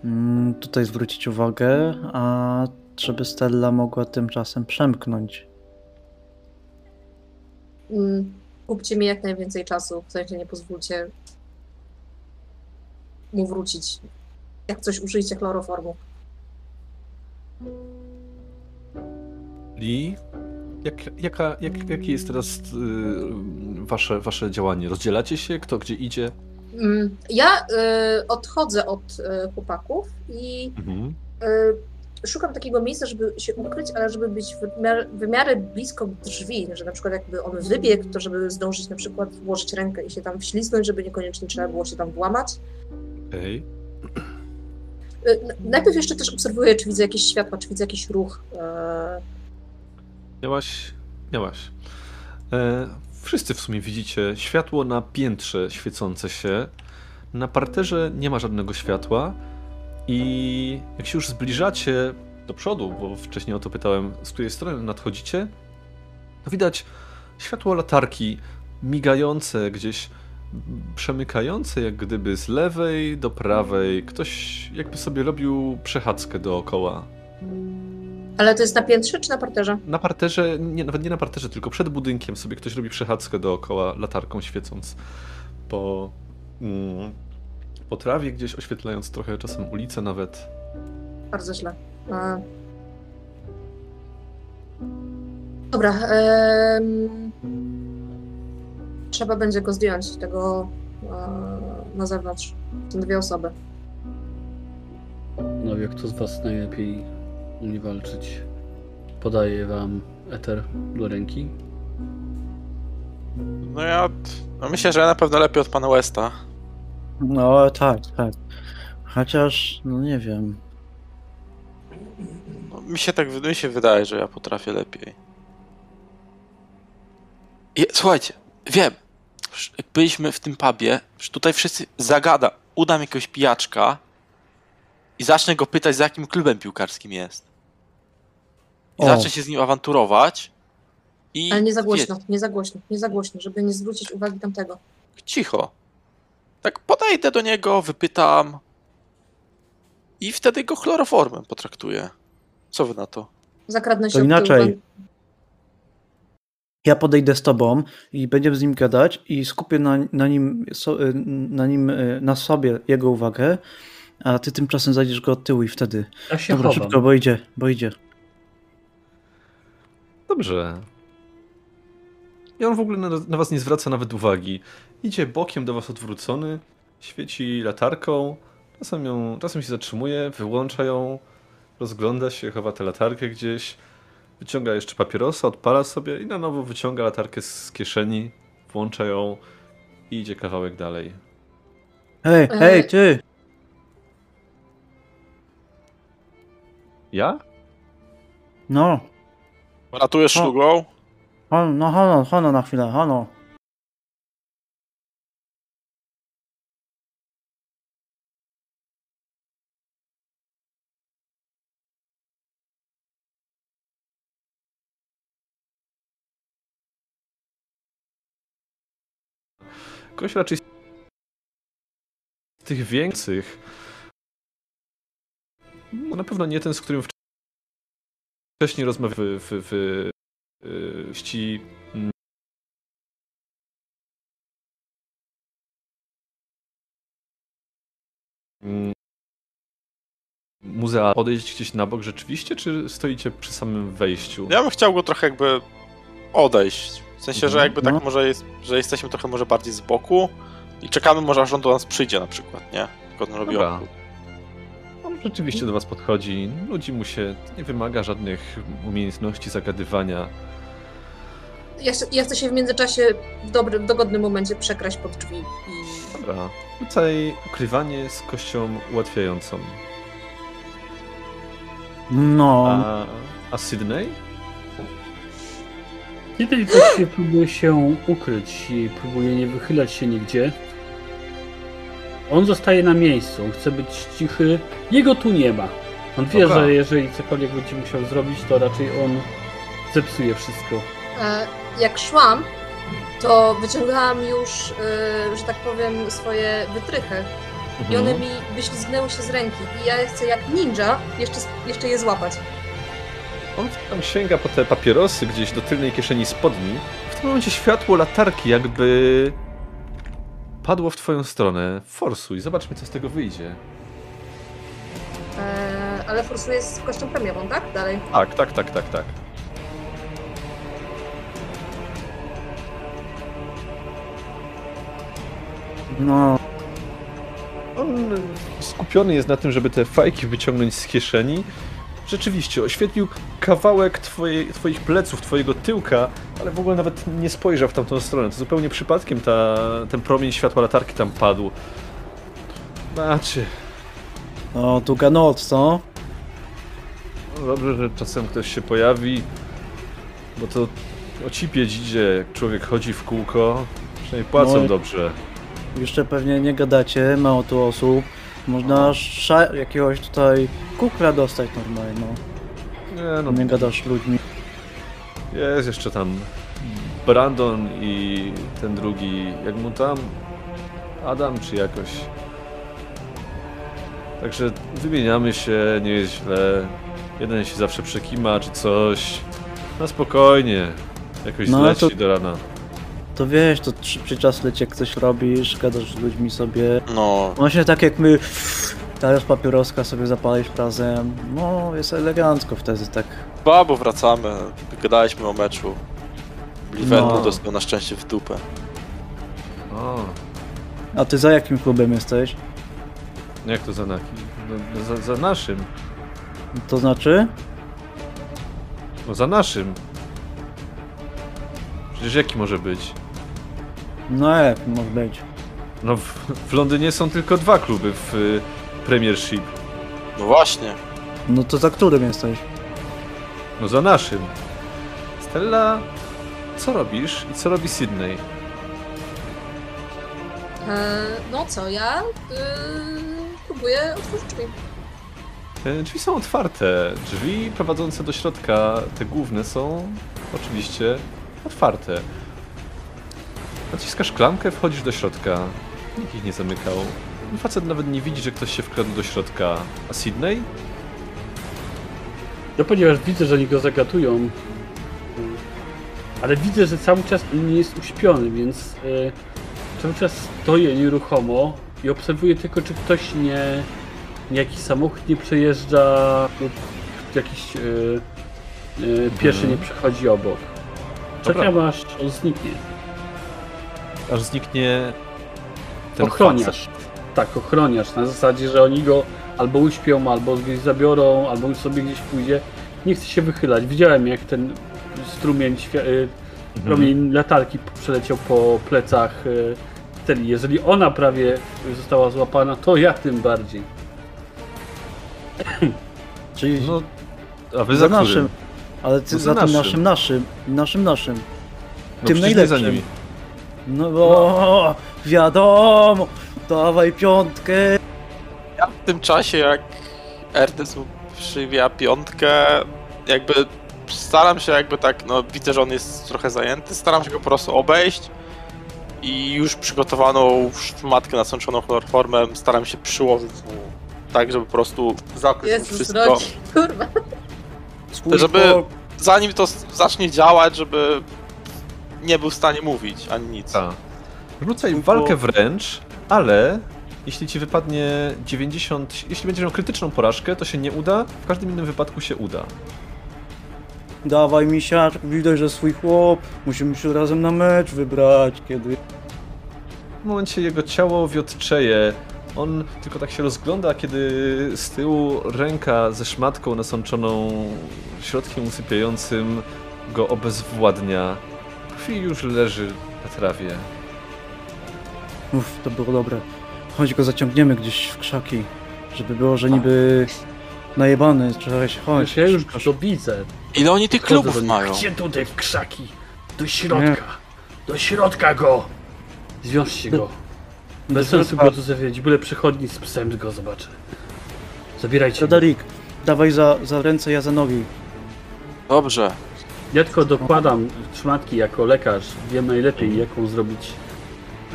[0.04, 5.48] mm, tutaj zwrócić uwagę, a żeby Stella mogła tymczasem przemknąć.
[7.92, 8.34] mm,
[8.68, 11.08] kupcie mi jak najwięcej czasu, w sensie nie pozwólcie
[13.34, 14.00] mu wrócić.
[14.68, 15.96] Jak coś użyjcie chloroformu.
[19.78, 20.16] Lee,
[20.84, 22.62] jak, jaka, jak, jakie jest teraz y,
[23.86, 24.90] wasze, wasze działanie?
[24.90, 25.60] Rozdzielacie się?
[25.60, 26.32] Kto gdzie idzie?
[26.74, 27.46] Mm, Ja
[28.22, 31.14] y, odchodzę od y, chłopaków i Mhm.
[32.24, 36.08] y, szukam takiego miejsca, żeby się ukryć, ale żeby być w miarę, w miarę blisko
[36.26, 40.10] drzwi, że na przykład jakby on wybiegł, to żeby zdążyć na przykład włożyć rękę i
[40.10, 42.48] się tam wślizgnąć, żeby niekoniecznie trzeba było się tam włamać.
[43.30, 43.64] Okej.
[45.28, 48.42] Y, Najpierw jeszcze też obserwuję, czy widzę jakieś światła, czy widzę jakiś ruch.
[48.60, 49.22] e,
[50.44, 50.94] Miałaś,
[51.34, 51.72] miałaś.
[52.54, 52.88] E,
[53.22, 56.68] wszyscy w sumie widzicie światło na piętrze świecące się.
[57.34, 59.34] Na parterze nie ma żadnego światła
[60.08, 62.14] i jak się już zbliżacie
[62.48, 65.48] do przodu, bo wcześniej o to pytałem, z której strony nadchodzicie,
[66.44, 66.86] to widać
[67.38, 68.38] światło latarki
[68.84, 70.10] migające gdzieś,
[70.96, 74.04] przemykające jak gdyby z lewej do prawej.
[74.04, 77.08] Ktoś jakby sobie robił przechadzkę dookoła.
[78.38, 79.78] Ale to jest na piętrze czy na parterze?
[79.88, 83.94] Na parterze, nie, nawet nie na parterze, tylko przed budynkiem sobie ktoś robi przechadzkę dookoła
[83.98, 84.96] latarką świecąc
[85.70, 86.10] po,
[86.62, 87.12] mm,
[87.90, 90.48] po trawie gdzieś, oświetlając trochę czasem ulicę nawet.
[91.32, 91.74] Bardzo źle.
[92.12, 92.42] E,
[95.72, 95.94] Dobra.
[96.08, 97.32] em,
[99.12, 100.68] Trzeba będzie go zdjąć, tego
[101.04, 102.54] e, na zewnątrz.
[102.90, 103.50] Są dwie osoby.
[105.36, 107.04] Panowie, kto z was najlepiej
[107.62, 108.42] umie walczyć?
[109.20, 110.02] Podaję wam
[110.32, 110.64] eter
[110.96, 111.48] do ręki.
[113.74, 114.10] No ja...
[114.60, 116.32] No myślę, że ja na pewno lepiej od pana Westa.
[117.22, 118.34] No tak, tak.
[119.06, 120.58] Chociaż, no nie wiem.
[122.70, 125.16] No, mi się tak mi się wydaje, że ja potrafię lepiej.
[127.76, 128.34] I, słuchajcie,
[128.72, 128.94] wiem.
[129.78, 133.98] Jak byliśmy w tym pubie, że tutaj wszyscy zagada, udam jakiegoś pijaczka
[135.20, 137.47] i zacznę go pytać, za jakim klubem piłkarskim jest.
[139.00, 139.06] I O.
[139.06, 140.52] zacznę się z nim awanturować.
[141.34, 144.40] I Ale nie za głośno, nie za głośno, nie za głośno, żeby nie zwrócić uwagi
[144.40, 144.78] tamtego.
[145.26, 145.72] cicho.
[146.62, 148.58] Tak podejdę do niego, wypytam
[150.22, 152.10] i wtedy go chloroformem potraktuję.
[152.70, 153.28] Co wy na to?
[153.68, 154.80] Zakradnę się To inaczej.
[156.86, 157.84] Ja podejdę z tobą
[158.14, 160.66] i będziemy z nim gadać i skupię na, na nim,
[161.00, 161.14] y,
[161.50, 163.58] na nim, y, na sobie jego uwagę,
[164.24, 166.06] a ty tymczasem zajdziesz go od tyłu i wtedy.
[166.32, 166.84] Ja się Dobra, chowam.
[166.84, 167.92] szybko, bo idzie, bo idzie.
[170.38, 170.82] Dobrze.
[172.60, 174.60] I on w ogóle na, na was nie zwraca nawet uwagi.
[175.04, 176.60] Idzie bokiem do was odwrócony,
[177.00, 178.36] świeci latarką,
[178.80, 181.20] czasem, ją, czasem się zatrzymuje, wyłącza ją,
[181.80, 183.78] rozgląda się, chowa tę latarkę gdzieś,
[184.40, 188.32] wyciąga jeszcze papierosa, odpala sobie i na nowo wyciąga latarkę z kieszeni,
[188.74, 189.38] włącza ją
[190.12, 191.14] i idzie kawałek dalej.
[192.24, 193.20] Hej, E, hej, ty!
[197.12, 197.40] Ja?
[198.70, 199.00] No,
[199.92, 200.40] Ratujesz O.
[200.40, 200.84] szlugą?
[201.50, 203.28] hon, no hono, hono na chwilę, hono.
[220.16, 220.62] Ktoś raczej z
[222.64, 223.58] tych większych.
[225.94, 227.17] No na pewno nie ten, z którym wcześniej
[228.62, 230.12] rozmawiałem w, w, w,
[231.14, 231.62] w ści.
[238.64, 238.94] mm,
[240.64, 244.48] Muzea odejść gdzieś na bok rzeczywiście, czy stoicie przy samym wejściu?
[244.52, 245.62] Ja bym chciał go trochę jakby
[246.34, 247.04] odejść.
[247.18, 248.00] W sensie, że Mhm, jakby tak no.
[248.00, 250.30] może jest, że jesteśmy trochę może bardziej z boku
[250.82, 252.88] i czekamy może aż on do nas przyjdzie na przykład, nie?
[253.10, 253.80] Tylko on robi Dobra.
[255.24, 260.28] Rzeczywiście do was podchodzi, nudzi mu się, nie wymaga żadnych umiejętności zagadywania.
[261.82, 263.08] Ja, chcę- ja chcę się w międzyczasie
[263.46, 266.50] w dobrym, dogodnym momencie przekraść pod drzwi i Dobra,
[266.80, 269.58] rzucaj ukrywanie z kością ułatwiającą.
[272.12, 273.06] No, A,
[273.52, 274.10] a Sydney?
[276.38, 280.52] Kiedy właściwie próbuje się ukryć i próbuje nie wychylać się nigdzie,
[282.32, 283.88] on zostaje na miejscu, on chce być
[284.18, 284.60] cichy,
[284.92, 285.68] jego tu nie ma.
[286.20, 286.56] On wie, Dobra.
[286.60, 289.20] że jeżeli cokolwiek będzie musiał zrobić, to raczej on
[289.94, 290.76] zepsuje wszystko.
[291.22, 291.48] E,
[291.80, 292.44] jak szłam,
[293.22, 294.50] to wyciągałam już,
[295.32, 297.24] e, że tak powiem, swoje wytrychy
[297.80, 298.02] i Mhm.
[298.02, 301.36] one mi wyślizgnęły się z ręki i ja chcę jak ninja jeszcze,
[301.68, 302.34] jeszcze je złapać.
[303.60, 306.74] On tam sięga po te papierosy gdzieś do tylnej kieszeni spodni.
[307.12, 309.32] W tym momencie światło latarki jakby
[310.68, 311.82] padło w twoją stronę.
[311.86, 313.56] Forsuj, zobaczmy co z tego wyjdzie.
[315.40, 317.64] E, ale forsuję z kością premiową, tak?
[317.74, 318.00] Dalej.
[318.12, 319.04] Tak, tak, tak, tak, tak.
[326.00, 326.40] no,
[327.78, 328.10] On
[328.60, 331.44] skupiony jest na tym, żeby te fajki wyciągnąć z kieszeni.
[332.08, 333.08] Rzeczywiście, oświetlił
[333.40, 334.00] kawałek
[334.54, 336.10] twoich pleców, twojego tyłka,
[336.42, 338.30] ale w ogóle nawet nie spojrzał w tamtą stronę.
[338.30, 339.58] To zupełnie przypadkiem ta,
[339.90, 341.52] ten promień światła latarki tam padł.
[342.96, 343.46] Znaczy,
[344.56, 345.80] no, długa noc, co?
[347.40, 349.24] no dobrze, że czasem ktoś się pojawi,
[350.38, 350.68] bo to
[351.28, 353.66] ocipieć idzie, jak człowiek chodzi w kółko.
[353.96, 355.12] Przynajmniej płacą No dobrze.
[355.80, 358.06] Jeszcze pewnie nie gadacie, mało tu osób.
[358.48, 358.94] Można
[359.54, 360.48] jakiegoś tutaj
[360.78, 362.08] kukla dostać normalnie, no.
[362.96, 364.20] Nie, no, Nie gadasz ludźmi.
[365.34, 366.16] Jest jeszcze tam
[367.06, 369.98] Brandon i ten drugi, jak mu tam?
[371.06, 371.90] Adam czy jakoś.
[374.22, 376.68] Także wymieniamy się, nie jest źle.
[377.20, 379.20] Jeden się zawsze przekima czy coś.
[379.80, 380.68] Na spokojnie.
[381.26, 382.34] Jakoś No, zleci to- do rana.
[383.18, 386.82] To wiesz, to szybciej czas leci, jak coś robisz, gadasz z ludźmi sobie.
[386.96, 388.20] No, Właśnie tak jak my
[389.00, 391.14] teraz papieroska sobie zapalić razem.
[391.36, 393.06] No, jest elegancko wtedy, tak.
[393.46, 394.36] ba, bo wracamy.
[394.82, 395.76] Gadaliśmy o meczu.
[396.74, 397.22] Liverpool No.
[397.22, 398.36] dostał na szczęście w dupę.
[399.76, 400.06] O,
[400.96, 402.36] A ty za jakim klubem jesteś?
[403.46, 404.06] Jak to za naki?
[404.50, 405.64] No, no za, za naszym.
[406.68, 407.28] To znaczy?
[409.08, 409.74] No za naszym.
[411.94, 412.94] Przecież jaki może być?
[414.10, 415.22] No jak może być?
[415.84, 416.02] No w,
[416.50, 418.42] w Londynie są tylko dwa kluby w y,
[418.86, 419.42] Premiership.
[420.20, 420.74] No właśnie.
[421.30, 422.40] No to za którym jesteś?
[423.62, 424.20] No za naszym.
[425.20, 425.80] Stella,
[426.58, 428.18] co robisz i co robi Sydney?
[430.68, 432.04] E, no co, ja y,
[433.48, 434.44] próbuję otworzyć drzwi.
[435.64, 436.94] Te drzwi są otwarte.
[437.06, 439.88] Drzwi prowadzące do środka, te główne, są
[440.36, 440.98] oczywiście
[441.46, 442.02] otwarte.
[443.74, 445.40] Naciskasz klamkę, wchodzisz do środka.
[445.98, 446.74] Nikt ich nie zamykał.
[447.38, 449.58] Facet nawet nie widzi, że ktoś się wkradł do środka.
[449.90, 450.42] A Sydney?
[452.58, 454.30] No ponieważ widzę, że oni go zagatują,
[456.22, 459.12] ale widzę, że cały czas nie jest uśpiony, więc e,
[459.82, 461.54] cały czas stoję nieruchomo
[461.84, 463.64] i obserwuję tylko, czy ktoś nie,
[464.32, 466.52] nie jakiś samochód nie przejeżdża lub
[467.16, 467.60] jakiś e,
[468.84, 470.38] e, pieszy nie przechodzi obok.
[471.24, 472.52] Czekam aż on zniknie.
[474.14, 474.94] Aż zniknie
[475.98, 476.46] ten ochroniarz.
[476.68, 476.88] facet.
[477.16, 477.96] Tak, ochroniarz.
[477.96, 479.04] Na zasadzie, że oni go
[479.38, 482.40] albo uśpią, albo gdzieś zabiorą, albo sobie gdzieś pójdzie.
[482.86, 483.66] Nie chcę się wychylać.
[483.66, 484.54] Widziałem, jak ten
[485.08, 486.08] strumień, świa- y,
[486.66, 489.56] promień latarki przeleciał po plecach y,
[490.04, 490.28] Steli.
[490.28, 491.38] Jeżeli ona prawie
[491.76, 493.62] została złapana, to ja tym bardziej.
[496.36, 496.82] Czyli No,
[497.60, 498.30] a wy za za, naszym.
[498.84, 499.84] Ale ty No za, za tym naszym.
[499.84, 500.24] naszym, naszym,
[500.56, 501.16] naszym, naszym.
[502.02, 502.66] No tym przecież nie za najlepszym.
[502.76, 502.82] nimi.
[503.68, 504.76] No bo
[505.06, 506.08] wiadomo,
[506.50, 507.54] dawaj piątkę.
[508.58, 509.62] Ja w tym czasie, jak
[510.34, 510.86] Ernest mu
[511.18, 512.46] przywija piątkę,
[513.08, 513.34] jakby
[513.88, 517.26] staram się jakby tak, no widzę, że on jest trochę zajęty, staram się go po
[517.26, 518.10] prostu obejść
[519.02, 523.52] i już przygotowaną szmatkę nasączoną chloroformem staram się przyłożyć mu
[524.14, 526.18] tak, żeby po prostu zakryć Jezus, wszystko.
[526.54, 526.86] Kurwa.
[528.12, 528.64] Żeby-
[529.00, 531.02] Zanim to zacznie działać, żeby
[532.04, 533.52] nie był w stanie mówić ani nic.
[533.52, 533.76] Tak.
[534.48, 536.60] Rzucaj walkę wręcz, ale
[537.06, 541.50] jeśli ci wypadnie 90, jeśli będziesz miał krytyczną porażkę, to się nie uda, w każdym
[541.50, 542.46] innym wypadku się uda.
[544.06, 546.20] Dawaj misiaczek, widać, że swój chłop.
[546.46, 548.78] Musimy się razem na mecz wybrać, kiedy...
[550.04, 551.94] W momencie jego ciało wiotczeje.
[552.36, 554.12] On tylko tak się rozgląda, kiedy
[554.56, 557.32] z tyłu ręka ze szmatką nasączoną
[558.02, 559.42] środkiem usypiającym
[559.94, 561.18] go obezwładnia.
[561.78, 562.68] Chwili już leży
[563.04, 563.50] na trawie.
[565.34, 566.20] Uff, to było dobre.
[566.78, 568.44] Chodź go zaciągniemy gdzieś w krzaki,
[568.96, 570.08] żeby było, że niby
[570.78, 572.18] najebany, cześć, chodź.
[572.18, 573.26] Ja już to widzę.
[573.56, 574.50] Ile oni tych Chodzę do klubów nich.
[574.50, 574.74] mają?
[574.74, 575.88] Gdzie tutaj w krzaki?
[576.40, 577.04] Do środka.
[577.68, 578.66] Do środka go.
[579.44, 580.10] Zwiążcie go.
[580.90, 582.02] Bez do sensu go tu zawierać.
[582.02, 583.68] Byle przychodni z psem go zobaczę.
[584.82, 585.40] Zabierajcie go.
[586.06, 587.64] Dawaj za, za ręce, ja za nogi.
[588.70, 589.12] Dobrze.
[589.74, 592.04] Ja tylko dokładam szmatki jako lekarz.
[592.32, 593.72] Wiem najlepiej jaką zrobić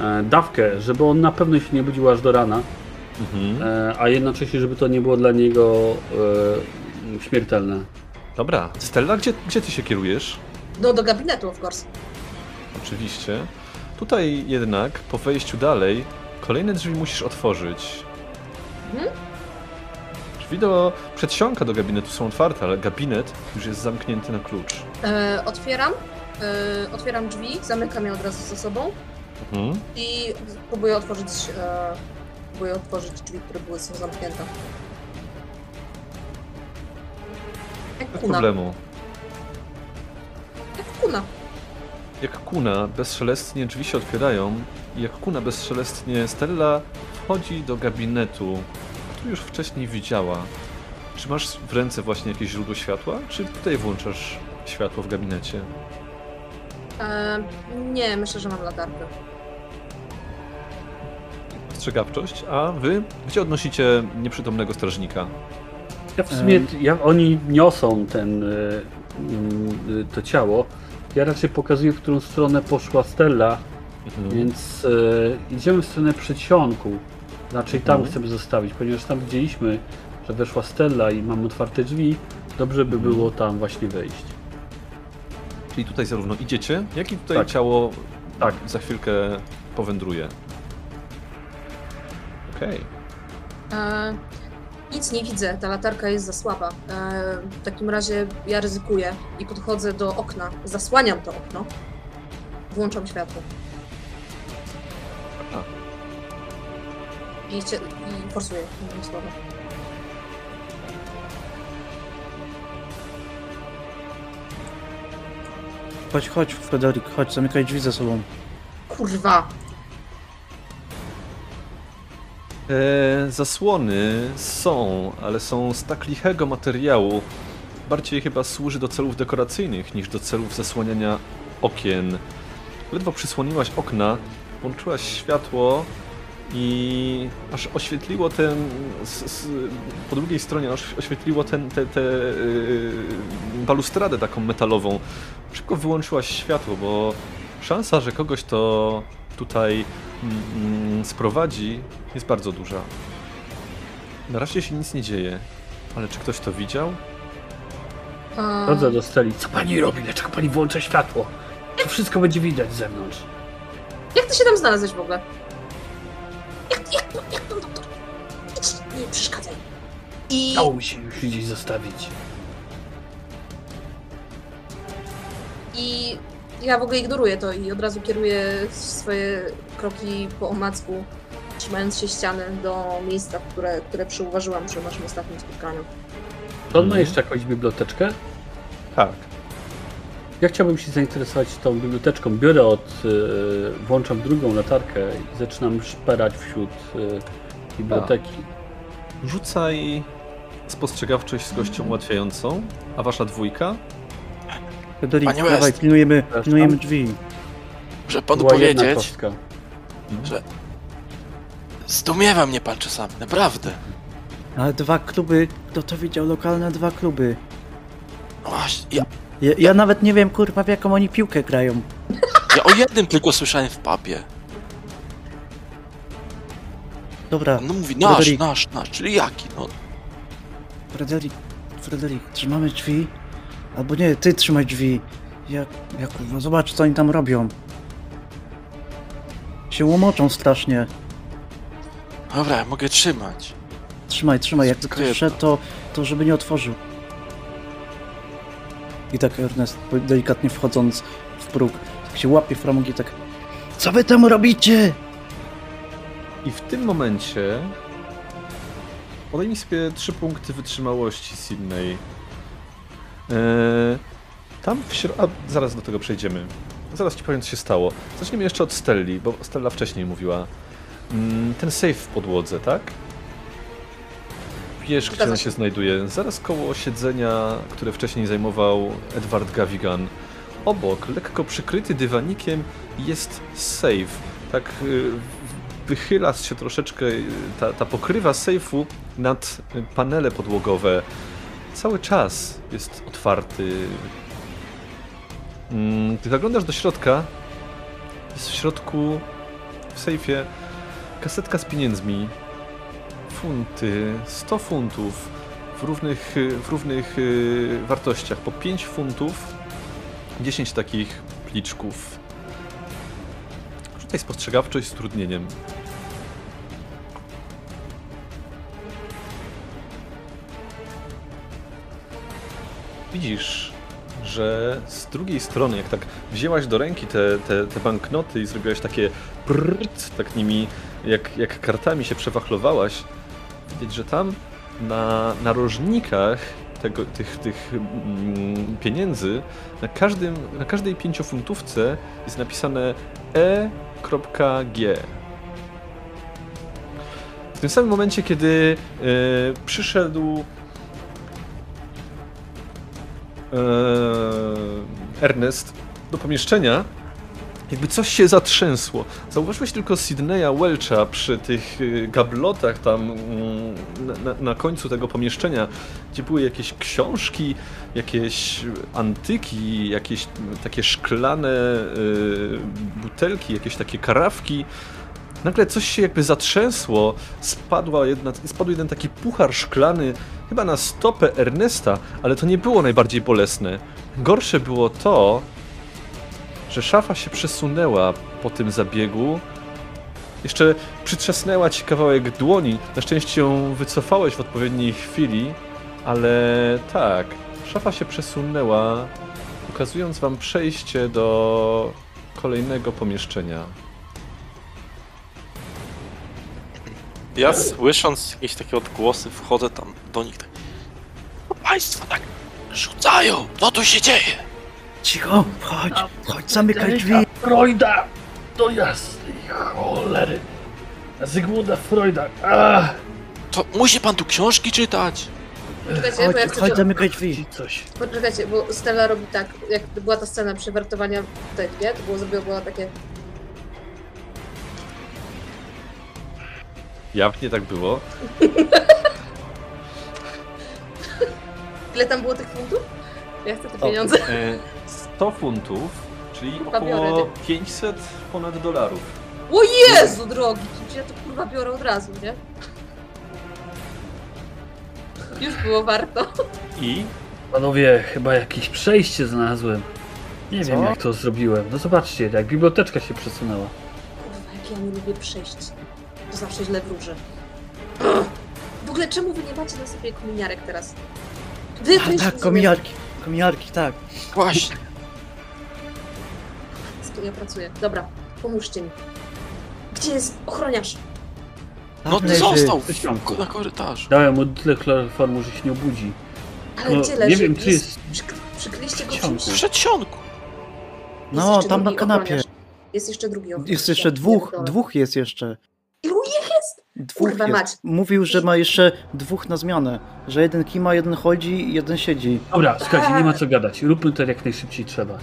[0.01, 2.61] e, dawkę, żeby on na pewno się nie budził aż do rana,
[3.21, 3.63] Mhm.
[3.69, 5.75] e, a jednocześnie żeby to nie było dla niego
[7.19, 7.79] e, śmiertelne.
[8.37, 10.37] Dobra, Stella, gdzie, gdzie ty się kierujesz?
[10.83, 11.87] No, do gabinetu, of course.
[12.85, 13.39] Oczywiście.
[13.99, 16.05] Tutaj jednak, po wejściu dalej,
[16.41, 18.03] kolejne drzwi musisz otworzyć.
[18.95, 19.11] Mhm.
[20.59, 24.75] Do przedsionka do gabinetu są otwarte, ale gabinet już jest zamknięty na klucz.
[25.05, 25.93] E, otwieram.
[26.43, 28.91] E, otwieram drzwi, zamykam je od razu za sobą
[29.53, 29.81] Mhm.
[29.97, 30.35] i
[30.71, 31.27] próbuję otworzyć,
[31.59, 31.93] e,
[32.53, 34.45] próbuję otworzyć drzwi, które były są zamknięte.
[38.01, 38.33] Jak Bez kuna.
[38.33, 38.75] problemu.
[40.79, 41.23] Jak kuna.
[42.23, 44.55] Jak kuna bezszelestnie drzwi się otwierają
[44.97, 46.81] i jak kuna bezszelestnie Stella
[47.25, 48.59] wchodzi do gabinetu,
[49.31, 50.39] już wcześniej widziała.
[51.17, 55.61] Czy masz w ręce właśnie jakieś źródło światła, czy tutaj włączasz światło w gabinecie?
[57.01, 57.43] E,
[57.93, 59.05] nie, myślę, że mam latarkę.
[61.73, 65.27] Ostrzegawczość, a wy gdzie odnosicie nieprzytomnego strażnika?
[66.17, 68.47] Ja w sumie, jak oni niosą ten, e,
[69.19, 70.67] mm, to ciało,
[71.15, 73.59] ja raczej pokazuję, w którą stronę poszła Stella,
[74.07, 74.31] Mhm.
[74.31, 74.85] więc
[75.51, 76.91] e, idziemy w stronę przedsionku.
[77.53, 78.11] Raczej tam Mhm.
[78.11, 79.79] chcemy zostawić, ponieważ tam widzieliśmy,
[80.29, 82.17] że weszła Stella i mamy otwarte drzwi.
[82.59, 83.15] Dobrze by Mhm.
[83.15, 84.23] było tam właśnie wejść.
[85.75, 87.47] Czyli tutaj zarówno idziecie, jak i tutaj Tak.
[87.47, 87.91] ciało
[88.41, 88.55] Tak.
[88.67, 89.13] za chwilkę
[89.77, 90.29] powędruje.
[92.57, 92.81] Okej.
[93.73, 94.15] E,
[94.93, 96.69] nic nie widzę, ta latarka jest za słaba.
[96.69, 96.73] E,
[97.51, 101.65] w takim razie ja ryzykuję i podchodzę do okna, zasłaniam to okno,
[102.71, 103.43] włączam światło.
[107.53, 109.27] I, chcia, i forsuję, innymi słowy.
[116.13, 118.23] Chodź, chodź, Fryderyk, chodź, zamykaj drzwi za sobą.
[118.89, 119.49] Kurwa!
[122.71, 127.23] E, zasłony są, ale są z tak lichego materiału.
[127.91, 131.19] Bardziej chyba służy do celów dekoracyjnych niż do celów zasłaniania
[131.63, 132.19] okien.
[132.93, 134.17] Ledwo przysłoniłaś okna,
[134.63, 135.85] włączyłaś światło
[136.55, 138.69] i aż oświetliło ten.
[139.03, 139.49] S, s,
[140.11, 142.93] po drugiej stronie aż oświetliło ten, tę te, yy,
[143.67, 145.01] balustradę taką metalową.
[145.53, 147.15] Szybko wyłączyłaś światło, bo
[147.61, 149.03] szansa, że kogoś to
[149.37, 149.85] tutaj
[150.23, 151.81] mm, mm, sprowadzi,
[152.15, 152.81] jest bardzo duża.
[154.31, 155.39] Na razie się nic nie dzieje,
[155.97, 156.93] ale czy ktoś to widział?
[158.67, 159.33] Chodzę do Steli.
[159.35, 160.03] Co pani robi?
[160.03, 161.27] Dlaczego pani włącza światło?
[161.77, 163.19] To wszystko będzie widać z zewnątrz.
[164.17, 165.21] Jak ty się tam znalazłeś w ogóle?
[166.73, 167.85] Jak, jak, jak pan doktor?
[168.59, 169.55] Idź, nie przeszkadzaj.
[170.31, 172.09] I Dało mi się już gdzieś zostawić.
[175.75, 176.19] I
[176.63, 179.43] ja w ogóle ignoruję to i od razu kieruję swoje
[179.77, 181.05] kroki po omacku,
[181.59, 185.85] trzymając się ściany do miejsca, które, które przyuważyłam przy naszym ostatnim spotkaniu.
[186.73, 188.09] To on ma jeszcze jakąś biblioteczkę?
[188.97, 189.13] Tak.
[190.43, 192.39] Ja chciałbym się zainteresować tą biblioteczką.
[192.39, 195.01] Biorę od, y, włączam drugą latarkę
[195.35, 197.19] i zaczynam szperać wśród y,
[197.79, 198.33] biblioteki.
[199.25, 200.03] Rzucaj
[200.69, 202.63] spostrzegawczość z kością ułatwiającą,
[202.97, 203.75] a wasza dwójka?
[205.01, 205.81] Panie dawaj, West.
[205.81, 207.15] pilnujemy, pilnujemy drzwi.
[208.07, 209.31] Muszę panu Była powiedzieć, kostka.
[211.87, 213.71] zdumiewa mnie pan czasami, naprawdę.
[214.57, 216.27] Ale dwa kluby, kto to widział?
[216.27, 217.37] Lokalne dwa kluby.
[218.45, 219.05] No właśnie, ja,
[219.43, 221.81] Ja, ja nawet nie wiem, kurwa, w jaką oni piłkę grają.
[222.57, 224.23] ja o jednym tylko słyszałem w papie.
[227.31, 229.47] Dobra, No mówi nasz, nasz, nasz, czyli jaki?
[229.57, 229.67] No,
[230.89, 231.33] Fryderyk,
[231.83, 233.07] Fryderyk, trzymamy drzwi?
[233.77, 235.01] Albo nie, ty trzymaj drzwi.
[235.49, 235.67] Ja,
[236.01, 237.49] ja kurwa, zobacz co oni tam robią.
[239.71, 240.87] Się łomoczą strasznie.
[242.35, 243.53] dobra, ja mogę trzymać.
[244.09, 245.15] Trzymaj, trzymaj, jak Tylko jedno.
[245.15, 245.59] wszedł, to,
[245.93, 246.75] to żeby nie otworzył.
[249.13, 251.03] I tak Ernest, delikatnie wchodząc
[251.39, 251.73] w próg,
[252.09, 253.07] tak się łapie w ramach i tak
[253.79, 254.93] Co wy tam robicie?
[256.47, 257.59] I w tym momencie
[259.33, 261.97] podejmij sobie trzy punkty wytrzymałości Sydney.
[263.31, 263.99] Eee,
[264.63, 265.29] tam w środku.
[265.49, 266.47] Zaraz do tego przejdziemy.
[266.95, 267.93] Zaraz ci powiem, co się stało.
[268.19, 270.47] Zacznijmy jeszcze od Stelli, bo Stella wcześniej mówiła.
[271.13, 272.83] Mm, ten safe w podłodze, tak?
[274.93, 275.51] Wiesz, gdzie on się.
[275.51, 276.09] znajduje.
[276.09, 280.07] Zaraz koło siedzenia, które wcześniej zajmował Edward Gavigan.
[280.65, 282.63] Obok, lekko przykryty dywanikiem,
[282.99, 284.07] jest safe.
[284.53, 285.11] Tak y,
[285.87, 287.25] wychyla się troszeczkę y,
[287.61, 288.87] ta, ta pokrywa sejfu
[289.19, 291.03] nad y, panele podłogowe.
[291.75, 293.73] Cały czas jest otwarty.
[295.71, 297.23] Mm, Gdy zaglądasz do środka,
[298.35, 299.21] jest w środku,
[299.95, 300.45] w sejfie,
[301.21, 302.29] kasetka z pieniędzmi.
[303.43, 305.29] Funty, 100 funtów
[305.79, 308.39] w równych, w równych y, wartościach.
[308.39, 309.55] Po 5 funtów,
[310.41, 312.19] 10 takich pliczków.
[314.01, 315.47] Rzucaj spostrzegawczość z trudnieniem.
[323.13, 323.73] Widzisz,
[324.25, 328.81] że z drugiej strony, jak tak wzięłaś do ręki te, te, te banknoty i zrobiłaś
[328.81, 329.11] takie
[329.47, 330.67] prrt, tak nimi,
[331.05, 333.05] jak, jak kartami się przewachlowałaś,
[333.83, 334.33] widać, że tam
[334.81, 336.39] na narożnikach
[336.83, 339.43] tego, tych, tych mm, pieniędzy,
[339.83, 342.95] na, każdym, na każdej pięciofuntówce jest napisane
[343.35, 344.97] E.G.
[347.55, 349.05] W tym samym momencie, kiedy e,
[349.67, 350.45] przyszedł
[353.53, 353.57] e,
[355.23, 355.73] Ernest
[356.13, 356.85] do pomieszczenia,
[357.73, 359.05] jakby coś się zatrzęsło.
[359.31, 363.75] Zauważyłeś tylko Sydneya Welcha przy tych y, gablotach tam mm,
[364.25, 365.69] na, na, końcu tego pomieszczenia,
[366.13, 367.55] gdzie były jakieś książki,
[367.95, 368.61] jakieś
[368.95, 372.59] antyki, jakieś mm, takie szklane y,
[372.97, 374.65] butelki, jakieś takie karawki.
[375.45, 380.13] Nagle coś się jakby zatrzęsło, spadła jedna, spadł jeden taki puchar szklany,
[380.49, 383.79] chyba na stopę Ernesta, ale to nie było najbardziej bolesne.
[384.17, 385.43] Gorsze było to,
[386.73, 388.13] że szafa się przesunęła
[388.43, 389.41] po tym zabiegu.
[390.45, 390.75] Jeszcze
[391.05, 392.79] przytrzasnęła ci kawałek dłoni.
[392.97, 395.55] Na szczęście ją wycofałeś w odpowiedniej chwili,
[396.05, 396.31] ale
[396.93, 397.27] tak,
[397.73, 399.07] szafa się przesunęła,
[399.71, 401.93] ukazując wam przejście do
[402.43, 403.65] kolejnego pomieszczenia.
[407.37, 410.49] Ja słysząc jakieś takie odgłosy, wchodzę tam do nich tak.
[411.49, 412.21] "O, Państwo tak
[412.73, 413.49] rzucają!
[413.61, 414.52] Co tu się dzieje?
[415.03, 415.93] Cicho, chodź,
[416.27, 417.15] chodź, zamykaj drzwi.
[417.41, 418.05] Freuda!
[418.59, 420.39] Do jasnej cholery!
[421.23, 422.29] Zygmunta Freuda!
[422.45, 422.95] Ach!
[423.51, 425.29] To musi pan tu książki czytać!
[425.95, 426.61] Czekajcie, bo ja Chodź, chcę...
[426.61, 427.47] chodź, zamykaj drzwi.
[427.51, 427.83] Coś.
[427.99, 431.95] Poczekajcie, bo Stella robi tak, jak była ta scena przewertowania tutaj, nie?
[431.95, 432.89] To było zrobione było takie...
[437.15, 438.01] Jawnie tak było.
[441.95, 442.79] Ile tam było tych funtów?
[443.47, 443.87] Ja chcę te O.
[443.89, 444.17] pieniądze.
[444.29, 445.91] E, 100 funtów,
[446.33, 446.79] czyli biorę,
[447.09, 447.97] około 500
[448.33, 449.01] ponad dolarów.
[449.53, 450.61] O Jezu drogi!
[450.97, 452.35] Ja to kurwa biorę od razu, nie?
[455.47, 456.27] Już było warto.
[456.81, 457.05] I
[457.53, 459.83] Panowie, chyba jakieś przejście znalazłem.
[460.53, 460.85] Nie wiem Co?
[460.85, 461.65] jak to zrobiłem.
[461.73, 463.67] No zobaczcie, jak biblioteczka się przesunęła.
[464.25, 465.57] Kurwa, jak ja nie lubię przejść.
[466.31, 467.15] To zawsze źle wróży.
[468.01, 468.27] Ugh.
[468.87, 470.95] W ogóle czemu wy nie macie na sobie kominiarek teraz?
[471.85, 472.91] Wy A, tak, kominiarki,
[473.25, 473.95] kominiarki, tak.
[474.35, 474.77] Właśnie.
[477.25, 477.71] Ja pracuję.
[477.81, 478.07] Dobra,
[478.43, 478.91] pomóżcie mi.
[479.95, 480.97] Gdzie jest ochroniarz?
[482.05, 482.41] No Tam leży.
[482.41, 484.09] został w w, na korytarzu.
[484.11, 486.13] Dałem mu tyle chloroformu, że się nie obudzi.
[486.85, 487.37] Ale No, gdzie nie leży?
[487.37, 489.43] wiem, czy jest- Przyk- Przykryliście go czymś?
[489.45, 490.19] W przedsionku.
[491.33, 492.23] No, tam na kanapie.
[492.23, 492.45] ochroniarz.
[492.93, 493.71] Jest jeszcze drugi ochroniarz.
[493.71, 495.57] Jest jeszcze dwóch, dwóch jest jeszcze.
[496.03, 496.17] Ilu?
[497.07, 497.59] Dwóch Kurwa jest.
[497.59, 497.77] mać.
[497.83, 499.99] Mówił, że ma jeszcze dwóch na zmianę.
[500.29, 502.39] Że jeden kima, jeden chodzi i jeden siedzi.
[502.53, 503.83] Dobra, słuchajcie, nie ma co gadać.
[503.83, 505.19] Róbmy to jak najszybciej trzeba.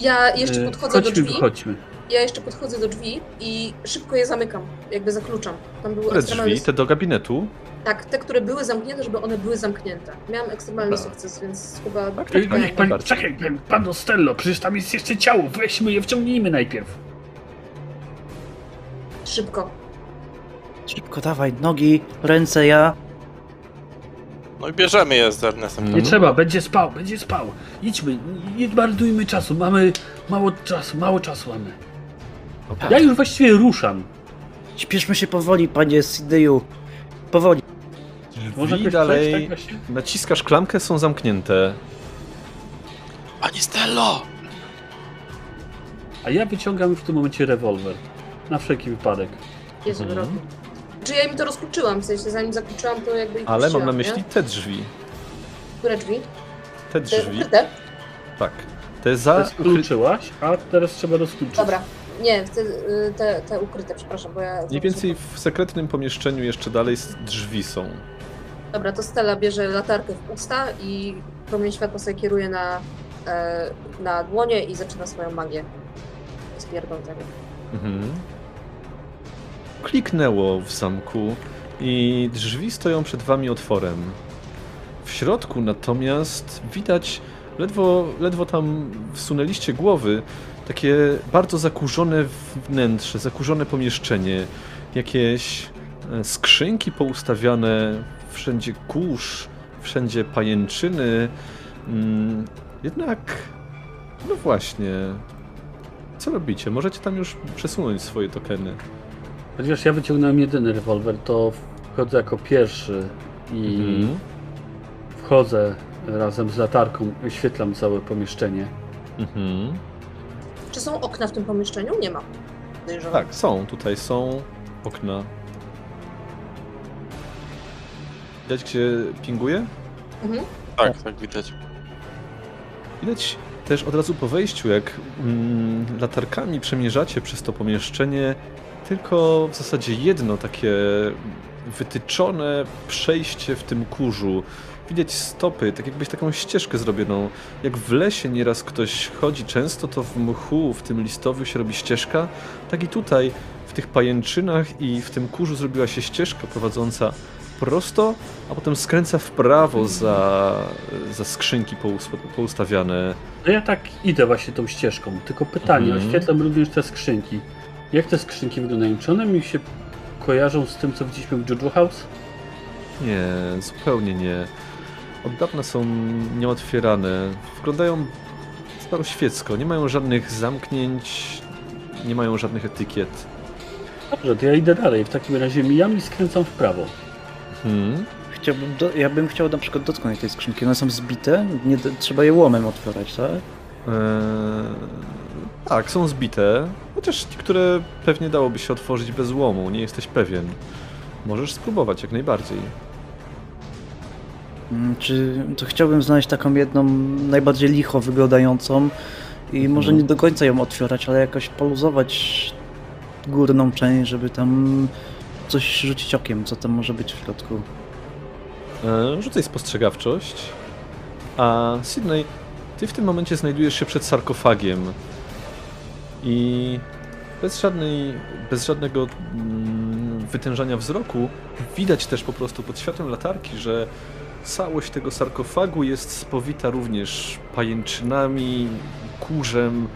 [0.00, 1.34] Ja jeszcze Yy, podchodzę do chodźmy, drzwi.
[1.34, 1.74] wychodźmy.
[2.10, 4.62] Ja jeszcze podchodzę do drzwi i szybko je zamykam.
[4.92, 5.54] Jakby zakluczam.
[5.82, 6.60] Tam były które drzwi?
[6.60, 7.46] Te do gabinetu?
[7.84, 10.12] Tak, te, które były zamknięte, żeby one były zamknięte.
[10.28, 11.10] Miałam ekstremalny Dobra.
[11.10, 12.10] sukces, więc chyba...
[12.10, 12.48] Tak, tak, tak.
[12.50, 13.08] Pan, najbardziej.
[13.08, 15.42] czekaj, pan- pan Ostello, przecież tam jest jeszcze ciało.
[15.48, 16.86] Weźmy je, wciągnijmy najpierw.
[19.24, 19.70] Szybko.
[20.94, 22.94] Szybko, dawaj, nogi, ręce, ja.
[24.60, 25.84] No i bierzemy je z Ernestem.
[25.84, 26.04] Nie Mhm.
[26.06, 27.46] trzeba, będzie spał, będzie spał.
[27.82, 28.18] Idźmy,
[28.56, 29.92] nie marnujmy czasu, mamy
[30.28, 31.72] mało czasu, mało czasu mamy.
[32.90, 34.02] Ja już właściwie ruszam.
[34.76, 36.60] Śpieszmy się powoli, panie Sideju.
[37.30, 37.62] Powoli.
[38.56, 41.74] Drzwi dalej, przejść, tak naciskasz klamkę, są zamknięte.
[43.40, 44.22] Pani Stello!
[46.24, 47.94] A ja wyciągam w tym momencie rewolwer.
[48.50, 49.28] Na wszelki wypadek.
[49.86, 50.38] Jezu, Mhm.
[51.04, 52.00] Czy ja im to rozkluczyłam?
[52.00, 53.98] W sensie, zanim zakluczyłam, to jakby ich Ale mam na nie?
[53.98, 54.84] myśli te drzwi.
[55.78, 56.20] Które drzwi?
[56.92, 57.66] Te Te drzwi, ukryte?
[58.38, 58.50] tak.
[59.04, 59.44] Te za...
[59.44, 61.56] Skluczyłaś, a teraz trzeba rozkluczyć.
[61.56, 61.82] Dobra.
[62.22, 62.64] Nie, te,
[63.16, 64.62] te, te ukryte, przepraszam, bo ja...
[64.70, 66.96] Mniej więcej w sekretnym pomieszczeniu jeszcze dalej
[67.26, 67.84] drzwi są.
[68.72, 71.14] Dobra, to Stella bierze latarkę w usta i
[71.46, 72.80] promień światła sobie kieruje na,
[73.26, 73.70] e,
[74.02, 75.64] na dłonie i zaczyna swoją magię.
[76.58, 77.20] Spierdol tego.
[77.72, 78.12] Mhm.
[79.82, 81.36] Kliknęło w zamku
[81.80, 83.96] i drzwi stoją przed wami otworem.
[85.04, 87.20] W środku natomiast widać,
[87.58, 90.22] ledwo, ledwo tam wsunęliście głowy,
[90.68, 90.96] takie
[91.32, 92.24] bardzo zakurzone
[92.68, 94.46] wnętrze, zakurzone pomieszczenie.
[94.94, 95.66] Jakieś
[96.12, 99.48] e, skrzynki poustawiane, wszędzie kurz,
[99.82, 101.28] wszędzie pajęczyny.
[101.88, 102.44] Mm,
[102.82, 103.18] Jednak,
[104.28, 104.92] no właśnie,
[106.18, 106.70] co robicie?
[106.70, 108.74] Możecie tam już przesunąć swoje tokeny.
[109.60, 111.52] Ponieważ ja wyciągnąłem jedyny rewolwer, to
[111.92, 113.08] wchodzę jako pierwszy
[113.52, 114.18] i Mhm.
[115.22, 115.74] wchodzę
[116.06, 118.66] razem z latarką, wyświetlam całe pomieszczenie.
[119.18, 119.72] Mhm.
[120.72, 121.92] Czy są okna w tym pomieszczeniu?
[122.00, 122.20] Nie ma.
[122.80, 123.12] Podejrzewam.
[123.24, 123.66] Tak, są.
[123.66, 124.42] Tutaj są
[124.84, 125.22] okna.
[128.42, 128.88] Widać, gdzie
[129.22, 129.66] pinguje?
[130.22, 130.44] Mhm.
[130.76, 131.52] Tak, tak widać.
[133.02, 138.34] Widać też od razu po wejściu, jak mm, latarkami przemierzacie przez to pomieszczenie,
[139.00, 140.72] tylko w zasadzie jedno takie
[141.78, 144.42] wytyczone przejście w tym kurzu.
[144.88, 147.28] Widać stopy, tak jakbyś taką ścieżkę zrobioną.
[147.62, 151.74] Jak w lesie nieraz ktoś chodzi często, to w mchu, w tym listowiu się robi
[151.74, 152.28] ścieżka,
[152.70, 153.30] tak i tutaj
[153.66, 157.12] w tych pajęczynach i w tym kurzu zrobiła się ścieżka prowadząca
[157.60, 158.14] prosto,
[158.50, 160.52] a potem skręca w prawo za,
[161.12, 163.14] za skrzynki pous- poustawiane.
[163.46, 166.06] No ja tak idę właśnie tą ścieżką, tylko pytanie, Mhm.
[166.06, 167.40] oświetlam również te skrzynki.
[167.92, 168.98] Jak te skrzynki wyglądają?
[168.98, 169.58] Czy one mi się
[170.26, 172.04] kojarzą z tym, co widzieliśmy w Juju House?
[173.00, 173.22] Nie,
[173.62, 174.46] zupełnie nie.
[175.26, 175.84] Od dawna są
[176.38, 177.30] nieotwierane.
[177.56, 178.06] Wyglądają
[178.80, 179.56] staroświecko.
[179.56, 181.38] Nie mają żadnych zamknięć,
[182.06, 183.26] nie mają żadnych etykiet.
[184.10, 185.04] Dobrze, to ja idę dalej.
[185.04, 186.86] W takim razie mijam i skręcam w prawo.
[187.62, 188.04] Hmm.
[188.30, 190.64] Chciałbym do, ja bym chciał na przykład dotknąć tej skrzynki.
[190.64, 193.30] One są zbite, nie, trzeba je łomem otwierać, tak?
[193.30, 193.94] Eee,
[195.64, 196.68] tak, są zbite.
[197.00, 200.48] Chociaż niektóre pewnie dałoby się otworzyć bez łomu, nie jesteś pewien.
[201.26, 202.58] Możesz spróbować jak najbardziej.
[204.72, 206.84] Mm, Czy to chciałbym znaleźć taką jedną
[207.28, 208.88] najbardziej licho wyglądającą
[209.52, 212.54] i może nie do końca ją otwierać, ale jakoś poluzować
[213.28, 214.88] górną część, żeby tam
[215.48, 217.60] coś rzucić okiem, co tam może być w środku.
[218.84, 220.36] E, Rzucaj spostrzegawczość.
[221.36, 222.24] A Sydney,
[222.78, 224.92] ty w tym momencie znajdujesz się przed sarkofagiem.
[226.24, 226.78] I
[227.42, 228.14] bez, żadnej,
[228.50, 231.28] bez żadnego mm, wytężania wzroku
[231.76, 233.86] widać też po prostu pod światłem latarki, że
[234.44, 238.68] całość tego sarkofagu jest spowita również pajęczynami,
[239.20, 239.88] kurzem,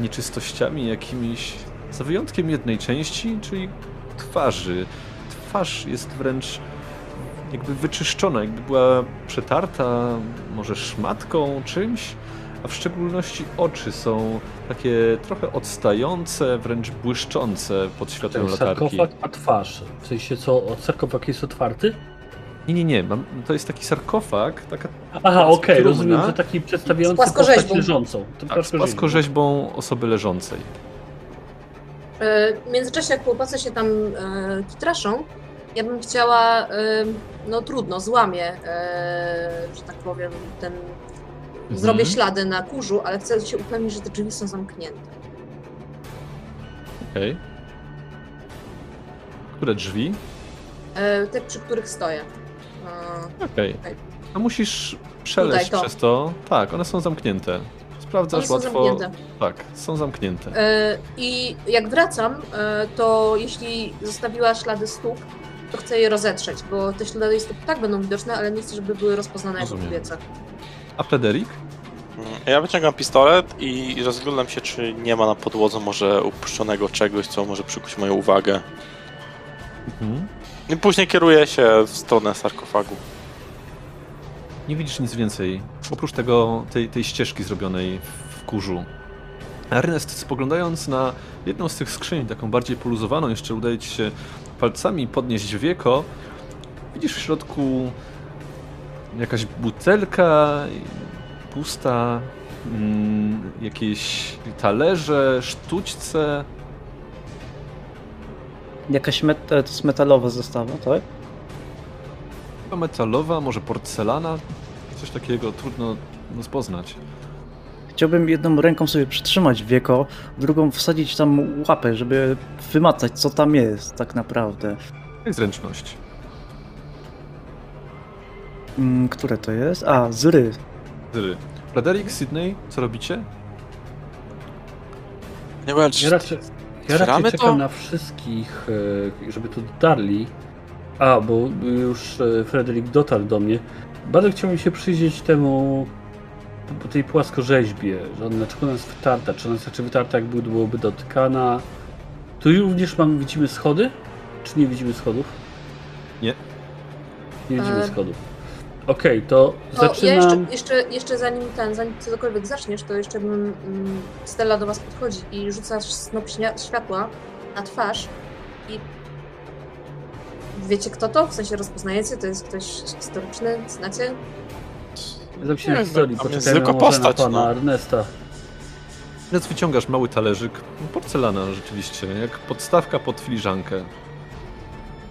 [0.00, 1.52] nieczystościami jakimiś.
[1.92, 3.68] Za wyjątkiem jednej części, czyli
[4.16, 4.86] twarzy.
[5.30, 6.60] Twarz jest wręcz
[7.52, 10.18] jakby wyczyszczona, jakby była przetarta
[10.54, 12.16] może szmatką, czymś,
[12.64, 18.80] a w szczególności oczy są takie trochę odstające, wręcz błyszczące pod światłem latarki.
[18.96, 19.82] sarkofag ma twarz.
[20.00, 21.94] W sensie co, sarkofag jest otwarty?
[22.68, 24.88] Nie, nie, nie, mam, to jest taki sarkofag, taka
[25.22, 25.90] Aha, okej, trumna.
[25.90, 28.24] rozumiem, że taki przedstawiający postać leżącą.
[28.38, 30.58] To tak, z płaskorzeźbą osoby leżącej.
[32.20, 35.24] E, W międzyczasie, jak chłopacy się tam e, kitraszą,
[35.76, 37.04] ja bym chciała, e,
[37.48, 40.72] no trudno, złamię, e, że tak powiem, ten.
[41.70, 44.98] Zrobię ślady na kurzu, ale chcę się upewnić, że te drzwi są zamknięte.
[47.10, 47.36] Okej.
[49.56, 50.14] Które drzwi?
[50.94, 52.20] E, te, przy których stoję.
[53.40, 53.76] E, Okej.
[54.34, 55.80] No musisz przeleźć Tutaj, to.
[55.88, 56.32] przez to.
[56.48, 57.60] Tak, one są zamknięte.
[57.98, 58.84] Sprawdzasz one są łatwo.
[58.98, 59.18] zamknięte.
[59.40, 60.56] Tak, są zamknięte.
[60.56, 65.16] E, I jak wracam, e, to jeśli zostawiła ślady stóp,
[65.72, 68.94] to chcę je rozetrzeć, bo te ślady stóp tak będą widoczne, ale nie chcę, żeby
[68.94, 69.92] były rozpoznane jako Rozumiem.
[69.92, 70.16] kobiece.
[70.96, 71.48] A Frederik?
[72.18, 77.26] Mm, Ja wyciągam pistolet i rozglądam się, czy nie ma na podłodze może upuszczonego czegoś,
[77.26, 78.60] co może przykuć moją uwagę.
[79.86, 80.26] Mhm.
[80.68, 82.96] I później kieruję się w stronę sarkofagu.
[84.68, 85.60] Nie widzisz nic więcej,
[85.90, 88.84] oprócz tego, tej, tej ścieżki zrobionej w- w kurzu.
[89.70, 91.12] Ernest, spoglądając na
[91.46, 94.10] jedną z tych skrzyń, taką bardziej poluzowaną, jeszcze udaje ci się
[94.60, 96.04] palcami podnieść wieko,
[96.94, 97.90] widzisz w środku
[99.18, 100.60] jakaś butelka
[101.54, 102.20] pusta,
[102.66, 106.44] mm, jakieś talerze, sztućce.
[108.90, 111.02] Jakaś met- to jest metalowa zestawa, tak?
[112.64, 114.38] Chyba metalowa, może porcelana,
[114.96, 115.96] coś takiego, trudno
[116.36, 116.94] rozpoznać.
[117.88, 120.06] Chciałbym jedną ręką sobie przytrzymać wieko,
[120.38, 122.36] drugą wsadzić tam łapę, żeby
[122.72, 124.76] wymacać, co tam jest tak naprawdę.
[125.22, 125.96] To jest zręczność.
[128.78, 129.82] Mm, które to jest?
[129.82, 130.50] A, zry.
[131.14, 131.36] Zry.
[131.72, 133.16] Frederik, Sydney, co robicie?
[135.66, 136.38] Nie wiem, Ja raczej,
[136.88, 137.56] ja raczej czekam to?
[137.56, 138.66] na wszystkich,
[139.28, 140.26] e, żeby tu dotarli.
[140.98, 143.58] A, bo już e, Fryderyk dotarł do mnie.
[144.12, 145.86] Bardzo chciałbym się przyjrzeć temu,
[146.82, 150.26] po tej płaskorzeźbie, że ona, dlaczego ona jest wytarta, czy ona jest raczej wytarta, jak
[150.26, 151.60] byłoby dotykana.
[152.40, 153.90] Tu również mam, widzimy schody?
[154.44, 155.26] Czy nie widzimy schodów?
[156.22, 156.34] Nie.
[157.50, 158.16] Nie widzimy E, środów.
[158.86, 160.16] Okej, to To ja zaczynam...
[160.16, 164.78] jeszcze, jeszcze, jeszcze zanim ten, zanim cokolwiek zaczniesz, to jeszcze bym mm, Stella do was
[164.78, 166.24] podchodzi i rzuca snop
[166.66, 167.08] światła
[167.56, 168.08] na twarz
[168.68, 168.78] i
[170.68, 171.26] wiecie kto to?
[171.26, 172.16] W sensie rozpoznajecie?
[172.16, 172.64] To jest ktoś
[172.96, 173.58] historyczny?
[173.68, 174.14] Znacie?
[175.44, 177.50] Zapis się na Nie, historii, poczekajmy zwykła może na postać, pana no.
[177.50, 178.04] Ernesta.
[179.32, 180.52] Więc wyciągasz mały talerzyk,
[180.92, 183.84] porcelana rzeczywiście, jak podstawka pod filiżankę.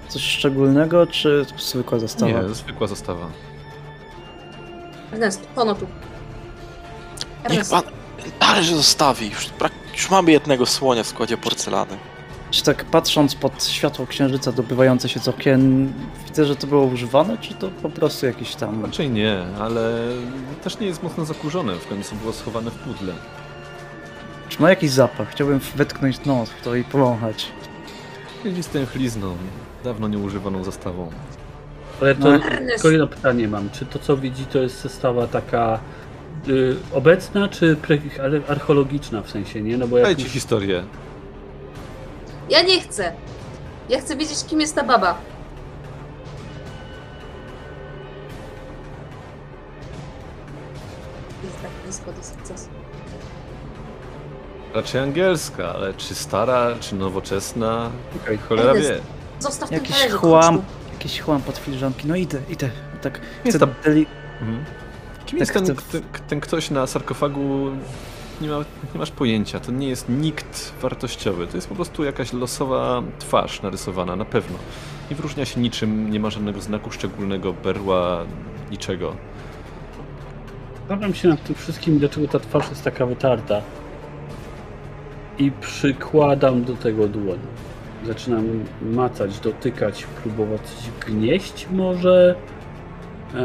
[0.08, 2.32] Coś szczególnego, czy zwykła zestawa?
[2.32, 3.28] Nie, zwykła zastawa.
[5.14, 5.88] Ernest, pono tu.
[7.44, 7.84] Niech Ernest, pan
[8.40, 9.30] talerz zostawi.
[9.30, 11.98] Już, brak, już mamy jednego słonia w składzie porcelany.
[12.52, 15.94] Czy tak patrząc pod światło księżyca dobywające się z okien,
[16.28, 18.86] widzę, że to było używane, czy to po prostu jakieś tam...
[18.86, 20.00] Raczej nie, ale
[20.64, 23.14] też nie jest mocno zakurzone, w końcu było schowane w pudle.
[24.50, 25.30] Czy ma jakiś zapach?
[25.30, 27.52] Chciałbym wetknąć nos w to i powąchać.
[28.44, 29.38] Siedzi z tęchlizną,
[29.84, 31.12] dawno nieużywaną zastawą.
[32.04, 32.28] Ale to
[32.84, 32.90] No.
[32.90, 33.70] Jedno pytanie mam.
[33.70, 35.80] Czy to, co widzi, to jest zestawa taka
[36.48, 39.78] y, obecna, czy pre- ale archeologiczna w sensie, nie?
[39.78, 40.84] No bo jak Daj ci już, historię.
[42.50, 43.14] ja nie chcę.
[43.90, 45.18] Ja chcę wiedzieć, kim jest ta baba.
[51.44, 52.70] Jest tak blisko do sukcesu.
[54.74, 57.90] Raczej angielska, ale czy stara, czy nowoczesna,
[58.50, 59.00] cholera wie.
[59.40, 60.64] Zostaw ten Jakiś talerzyk, chłam, chodź
[61.04, 62.08] jakiś chłam pod filiżanki.
[62.08, 62.70] No idę, idę.
[63.02, 64.06] Tak, Jest tam- deli-
[64.42, 64.66] Mhm.
[65.26, 67.72] Kim Tak jest ten, chcę- ten, ten ktoś na sarkofagu?
[68.42, 68.58] nie, ma,
[68.94, 69.60] nie masz pojęcia.
[69.60, 71.48] To nie jest nikt wartościowy.
[71.48, 74.58] To jest po prostu jakaś losowa twarz narysowana, na pewno.
[75.10, 78.26] Nie wyróżnia się niczym, nie ma żadnego znaku szczególnego, berła,
[78.72, 79.16] niczego.
[80.80, 83.62] Zastanawiam się nad tym wszystkim, dlaczego ta twarz jest taka wytarta.
[85.38, 87.40] I przykładam do tego dłoń.
[88.06, 90.62] Zaczynam macać, dotykać, próbować
[91.08, 92.36] gnieść może,
[93.34, 93.38] e,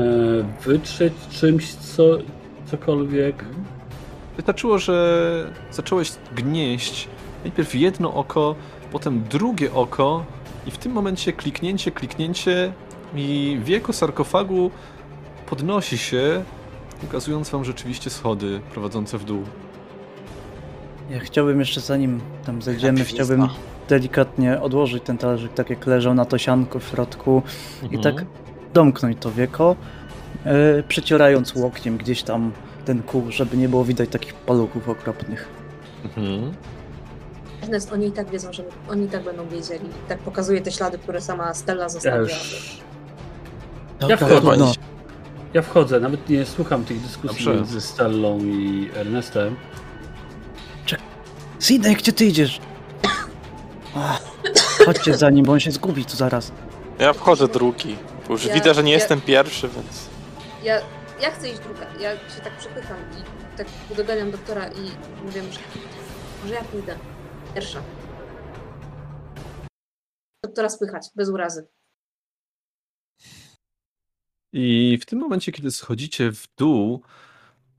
[0.65, 2.03] wytrzeć czymś, co,
[2.67, 3.45] cokolwiek.
[4.37, 7.09] Wystarczyło, że zacząłeś gnieść
[7.45, 8.55] najpierw jedno oko,
[8.93, 10.25] potem drugie oko
[10.67, 12.73] i w tym momencie kliknięcie, kliknięcie
[13.15, 14.71] i wieko sarkofagu
[15.47, 16.45] podnosi się,
[17.05, 19.43] ukazując wam rzeczywiście schody prowadzące w dół.
[21.11, 23.49] Ja chciałbym jeszcze zanim tam zejdziemy, chciałbym.
[23.89, 27.43] Delikatnie odłożyć ten talerzyk tak jak leżał na to sianko w środku
[27.83, 28.03] i Mhm.
[28.03, 28.25] tak
[28.75, 29.77] domknąć to wieko,
[30.45, 32.53] e, przecierając łokciem gdzieś tam
[32.85, 35.49] ten kół, żeby nie było widać takich paluchów okropnych.
[36.05, 36.53] Mhm.
[37.63, 39.89] Ernest, oni i tak wiedzą, że oni i tak będą wiedzieli.
[40.09, 42.21] Tak pokazuje te ślady, które sama Stella Ja zostawiła.
[42.23, 42.79] już...
[44.01, 44.41] Dobra, wchodzę.
[44.41, 44.73] trudno.
[45.55, 47.55] Ja wchodzę, nawet nie słucham tych dyskusji Dobrze.
[47.55, 49.57] między Stellą i Ernestem.
[51.61, 52.61] Sidney, gdzie ty idziesz?
[54.87, 56.53] Chodźcie za nim, bo on się zgubi tu zaraz.
[56.99, 57.97] Ja wchodzę drugi.
[58.31, 60.09] Już Ja- widzę, że nie ja- jestem pierwszy, więc...
[60.65, 60.81] Ja,
[61.23, 61.87] ja chcę iść druga.
[62.01, 63.67] Ja się tak przepycham i tak
[63.97, 64.81] doganiam doktora i
[65.25, 65.61] mówię, że
[66.43, 66.97] może ja pójdę.
[67.55, 67.83] Pierwsza.
[70.45, 71.67] Doktora spychać, bez urazy.
[74.53, 77.03] I w tym momencie, kiedy schodzicie w dół,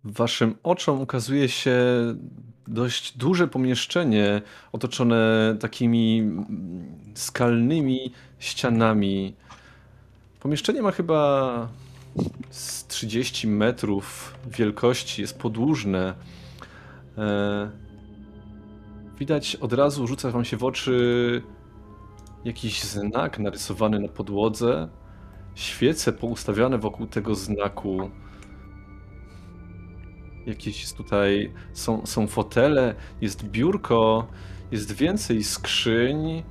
[0.04, 1.76] waszym oczom ukazuje się
[2.70, 4.42] dość duże pomieszczenie
[4.72, 6.32] otoczone takimi
[7.14, 9.36] skalnymi ścianami.
[10.40, 11.68] Pomieszczenie ma chyba
[12.50, 16.14] z 30 metrów wielkości, jest podłużne.
[17.18, 17.72] E,
[19.20, 21.42] Widać od razu, rzuca wam się w oczy
[22.46, 24.90] jakiś znak narysowany na podłodze
[25.56, 28.10] świece poustawiane wokół tego znaku.
[30.50, 34.28] Jakieś tutaj są, są fotele, jest biurko,
[34.72, 36.44] jest więcej skrzyń.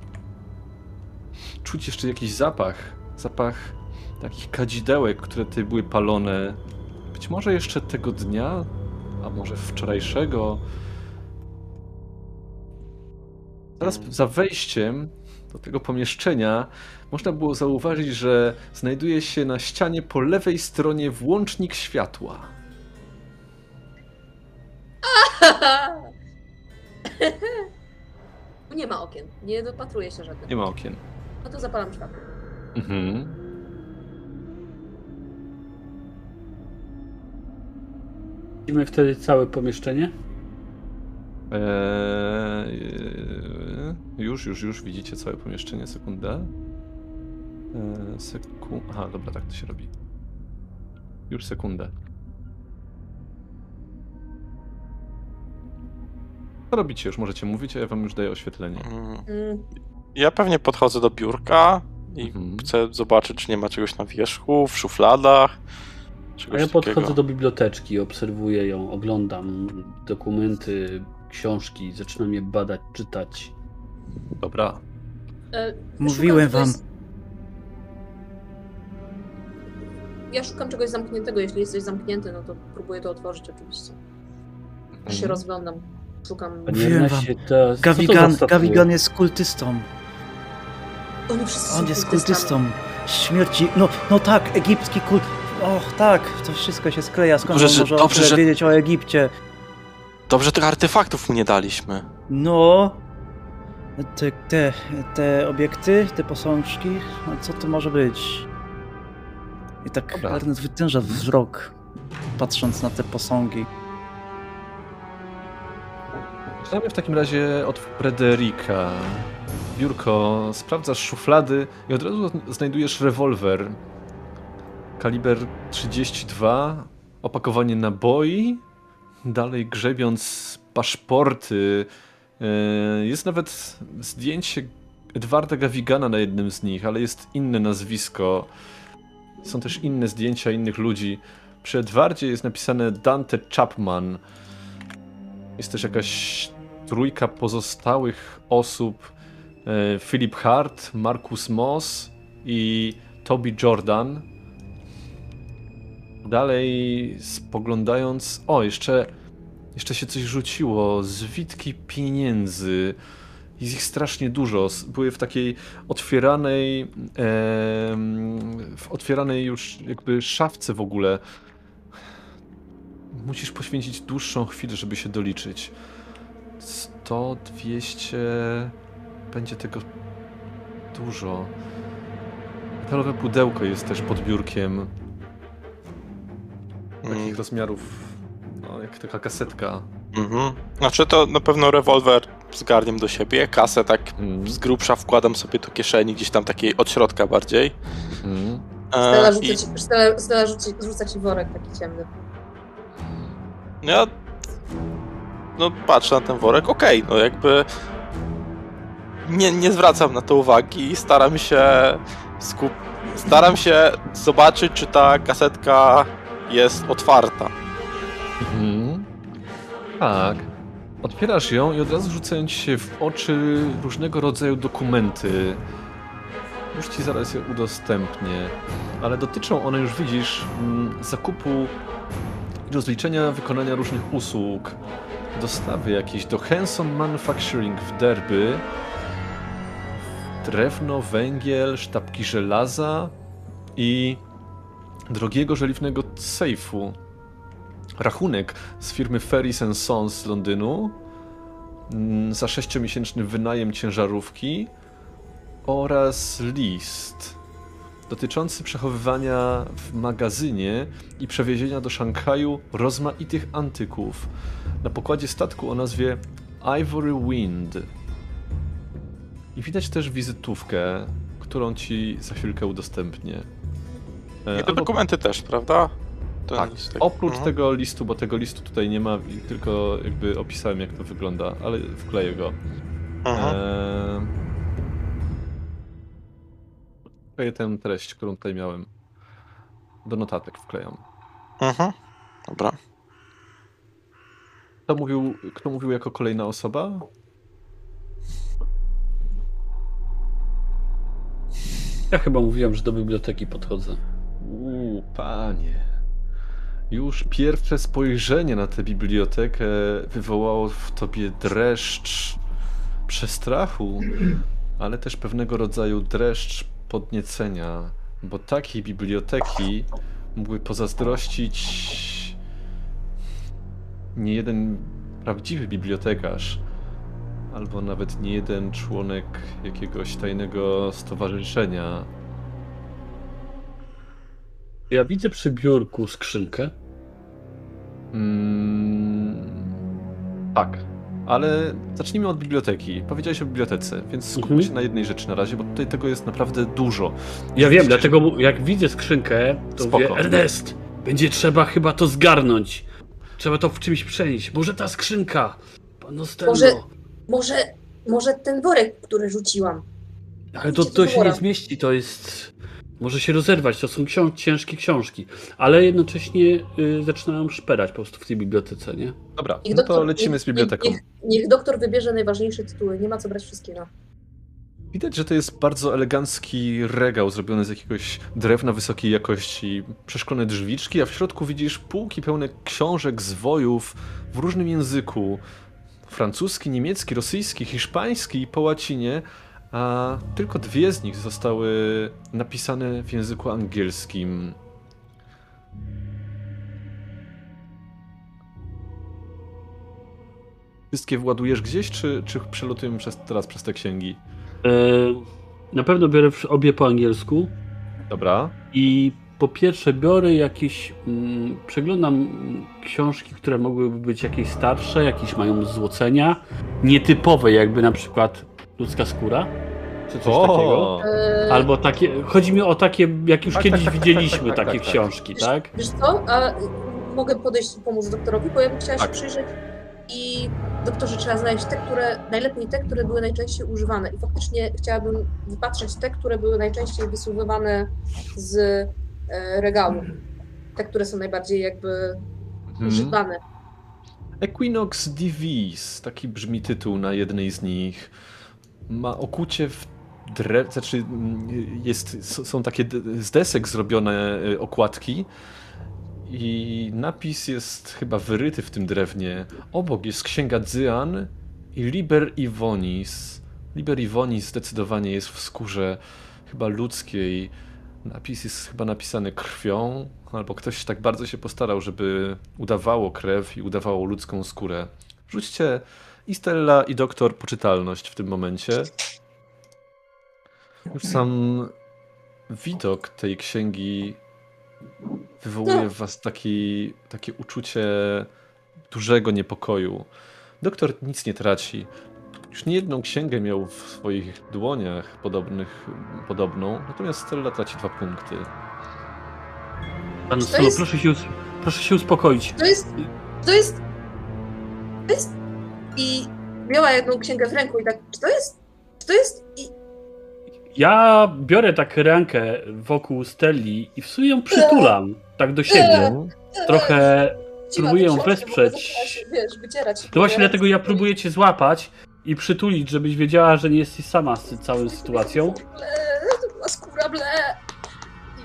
[1.63, 2.75] Czuć jeszcze jakiś zapach.
[3.17, 3.55] Zapach
[4.21, 6.53] takich kadzidełek, które tutaj były palone.
[7.13, 8.65] Być może jeszcze tego dnia,
[9.23, 10.59] a może wczorajszego.
[13.79, 15.09] Zaraz za wejściem
[15.53, 16.67] do tego pomieszczenia
[17.11, 22.58] można było zauważyć, że znajduje się na ścianie po lewej stronie włącznik światła.
[28.75, 30.49] nie ma okien, nie dopatruje się żadnych.
[30.49, 30.95] Nie ma okien.
[31.43, 32.19] No to zapalam światło.
[32.75, 33.39] Mhm.
[38.59, 40.11] Widzimy wtedy całe pomieszczenie.
[41.51, 42.79] Eee,
[44.17, 45.87] już, już, już widzicie całe pomieszczenie.
[45.87, 46.45] Sekundę.
[47.75, 48.81] Eee, seku...
[48.89, 49.87] Aha, dobra, tak to się robi.
[51.29, 51.89] Już sekundę.
[56.69, 57.09] Co robicie?
[57.09, 58.81] Już możecie mówić, a ja wam już daję oświetlenie.
[58.85, 59.63] Mm,
[60.15, 61.81] Ja pewnie podchodzę do biurka
[62.15, 62.57] i Mhm.
[62.57, 65.57] chcę zobaczyć, czy nie ma czegoś na wierzchu, w szufladach.
[66.53, 67.13] A ja podchodzę takiego.
[67.13, 69.67] do biblioteczki, obserwuję ją, oglądam
[70.07, 73.53] dokumenty, książki, zaczynam je badać, czytać.
[74.41, 74.79] Dobra.
[75.53, 76.73] e, Mówiłem szukam wam.
[76.73, 76.89] czegoś-
[80.33, 81.39] Ja szukam czegoś zamkniętego.
[81.39, 83.93] Jeśli jesteś zamknięty, no to próbuję to otworzyć oczywiście.
[85.05, 85.29] Aż się Mhm.
[85.29, 85.75] rozglądam.
[86.27, 86.65] Szukam.
[86.65, 86.71] To,
[87.09, 88.35] co to Gavigan?
[88.47, 89.79] Gavigan jest kultystą.
[91.31, 92.65] Oni wszyscy On jest kultystą.
[93.07, 93.67] Śmierci.
[93.77, 95.23] No, no tak, egipski kult.
[95.61, 97.37] Och, tak, to wszystko się skleja.
[97.37, 99.29] Skąd Dobrze, może dobrze, że- wiedzieć o Egipcie?
[100.29, 102.03] Dobrze, tych artefaktów mu nie daliśmy.
[102.29, 102.95] No.
[104.15, 104.73] Te, te,
[105.15, 106.89] te obiekty, te posążki,
[107.27, 108.47] no co to może być?
[109.85, 110.29] I tak Dobra.
[110.29, 111.71] Ernest wytęża wzrok,
[112.37, 113.65] patrząc na te posągi.
[116.69, 118.91] Zaczynamy w takim razie od Frederika.
[119.79, 123.71] Biurko, sprawdzasz szuflady i od razu znajdujesz rewolwer.
[124.99, 125.37] Kaliber
[125.71, 126.83] 32,
[127.21, 128.57] opakowanie naboi,
[129.25, 131.85] dalej grzebiąc paszporty.
[132.39, 134.67] Yy, Jest nawet zdjęcie
[135.13, 138.47] Edwarda Gawigana na jednym z nich, ale jest inne nazwisko.
[139.43, 141.19] Są też inne zdjęcia innych ludzi.
[141.63, 144.17] Przy Edwardzie jest napisane Dante Chapman.
[145.57, 146.51] Jest też jakaś
[146.89, 149.13] trójka pozostałych osób.
[149.65, 152.11] e, Philip Hart, Marcus Moss
[152.45, 152.93] i
[153.23, 154.21] Toby Jordan.
[156.29, 158.43] Dalej spoglądając...
[158.47, 159.05] O, jeszcze
[159.75, 162.95] Jeszcze się coś rzuciło, zwitki pieniędzy.
[163.61, 164.67] Jest ich strasznie dużo.
[164.87, 165.55] Były w takiej
[165.87, 171.19] otwieranej, em, w otwieranej już jakby szafce w ogóle.
[173.25, 175.71] Musisz poświęcić dłuższą chwilę, żeby się doliczyć.
[176.59, 178.17] 100, 200,
[179.33, 179.79] będzie tego
[180.95, 181.45] dużo.
[182.83, 184.87] Metalowe pudełko jest też pod biurkiem.
[187.03, 187.79] Takich Mm, rozmiarów,
[188.61, 189.81] no, jak taka kasetka.
[190.17, 190.53] Mhm.
[190.77, 192.21] Znaczy to na pewno rewolwer
[192.53, 194.47] zgarniam do siebie, kasę tak Mm.
[194.47, 197.71] z grubsza wkładam sobie do kieszeni, gdzieś tam takiej od środka bardziej.
[198.23, 198.59] Mm.
[198.95, 202.05] E, rzuca, I ci, Stella, Stella rzuci, rzuca ci worek taki ciemny.
[203.83, 204.07] ja
[205.59, 207.65] no patrzę na ten worek, okej, no jakby
[209.29, 211.63] nie, nie zwracam na to uwagi i staram się
[212.39, 212.71] skup...
[213.15, 216.05] staram się zobaczyć, czy ta kasetka
[216.49, 217.49] jest otwarta.
[218.41, 219.05] Mhm.
[219.99, 220.37] Tak.
[221.03, 225.55] Otwierasz ją i od razu rzucają ci się w oczy różnego rodzaju dokumenty.
[226.75, 228.49] Już ci zaraz je udostępnię.
[229.01, 231.49] Ale dotyczą one, już widzisz, mm, zakupu
[232.71, 234.71] i rozliczenia wykonania różnych usług.
[235.41, 238.57] Dostawy jakieś do Hanson Manufacturing w Derby.
[240.45, 243.09] Drewno, węgiel, sztabki żelaza
[243.77, 244.17] i
[245.09, 246.93] drogiego żeliwnego sejfu.
[247.99, 250.89] Rachunek z firmy Ferris Sons z Londynu.
[251.93, 254.67] Mm, za sześciomiesięczny wynajem ciężarówki
[255.65, 257.39] oraz list
[258.09, 260.85] dotyczący przechowywania w magazynie
[261.19, 264.27] i przewiezienia do Szanghaju rozmaitych antyków
[264.83, 266.17] na pokładzie statku o nazwie
[266.81, 267.77] Ivory Wind.
[269.57, 271.05] I widać też wizytówkę,
[271.39, 273.39] którą ci za chwilkę udostępnię.
[274.41, 275.89] I te albo- dokumenty też, prawda?
[276.47, 276.97] Ten tak, listek.
[276.99, 277.45] oprócz Mhm.
[277.45, 281.79] tego listu, bo tego listu tutaj nie ma, tylko jakby opisałem jak to wygląda, ale
[281.79, 282.53] wkleję go.
[283.25, 283.55] Mhm.
[283.55, 284.21] Eee...
[287.33, 288.85] Wkleję tę treść, którą tutaj miałem.
[290.05, 290.97] Do notatek wklejam.
[291.59, 291.91] Mhm.
[292.47, 292.71] Dobra.
[294.89, 296.99] Kto mówił, kto mówił jako kolejna osoba?
[302.11, 303.95] Ja chyba mówiłem, że do biblioteki podchodzę.
[304.41, 305.85] Uuu, panie.
[306.91, 309.65] Już pierwsze spojrzenie na tę bibliotekę
[310.11, 312.35] wywołało w tobie dreszcz
[313.07, 314.01] przestrachu,
[314.79, 317.91] ale też pewnego rodzaju dreszcz podniecenia,
[318.23, 319.85] bo takiej biblioteki
[320.35, 321.89] mógłby pozazdrościć
[324.17, 324.77] nie jeden
[325.23, 326.59] prawdziwy bibliotekarz,
[327.53, 329.25] albo nawet nie jeden członek
[329.63, 332.03] jakiegoś tajnego stowarzyszenia.
[334.91, 336.69] Ja widzę przy biurku skrzynkę.
[338.13, 339.35] Mm,
[340.55, 340.77] tak,
[341.27, 343.01] ale zacznijmy od biblioteki.
[343.07, 344.67] Powiedziałeś o bibliotece, więc skupmy Mhm.
[344.69, 347.13] się na jednej rzeczy na razie, bo tutaj tego jest naprawdę dużo.
[347.55, 349.99] Ja wiem, dlatego jak widzę skrzynkę, to Spoko.
[350.09, 350.75] mówię, Ernest,
[351.05, 352.85] będzie trzeba chyba to zgarnąć.
[353.39, 354.53] Trzeba to w czymś przenieść.
[354.53, 355.55] Może ta skrzynka?
[355.99, 356.15] Pan.
[356.47, 356.71] Może-
[357.27, 357.55] Może,
[358.07, 359.81] może ten worek, który rzuciłam.
[360.53, 362.53] Ale to, to się nie zmieści, to jest...
[362.99, 365.25] Może się rozerwać, to są książ- ciężkie książki.
[365.57, 369.13] Ale jednocześnie y, zaczynają szperać po prostu w tej bibliotece, nie?
[369.37, 370.89] Dobra, Niech no to doktor- lecimy niech- z biblioteką.
[370.89, 373.87] Niech, niech doktor wybierze najważniejsze tytuły, nie ma co brać wszystkiego.
[374.93, 381.01] Widać, że to jest bardzo elegancki regał zrobiony z jakiegoś drewna wysokiej jakości, przeszklone drzwiczki,
[381.01, 383.95] a w środku widzisz półki pełne książek, zwojów
[384.33, 385.39] w różnym języku.
[386.07, 389.21] Francuski, niemiecki, rosyjski, hiszpański i po łacinie,
[389.71, 391.69] a tylko dwie z nich zostały
[392.33, 394.53] napisane w języku angielskim.
[400.87, 404.15] Wszystkie władujesz gdzieś, czy, czy przelotujemy przez, teraz przez te księgi?
[404.65, 404.69] E,
[405.73, 407.47] na pewno biorę obie po angielsku.
[408.09, 408.49] Dobra.
[408.73, 412.27] I po pierwsze biorę jakieś, mm, przeglądam
[412.83, 416.35] książki, które mogłyby być jakieś starsze, jakieś mają złocenia,
[416.83, 418.45] nietypowe jakby na przykład
[418.79, 419.47] ludzka skóra,
[420.11, 420.99] czy coś takiego.
[421.05, 424.55] Eee, Albo takie, chodzi mi o takie, jak już Tak, kiedyś tak, tak, widzieliśmy tak,
[424.57, 424.93] tak, takie tak, tak.
[424.93, 425.69] książki, wiesz, tak?
[425.77, 426.53] Wiesz co, a
[427.15, 429.07] mogę podejść i pomóc doktorowi, bo ja bym chciała Tak.
[429.07, 429.45] się przyjrzeć
[430.09, 430.49] i
[430.85, 435.15] doktorze trzeba znaleźć te, które, najlepiej te, które były najczęściej używane i faktycznie chciałabym
[435.47, 437.87] wypatrzeć te, które były najczęściej wysuwywane
[438.35, 438.57] z
[439.29, 440.01] e, regału.
[440.75, 442.15] Te, które są najbardziej jakby
[442.69, 442.87] Mhm.
[442.87, 443.39] używane.
[444.41, 448.11] Equinox Divis, taki brzmi tytuł na jednej z nich.
[448.89, 449.87] Ma okucie w
[450.35, 450.73] drew...
[450.73, 451.47] Znaczy, mm,
[451.83, 452.85] jest, s- są takie
[453.19, 455.25] z desek zrobione y, okładki
[456.31, 459.45] i napis jest chyba wyryty w tym drewnie.
[459.71, 461.27] Obok jest księga Dzyan
[461.75, 463.41] i Liber Ivonis.
[463.75, 465.97] Liber Ivonis zdecydowanie jest w skórze
[466.51, 467.49] chyba ludzkiej.
[468.05, 473.61] Napis jest chyba napisany krwią, albo ktoś tak bardzo się postarał, żeby udawało krew i
[473.61, 474.87] udawało ludzką skórę.
[475.29, 475.81] Rzućcie
[476.27, 478.83] i Stella i doktor poczytalność w tym momencie.
[480.93, 481.69] Już sam
[482.49, 484.15] widok tej księgi
[485.43, 487.85] wywołuje w was taki, takie uczucie
[488.91, 490.05] dużego niepokoju.
[490.61, 491.87] Doktor nic nie traci.
[492.49, 495.85] Już nie jedną księgę miał w swoich dłoniach podobnych,
[496.27, 498.35] podobną, natomiast Stella traci dwa punkty.
[500.29, 501.13] Pan To Solo, jest- proszę, się
[501.61, 502.53] proszę się uspokoić.
[502.53, 502.87] To jest.
[503.45, 503.81] To jest.
[505.07, 505.33] To jest.
[505.97, 506.25] I
[506.67, 507.97] miała jedną księgę w ręku i tak.
[508.11, 508.59] Czy to jest.
[508.99, 509.43] Czy to jest.
[509.57, 509.78] I.
[510.79, 516.25] Ja biorę tak rękę wokół Stelli i w sumie ją przytulam, tak do siebie.
[516.67, 517.29] Trochę
[517.75, 518.95] próbuję ją wesprzeć.
[520.11, 521.91] To właśnie dlatego ja próbuję cię złapać
[522.25, 525.53] i przytulić, żebyś wiedziała, że nie jesteś sama z całą sytuacją.
[525.53, 527.21] To była skóra, ble.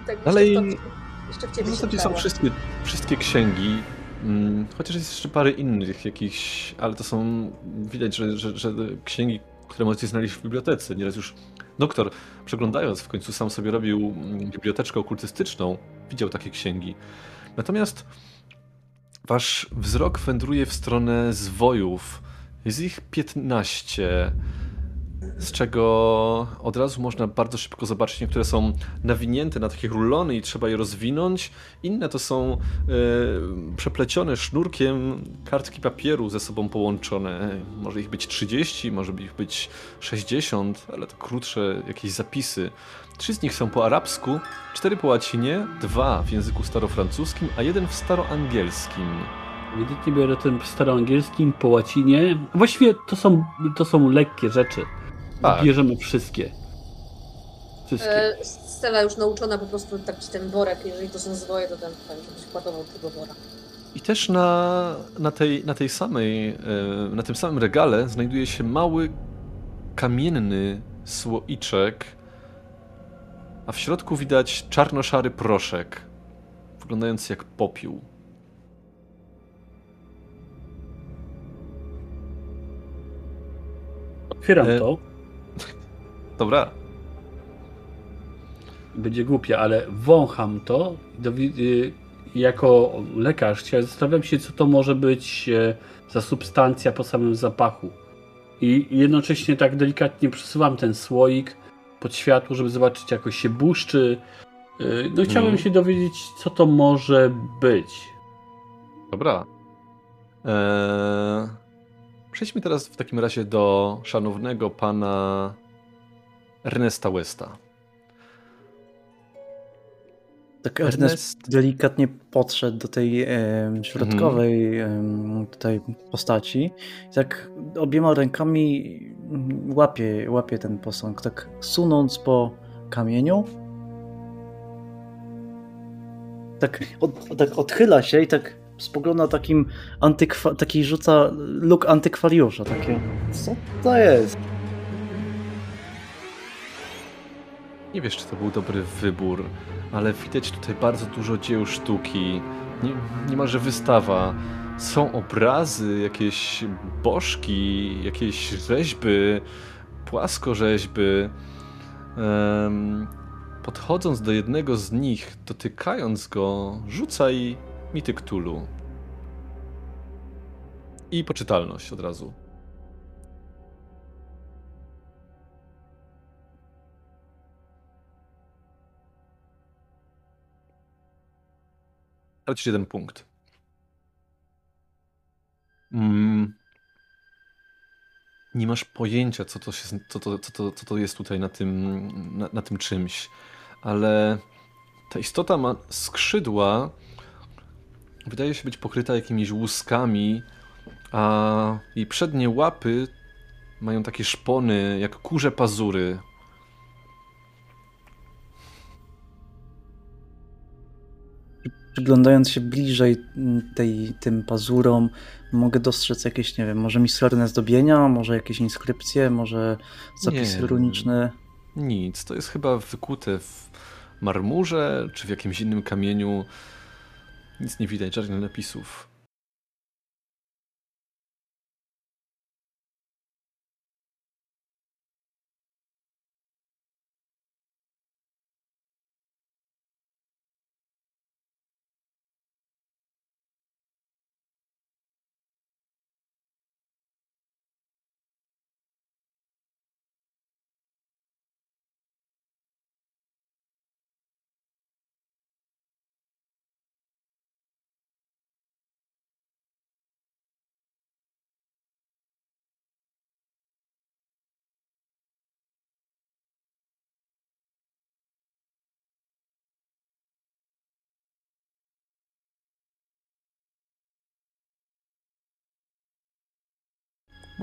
[0.02, 0.78] I tak Dalej-
[1.28, 2.50] jeszcze w- zasadzie są wszystkie,
[2.84, 3.82] wszystkie księgi,
[4.24, 8.72] mm, chociaż jest jeszcze parę innych jakichś, ale to są, widać, że, że, że
[9.04, 10.94] księgi, które możecie znaleźć w bibliotece.
[10.94, 11.34] Nieraz już
[11.78, 12.10] doktor,
[12.44, 15.78] przeglądając, w końcu sam sobie robił mm, biblioteczkę okultystyczną,
[16.10, 16.94] widział takie księgi.
[17.56, 18.06] Natomiast
[19.24, 22.22] wasz wzrok wędruje w stronę zwojów.
[22.64, 24.32] Jest ich 15,
[25.38, 25.84] z czego
[26.62, 28.72] od razu można bardzo szybko zobaczyć, niektóre są
[29.04, 31.50] nawinięte na takie rulony i trzeba je rozwinąć.
[31.82, 32.56] Inne to są e,
[33.76, 37.60] przeplecione sznurkiem kartki papieru ze sobą połączone.
[37.82, 39.70] Może ich być 30, może ich być
[40.00, 42.70] 60, ale to krótsze jakieś zapisy.
[43.18, 44.40] Trzy z nich są po arabsku,
[44.74, 49.06] cztery po łacinie, dwa w języku starofrancuskim, a jeden w staroangielskim.
[49.74, 52.38] Ewidentnie biorę ten staroangielskim, po łacinie.
[52.54, 53.44] Właściwie to są,
[53.76, 54.80] to są lekkie rzeczy.
[55.42, 55.64] Tak.
[55.64, 56.50] Bierzemy wszystkie.
[57.86, 58.40] Wszystkie.
[58.40, 61.76] E, Stella już nauczona po prostu tak ci ten worek, jeżeli to są zwoje, to
[61.76, 63.34] ten, ten żebyś ładował tego wora.
[63.94, 66.56] I też na, na, tej, na tej samej, e,
[67.14, 69.10] na tym samym regale znajduje się mały
[69.94, 72.04] kamienny słoiczek,
[73.66, 76.00] a w środku widać czarno-szary proszek,
[76.80, 78.00] wyglądający jak popiół.
[84.30, 85.13] Otwieram e, to.
[86.38, 86.70] Dobra,
[88.94, 90.94] Będzie głupie, ale wącham to.
[91.58, 91.92] y,
[92.34, 95.76] jako lekarz zastanawiam się, co to może być e,
[96.10, 97.90] za substancja po samym zapachu.
[98.60, 101.56] I jednocześnie tak delikatnie przesuwam ten słoik
[102.00, 104.18] pod światło, żeby zobaczyć, jak się błyszczy.
[104.80, 105.58] Y, No i chciałbym Mhm.
[105.58, 107.30] się dowiedzieć, co to może
[107.60, 107.86] być.
[109.10, 109.44] dobra.
[110.44, 111.48] Eee,
[112.32, 115.54] przejdźmy teraz w takim razie do szanownego pana
[116.64, 117.58] Ernesta Westa.
[120.62, 125.80] Tak Ernest Ernest delikatnie podszedł do tej em, środkowej em, tutaj
[126.10, 126.70] postaci
[127.10, 128.98] i tak obiema rękami
[129.30, 132.50] mm, łapie, łapie ten posąg, tak sunąc po
[132.90, 133.44] kamieniu.
[136.58, 139.66] Tak, od, tak odchyla się i tak spogląda takim
[140.00, 143.00] antykwa, taki rzuca luk antykwariusza, takie
[143.32, 144.53] co to jest?
[147.94, 149.44] Nie wiesz, czy to był dobry wybór,
[149.92, 152.42] ale widać tutaj bardzo dużo dzieł sztuki.
[152.82, 152.92] Nie,
[153.30, 154.34] niemalże wystawa.
[154.78, 156.64] Są obrazy, jakieś
[157.02, 159.40] bożki, jakieś rzeźby,
[160.06, 161.02] płaskorzeźby.
[162.16, 163.06] Em,
[163.62, 167.56] podchodząc do jednego z nich, dotykając go, rzucaj
[167.94, 168.66] mity Cthulhu.
[171.10, 172.43] I poczytalność od razu.
[182.44, 183.24] Tracisz jeden punkt.
[185.92, 186.54] Mm.
[188.54, 191.48] Nie masz pojęcia, co to, się, co, to, co, to, co to jest tutaj na
[191.48, 193.28] tym, na, na tym czymś,
[193.82, 194.38] ale
[195.10, 196.90] ta istota ma skrzydła,
[198.26, 200.42] wydaje się być pokryta jakimiś łuskami,
[201.12, 203.08] a jej przednie łapy
[203.80, 206.18] mają takie szpony, jak kurze pazury.
[211.94, 215.10] Przyglądając się bliżej mm, tej, tym pazurom,
[215.52, 219.76] mogę dostrzec jakieś, nie wiem, może mistrzerne zdobienia, może jakieś inskrypcje, może
[220.22, 220.66] zapisy Nie.
[220.66, 221.30] runiczne.
[221.76, 223.70] Nic, to jest chyba wykute w
[224.20, 226.44] marmurze czy w jakimś innym kamieniu.
[227.60, 229.13] Nic nie widać, żadnych napisów.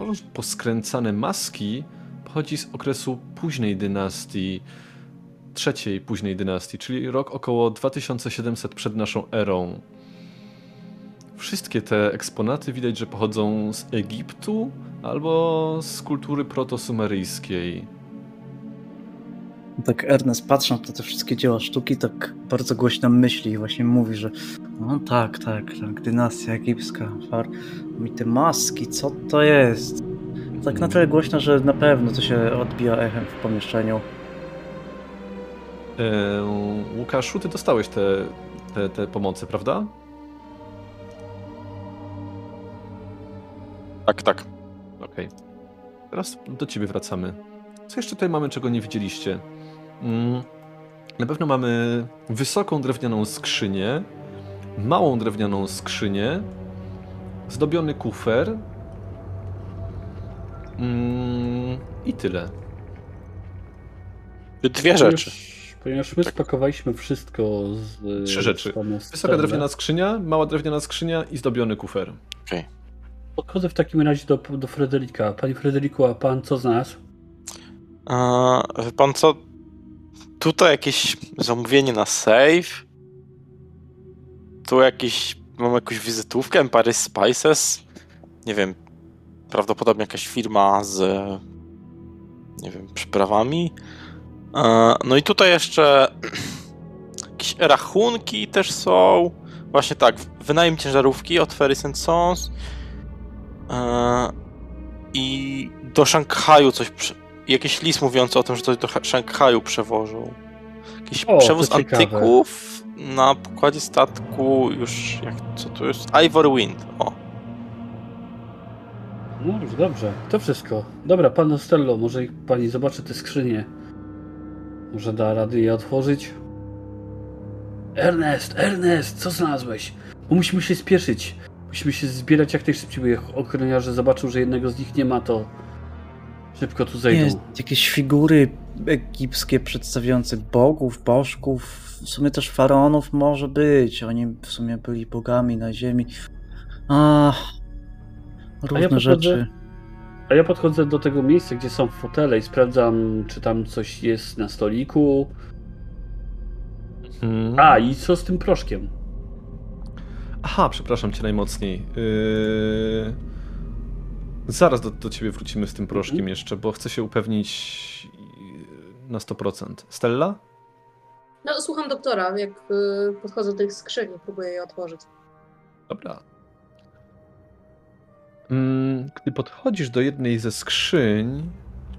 [0.07, 1.83] Może poskręcane maski
[2.25, 4.61] pochodzi z okresu późnej dynastii,
[5.53, 9.81] trzeciej późnej dynastii, czyli rok około 2700 przed naszą erą.
[11.37, 14.71] Wszystkie te eksponaty widać, że pochodzą z Egiptu
[15.03, 17.87] albo z kultury protosumeryjskiej.
[19.85, 24.15] Tak Ernest patrząc na te wszystkie dzieła sztuki, tak bardzo głośno myśli i właśnie mówi,
[24.15, 24.31] że
[24.79, 27.47] no tak, tak, tak, dynastia egipska, far,
[28.05, 30.03] i te maski, co to jest?
[30.63, 33.99] Tak na tyle głośno, że na pewno to się odbija echem w pomieszczeniu.
[35.99, 36.43] E,
[36.97, 38.25] Łukaszu, ty dostałeś te,
[38.73, 39.85] te, te pomocy, prawda?
[44.05, 44.43] Tak, tak.
[45.01, 45.29] Okej.
[46.09, 47.33] Teraz do ciebie wracamy.
[47.87, 49.39] Co jeszcze tutaj mamy, czego nie widzieliście?
[50.01, 50.41] Mm,
[51.19, 54.03] Na pewno mamy wysoką drewnianą skrzynię,
[54.77, 56.41] małą drewnianą skrzynię,
[57.49, 58.57] zdobiony kufer
[60.77, 62.49] mm, i tyle.
[64.63, 65.31] Dwie rzeczy.
[65.83, 68.27] Ponieważ, my spakowaliśmy wszystko z...
[68.27, 68.73] Trzy rzeczy.
[68.99, 72.13] z Wysoka drewniana skrzynia, mała drewniana skrzynia i zdobiony kufer.
[73.35, 75.33] Podchodzę w takim razie do, do Frederika.
[75.33, 76.95] Panie Frederiku, a pan co znalazł?
[78.05, 79.35] A, wie pan co?
[80.41, 82.85] Tutaj jakieś zamówienie na save.
[84.68, 85.38] Tu jakiś.
[85.57, 87.84] Mam jakąś wizytówkę Empire Spices.
[88.45, 88.76] Nie wiem.
[89.49, 90.99] Prawdopodobnie jakaś firma z.
[92.61, 93.73] Nie wiem, przyprawami.
[94.55, 96.11] E, No i tutaj jeszcze.
[97.31, 99.31] Jakieś rachunki też są.
[99.72, 100.15] Właśnie tak.
[100.19, 102.51] Wynajem ciężarówki od Ferry Sons.
[103.69, 104.30] E,
[105.13, 106.91] I do Szanghaju coś.
[107.47, 110.34] Jakiś list mówiący o tym, że coś do Ha- Szanghaju przewożą.
[111.03, 112.03] Jakiś O, przewóz to ciekawe.
[112.03, 112.81] antyków
[113.15, 115.19] na pokładzie statku już.
[115.23, 116.07] Jak, co to jest?
[116.26, 116.85] Ivor Wind.
[116.99, 117.11] O.
[119.45, 120.85] No już dobrze, to wszystko.
[121.05, 123.65] Dobra, pan Ostello, może pani zobaczy te skrzynie.
[124.93, 126.34] Może da rady je otworzyć?
[127.95, 129.93] Ernest, Ernest, co znalazłeś?
[130.30, 131.35] Bo musimy się spieszyć.
[131.68, 135.22] Musimy się zbierać jak najszybciej, bo jak ochroniarze zobaczą, że jednego z nich nie ma,
[135.22, 135.45] to
[136.59, 137.25] szybko tu zejdą.
[137.25, 138.49] Nie, jakieś figury
[138.85, 141.63] egipskie przedstawiające bogów, bożków,
[142.03, 144.03] w sumie też faraonów może być.
[144.03, 146.05] Oni w sumie byli bogami na ziemi.
[146.87, 147.33] A,
[148.61, 149.47] różne podchodzę- rzeczy.
[150.29, 154.37] A ja podchodzę do tego miejsca, gdzie są fotele i sprawdzam, czy tam coś jest
[154.37, 155.27] na stoliku.
[157.21, 157.55] Hmm.
[157.59, 158.89] A, i co z tym proszkiem?
[160.43, 161.85] Aha, przepraszam cię najmocniej.
[161.95, 163.30] Yy...
[164.47, 166.30] Zaraz do, do ciebie wrócimy z tym proszkiem Mhm.
[166.30, 169.73] jeszcze, bo chcę się upewnić yy, na 100%.
[169.89, 170.35] Stella?
[171.45, 175.01] No, słucham doktora, jak y, podchodzę do tych skrzyni, próbuję je otworzyć.
[175.89, 176.19] Dobra.
[178.51, 181.49] Mm, Gdy podchodzisz do jednej ze skrzyń,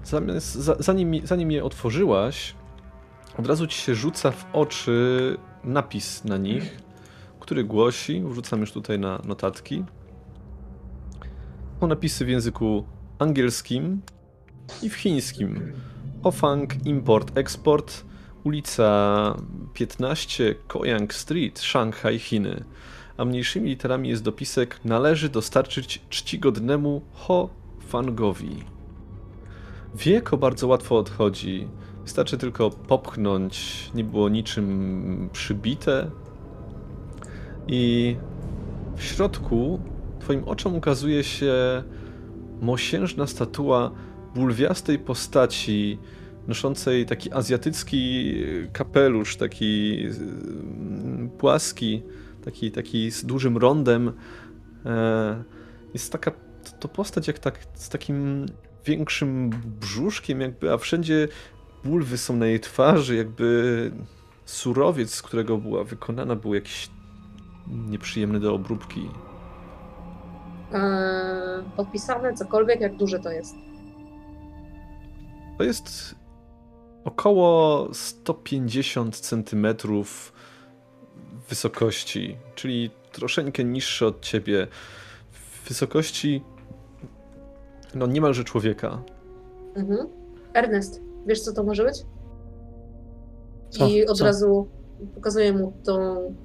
[0.03, 2.55] zamiast, za, zanim, zanim je otworzyłaś,
[3.39, 6.77] od razu ci się rzuca w oczy napis na nich,
[7.39, 9.83] który głosi, wrzucam już tutaj na notatki.
[11.83, 12.83] Są napisy w języku
[13.19, 14.01] angielskim
[14.81, 15.73] i w chińskim.
[16.23, 18.05] Hofang Import Export,
[18.43, 19.37] ulica
[19.73, 22.63] 15, Koyang Street, Shanghai, Chiny
[23.17, 27.49] a mniejszymi literami jest dopisek należy dostarczyć czcigodnemu Ho
[27.87, 28.63] Fangowi.
[29.95, 31.67] Wieko bardzo łatwo odchodzi.
[32.03, 36.11] Wystarczy tylko popchnąć, nie było niczym przybite.
[37.67, 38.15] I
[38.95, 39.79] w środku
[40.23, 41.53] twoim oczom ukazuje się
[42.61, 43.91] mosiężna statua
[44.35, 45.99] bulwiastej postaci,
[46.47, 48.33] noszącej taki azjatycki
[48.73, 52.03] kapelusz, taki mm, płaski,
[52.45, 54.11] taki, taki z dużym rondem.
[54.85, 55.43] E,
[55.93, 56.31] Jest taka
[56.79, 58.45] to postać jak tak z takim
[58.85, 61.27] większym brzuszkiem jakby, a wszędzie
[61.83, 63.91] bulwy są na jej twarzy, jakby
[64.45, 66.89] surowiec, z którego była wykonana, był jakiś
[67.67, 69.09] nieprzyjemny do obróbki.
[70.73, 73.55] Eee, podpisane cokolwiek, jak duże to jest.
[75.57, 76.15] To jest
[77.03, 79.67] około 150 cm
[81.49, 84.67] wysokości, czyli troszeczkę niższe od ciebie.
[85.31, 86.43] W wysokości
[87.95, 89.03] no niemalże człowieka.
[89.75, 90.07] Mhm.
[90.53, 92.05] Ernest, wiesz co to może być?
[93.69, 93.87] Co?
[93.87, 94.25] I od Co?
[94.25, 94.67] razu
[95.15, 96.35] pokazuję mu tą.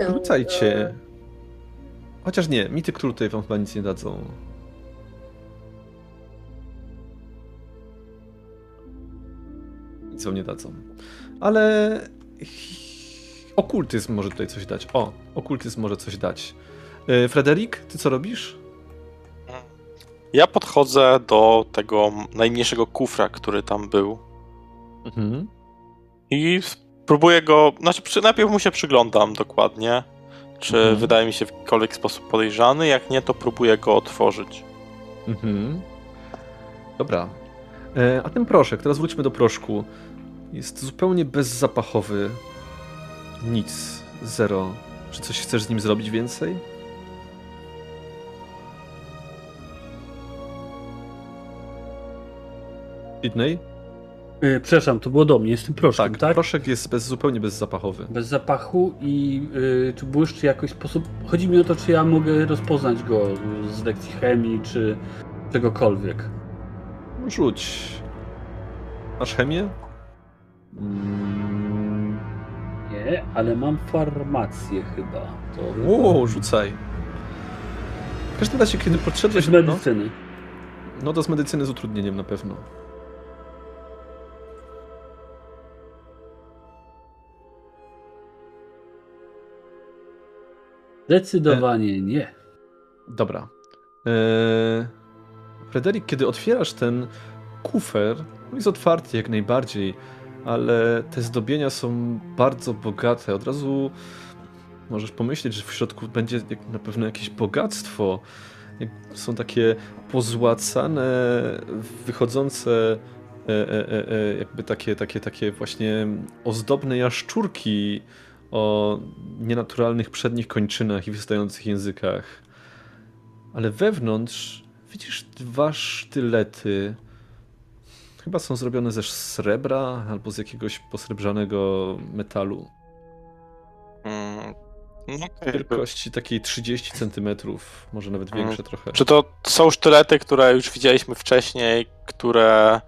[0.00, 0.94] Rzucajcie.
[2.24, 4.24] Chociaż nie, mity król tutaj wam chyba nic nie dadzą.
[10.12, 10.72] Nic wam nie dadzą.
[11.40, 12.00] Ale
[13.56, 14.86] okultyzm może tutaj coś dać.
[14.92, 16.54] O, okultyzm może coś dać.
[17.08, 18.56] E, Frederik, ty co robisz?
[20.32, 24.18] Ja podchodzę do tego najmniejszego kufra, który tam był
[25.04, 25.48] Mhm.
[26.30, 26.60] i
[27.06, 30.02] próbuję go, znaczy najpierw mu się przyglądam dokładnie,
[30.58, 30.96] czy Mhm.
[30.96, 34.64] wydaje mi się w jakikolwiek sposób podejrzany, jak nie, to próbuję go otworzyć.
[35.28, 35.80] Mhm.
[36.98, 37.28] Dobra.
[37.96, 39.84] E, a ten proszek, teraz wróćmy do proszku.
[40.52, 42.30] Jest zupełnie bezzapachowy.
[43.50, 44.02] Nic.
[44.22, 44.68] Zero.
[45.10, 46.56] Czy coś chcesz z nim zrobić więcej?
[53.22, 53.58] Sydney?
[54.42, 56.34] Yy, przepraszam, to było do mnie, jestem proszkiem, Tak, tak?
[56.34, 58.06] proszek jest bez, zupełnie bezzapachowy.
[58.10, 61.04] Bez zapachu i yy, czy błyszczy w jakiś sposób.
[61.26, 63.20] Chodzi mi o to, czy ja mogę rozpoznać go
[63.70, 64.96] z lekcji chemii, czy
[65.52, 66.24] czegokolwiek.
[67.26, 67.88] Rzuć.
[69.20, 69.68] Masz chemię?
[70.80, 72.18] Mm,
[72.90, 75.20] Nie, ale mam farmację chyba.
[75.56, 75.62] To
[75.92, 76.72] Wow, rzucaj.
[78.36, 80.10] W każdym razie, kiedy podszedłeś z no, medycyny.
[81.02, 82.54] no to z medycyny z utrudnieniem na pewno.
[91.08, 92.34] Zdecydowanie nie.
[93.08, 93.48] Dobra.
[94.06, 94.86] Eee,
[95.70, 97.06] Frederik, kiedy otwierasz ten
[97.62, 98.16] kufer,
[98.48, 99.94] on jest otwarty jak najbardziej,
[100.44, 103.34] ale te zdobienia są bardzo bogate.
[103.34, 103.90] Od razu
[104.90, 106.40] możesz pomyśleć, że w środku będzie
[106.72, 108.20] na pewno jakieś bogactwo.
[109.14, 109.76] Są takie
[110.12, 111.06] pozłacane,
[112.06, 112.98] wychodzące
[113.48, 116.06] e, e, e, e, jakby takie, takie, takie właśnie
[116.44, 118.02] ozdobne jaszczurki
[118.50, 118.98] o
[119.40, 122.24] nienaturalnych przednich kończynach i wystających językach.
[123.54, 126.94] Ale wewnątrz widzisz dwa sztylety.
[128.24, 132.68] Chyba są zrobione ze srebra albo z jakiegoś posrebrzanego metalu.
[134.04, 134.54] Mm.
[135.52, 137.28] Wielkości takiej 30 cm,
[137.92, 138.44] może nawet Mm.
[138.46, 138.92] większe trochę.
[138.92, 142.80] Czy to są sztylety, które już widzieliśmy wcześniej, które...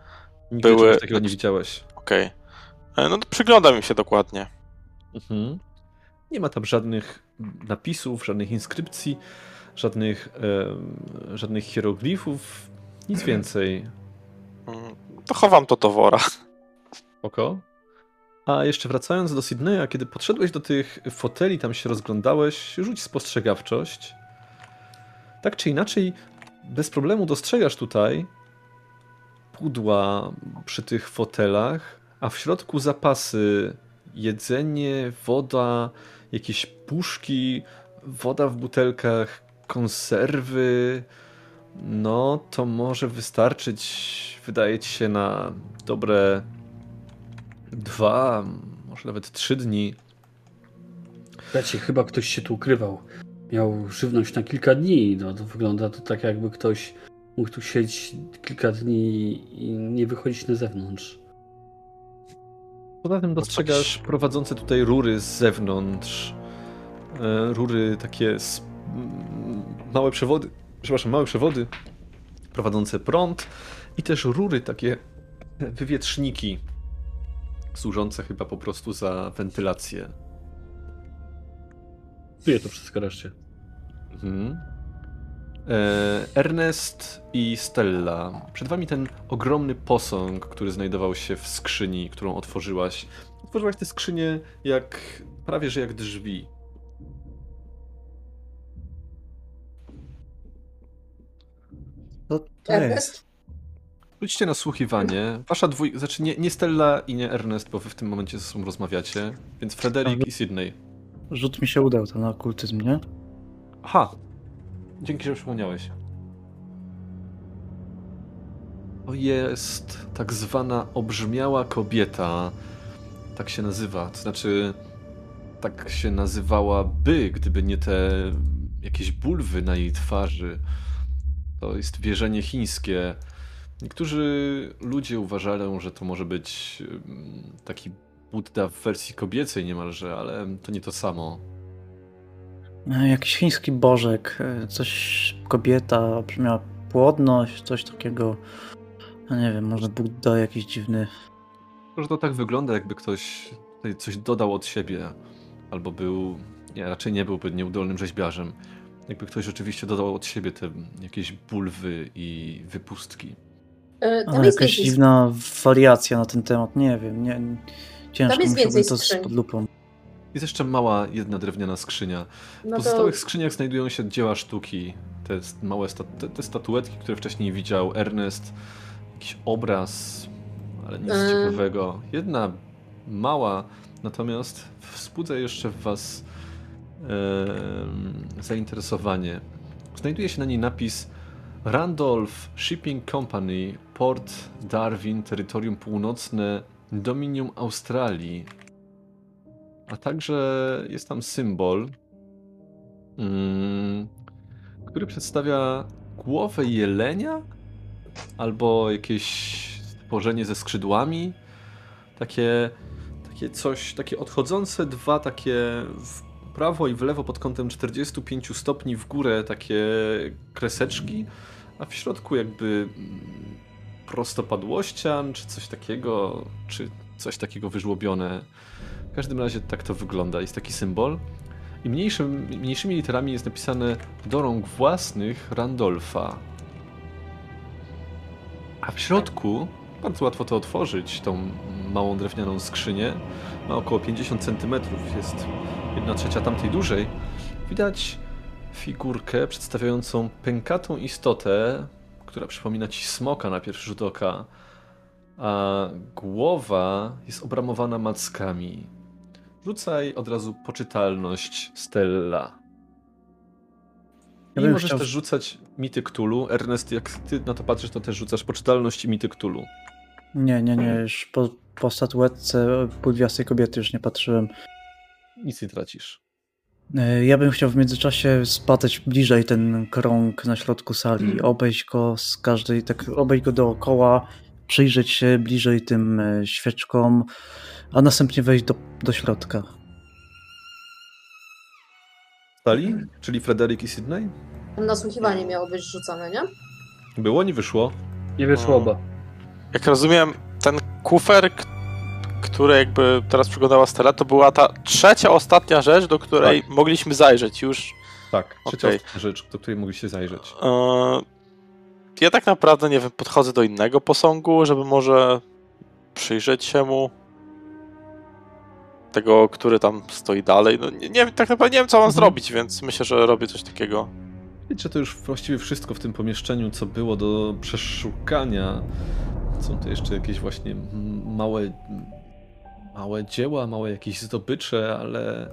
[0.53, 1.85] Nigdy były- takiego nie widziałeś.
[1.95, 2.31] Okej.
[2.97, 4.47] E, No to przyglądam im się dokładnie.
[5.15, 5.59] Mhm.
[6.31, 7.23] Nie ma tam żadnych
[7.69, 9.19] napisów, żadnych inskrypcji,
[9.77, 12.71] żadnych, em, żadnych hieroglifów,
[13.09, 13.87] nic więcej.
[14.67, 14.97] Mm,
[15.27, 16.19] To chowam to do wora.
[17.23, 17.59] Oko.
[18.47, 24.15] A jeszcze wracając do Sydneya, kiedy podszedłeś do tych foteli, tam się rozglądałeś, rzuć spostrzegawczość.
[25.43, 26.13] Tak czy inaczej,
[26.65, 28.27] bez problemu dostrzegasz tutaj
[29.53, 30.33] pudła
[30.65, 33.77] przy tych fotelach, a w środku zapasy,
[34.15, 35.91] jedzenie, woda,
[36.33, 37.63] jakieś puszki,
[38.03, 41.03] woda w butelkach, konserwy.
[41.83, 45.53] No, to może wystarczyć, wydaje ci się, na
[45.87, 46.43] dobre
[47.73, 48.45] dwa,
[48.89, 49.95] może nawet trzy dni.
[51.53, 53.01] Bracie, chyba ktoś się tu ukrywał.
[53.53, 55.17] Miał żywność na kilka dni.
[55.21, 56.95] No to wygląda to tak, jakby ktoś
[57.37, 59.33] mógł tu siedzieć kilka dni
[59.65, 61.19] i nie wychodzić na zewnątrz.
[63.03, 66.35] Poza tym dostrzegasz prowadzące tutaj rury z zewnątrz.
[67.21, 68.63] E, Rury takie z,
[69.95, 70.51] małe przewody,
[70.83, 71.67] przepraszam, małe przewody
[72.53, 73.47] prowadzące prąd
[73.99, 74.97] i też rury takie
[75.59, 76.59] wywietrzniki
[77.75, 80.09] służące chyba po prostu za wentylację.
[82.45, 83.31] Czuję to wszystko reszcie.
[84.13, 84.70] Mhm.
[85.69, 88.47] E, Ernest i Stella.
[88.53, 93.07] Przed wami ten ogromny posąg, który znajdował się w skrzyni, którą otworzyłaś.
[93.45, 96.47] Otworzyłaś tę skrzynię jak prawie że jak drzwi.
[102.29, 102.73] To, to.
[102.73, 103.25] Ernest?
[104.21, 105.43] Rzućcie nasłuchiwanie.
[105.49, 108.45] Wasza dwójka, znaczy nie, nie Stella i nie Ernest, bo wy w tym momencie ze
[108.45, 109.33] sobą rozmawiacie.
[109.61, 110.73] Więc Frederik i Sydney.
[111.31, 113.01] Rzut mi się udał to na okultyzm, nie?
[113.83, 114.11] Aha!
[115.03, 115.91] Dzięki, że przypomniałeś.
[119.07, 122.51] To jest tak zwana obrzmiała kobieta.
[123.37, 124.11] Tak się nazywa.
[124.11, 124.75] To znaczy,
[125.61, 128.11] tak się nazywałaby, gdyby nie te
[128.83, 130.59] jakieś bulwy na jej twarzy.
[131.61, 133.15] To jest wierzenie chińskie.
[133.83, 136.83] Niektórzy ludzie uważają, że to może być
[137.65, 137.91] taki
[138.33, 141.39] Buddha w wersji kobiecej niemalże, ale to nie to samo.
[142.91, 146.61] E, Jakiś chiński bożek, e, coś kobieta miała
[146.93, 148.37] płodność, coś takiego.
[149.31, 151.07] No nie wiem, może Bóg da jakiś dziwny.
[151.99, 155.09] Że to tak wygląda, jakby ktoś tutaj coś dodał od siebie,
[155.71, 156.39] albo był,
[156.77, 158.53] nie, raczej nie byłby nieudolnym rzeźbiarzem.
[159.09, 160.71] Jakby ktoś rzeczywiście dodał od siebie te
[161.03, 163.35] jakieś bulwy i wypustki.
[164.03, 165.33] E, A, Tam jest jakaś dziwna
[165.65, 167.23] wariacja na ten temat, nie wiem.
[167.23, 167.41] Nie,
[168.13, 169.23] ciężko jest musiałbym więcej to skrzyń.
[169.23, 169.67] pod lupą.
[170.35, 172.25] Jest jeszcze mała, jedna drewniana skrzynia.
[172.25, 174.95] W No to pozostałych skrzyniach znajdują się dzieła sztuki.
[175.25, 178.53] Te małe te, te statuetki, które wcześniej widział Ernest.
[179.15, 180.27] Jakiś obraz,
[180.87, 181.29] ale nic Em.
[181.31, 182.01] ciekawego.
[182.13, 182.53] Jedna
[183.09, 183.65] mała,
[184.03, 186.25] natomiast wzbudza jeszcze w was
[188.41, 189.41] zainteresowanie.
[189.97, 191.11] Znajduje się na niej napis
[191.65, 194.33] Randolph Shipping Company, Port
[194.63, 196.63] Darwin, Terytorium Północne,
[196.93, 198.45] Dominium Australii.
[199.91, 201.89] A także jest tam symbol,
[203.19, 204.09] mm,
[204.87, 205.85] który przedstawia
[206.17, 207.43] głowę jelenia
[208.39, 209.25] albo jakieś
[209.81, 211.33] stworzenie ze skrzydłami.
[212.19, 212.71] Takie,
[213.29, 215.55] takie coś, takie odchodzące dwa takie
[216.05, 216.23] w
[216.55, 219.85] prawo i w lewo pod kątem 45 stopni w górę takie
[220.55, 221.27] kreseczki,
[221.79, 222.89] a w środku jakby
[224.07, 226.91] prostopadłościan, czy coś takiego, czy
[227.21, 228.41] coś takiego wyżłobione.
[229.13, 230.41] W każdym razie tak to wygląda.
[230.41, 231.19] Jest taki symbol.
[231.85, 236.37] I mniejszym, mniejszymi literami jest napisane do rąk własnych Randolfa.
[238.81, 239.67] A w środku,
[240.03, 241.49] bardzo łatwo to otworzyć, tą
[241.93, 243.13] małą drewnianą skrzynię,
[243.69, 244.75] ma około 50 cm,
[245.17, 245.47] jest
[245.97, 247.07] 1 trzecia tamtej dużej.
[247.69, 248.19] Widać
[248.73, 251.87] figurkę przedstawiającą pękatą istotę,
[252.27, 254.45] która przypomina ci smoka na pierwszy rzut oka,
[255.41, 258.87] a głowa jest obramowana mackami.
[259.65, 262.59] Rzucaj od razu poczytalność Stella.
[264.57, 266.49] I możesz chciał- też rzucać mity Cthulhu.
[266.51, 269.65] Ernest, jak ty na to patrzysz, to też rzucasz poczytalność i mity Cthulhu.
[270.35, 271.49] Nie, nie, nie, już po,
[271.81, 274.49] po statuetce półgwiastej kobiety już nie patrzyłem.
[275.45, 276.23] Nic nie tracisz.
[276.99, 282.17] E, Ja bym chciał w międzyczasie spadać bliżej ten krąg na środku sali, obejść go
[282.17, 284.27] z każdej, tak obejść go dookoła,
[284.71, 287.25] przyjrzeć się bliżej tym e, świeczkom,
[287.93, 289.63] a następnie wejść do, do środka.
[292.61, 292.95] Stali?
[293.21, 294.29] Czyli Frederick i Sydney?
[294.77, 296.43] nasłuchiwanie miało być rzucone, nie?
[297.19, 297.93] Było, nie wyszło.
[298.39, 298.99] Nie wyszło oba.
[299.75, 301.51] Jak rozumiem, ten kufer,
[302.43, 307.63] który jakby teraz przyglądała Stella, to była ta trzecia, ostatnia rzecz, do której mogliśmy zajrzeć
[307.63, 307.93] już.
[308.33, 310.55] Tak, trzecia ostatnia rzecz, do której mogliście zajrzeć.
[310.63, 311.40] Eee,
[312.21, 315.41] Ja tak naprawdę, nie wiem, podchodzę do innego posągu, żeby może
[316.15, 317.11] przyjrzeć się mu.
[319.13, 320.79] Tego, który tam stoi dalej.
[320.81, 322.13] No, nie, nie tak naprawdę nie wiem, co mam Mhm.
[322.25, 324.09] zrobić, więc myślę, że robię coś takiego.
[324.71, 328.83] Wiecie, to już właściwie wszystko w tym pomieszczeniu, co było do przeszukania.
[329.61, 330.77] Są tu jeszcze jakieś właśnie
[331.27, 331.73] małe,
[332.95, 335.49] małe dzieła, małe jakieś zdobycze, ale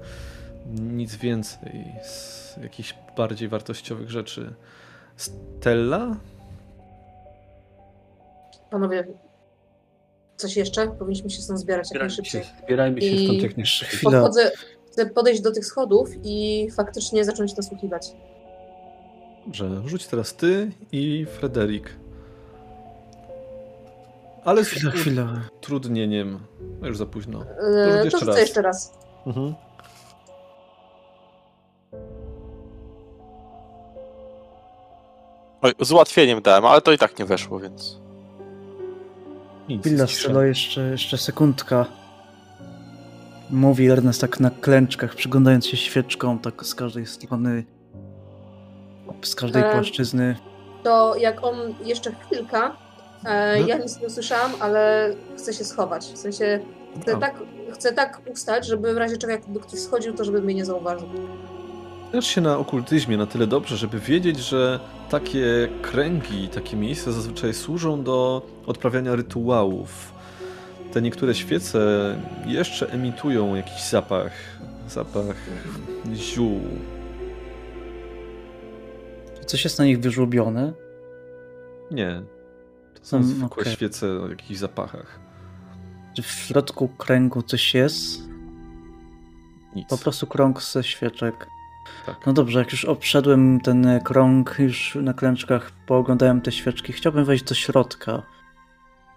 [0.82, 4.54] nic więcej z jakichś bardziej wartościowych rzeczy.
[5.16, 6.16] Stella?
[8.72, 9.08] Panowie,
[10.38, 10.88] coś jeszcze?
[10.88, 12.42] Powinniśmy się stąd zbierać jak najszybciej.
[12.66, 13.98] zbierajmy się I- stąd jak najszybciej.
[14.00, 14.12] Chwila.
[14.12, 14.52] Podchodzę,
[14.88, 18.12] chcę podejść do tych schodów i faktycznie zacząć nasłuchiwać.
[19.46, 21.90] Dobrze, rzuć teraz ty i Frederik.
[24.44, 25.28] Ale z Chwila, chwila.
[25.58, 26.40] utrudnieniem.
[26.82, 27.40] No już za późno.
[27.42, 28.40] Eee, to jeszcze rzucę raz.
[28.40, 28.94] jeszcze raz.
[29.26, 29.56] Mhm.
[35.62, 37.98] Oj, z ułatwieniem dałem, ale to i tak nie weszło, więc.
[39.68, 40.08] Cisza.
[40.08, 41.86] Stella, jeszcze, jeszcze sekundka.
[43.50, 47.64] Mówi Ernest tak na klęczkach, przyglądając się świeczką, tak z każdej strony,
[49.24, 50.36] z każdej Em, płaszczyzny.
[50.84, 52.78] To jak on jeszcze chwilka,
[53.26, 53.68] e, No.
[53.68, 56.06] ja nic nie usłyszałam, ale chcę się schować.
[56.06, 56.60] W sensie
[57.02, 57.20] chcę, A.
[57.20, 57.36] tak,
[57.74, 61.08] chcę tak ustać, żeby w razie czego jakby ktoś schodził, to żeby mnie nie zauważył.
[62.12, 64.80] Znasz się na okultyzmie na tyle dobrze, żeby wiedzieć, że
[65.10, 70.14] takie kręgi, takie miejsca zazwyczaj służą do odprawiania rytuałów.
[70.94, 71.80] Te niektóre świece
[72.46, 74.32] jeszcze emitują jakiś zapach,
[74.90, 75.36] zapach
[76.16, 76.62] ziół.
[79.46, 80.74] Coś jest na nich wyżłobione.
[81.92, 82.22] Nie,
[83.00, 83.74] to są Mm, zwykłe okej.
[83.74, 85.20] świece o jakichś zapachach.
[86.16, 88.22] Czy w środku kręgu coś jest?
[89.76, 89.90] Nic.
[89.90, 91.48] Po prostu krąg ze świeczek.
[92.06, 92.26] Tak.
[92.26, 97.44] No dobrze, jak już obszedłem ten krąg, już na klęczkach pooglądałem te świeczki, chciałbym wejść
[97.44, 98.24] do środka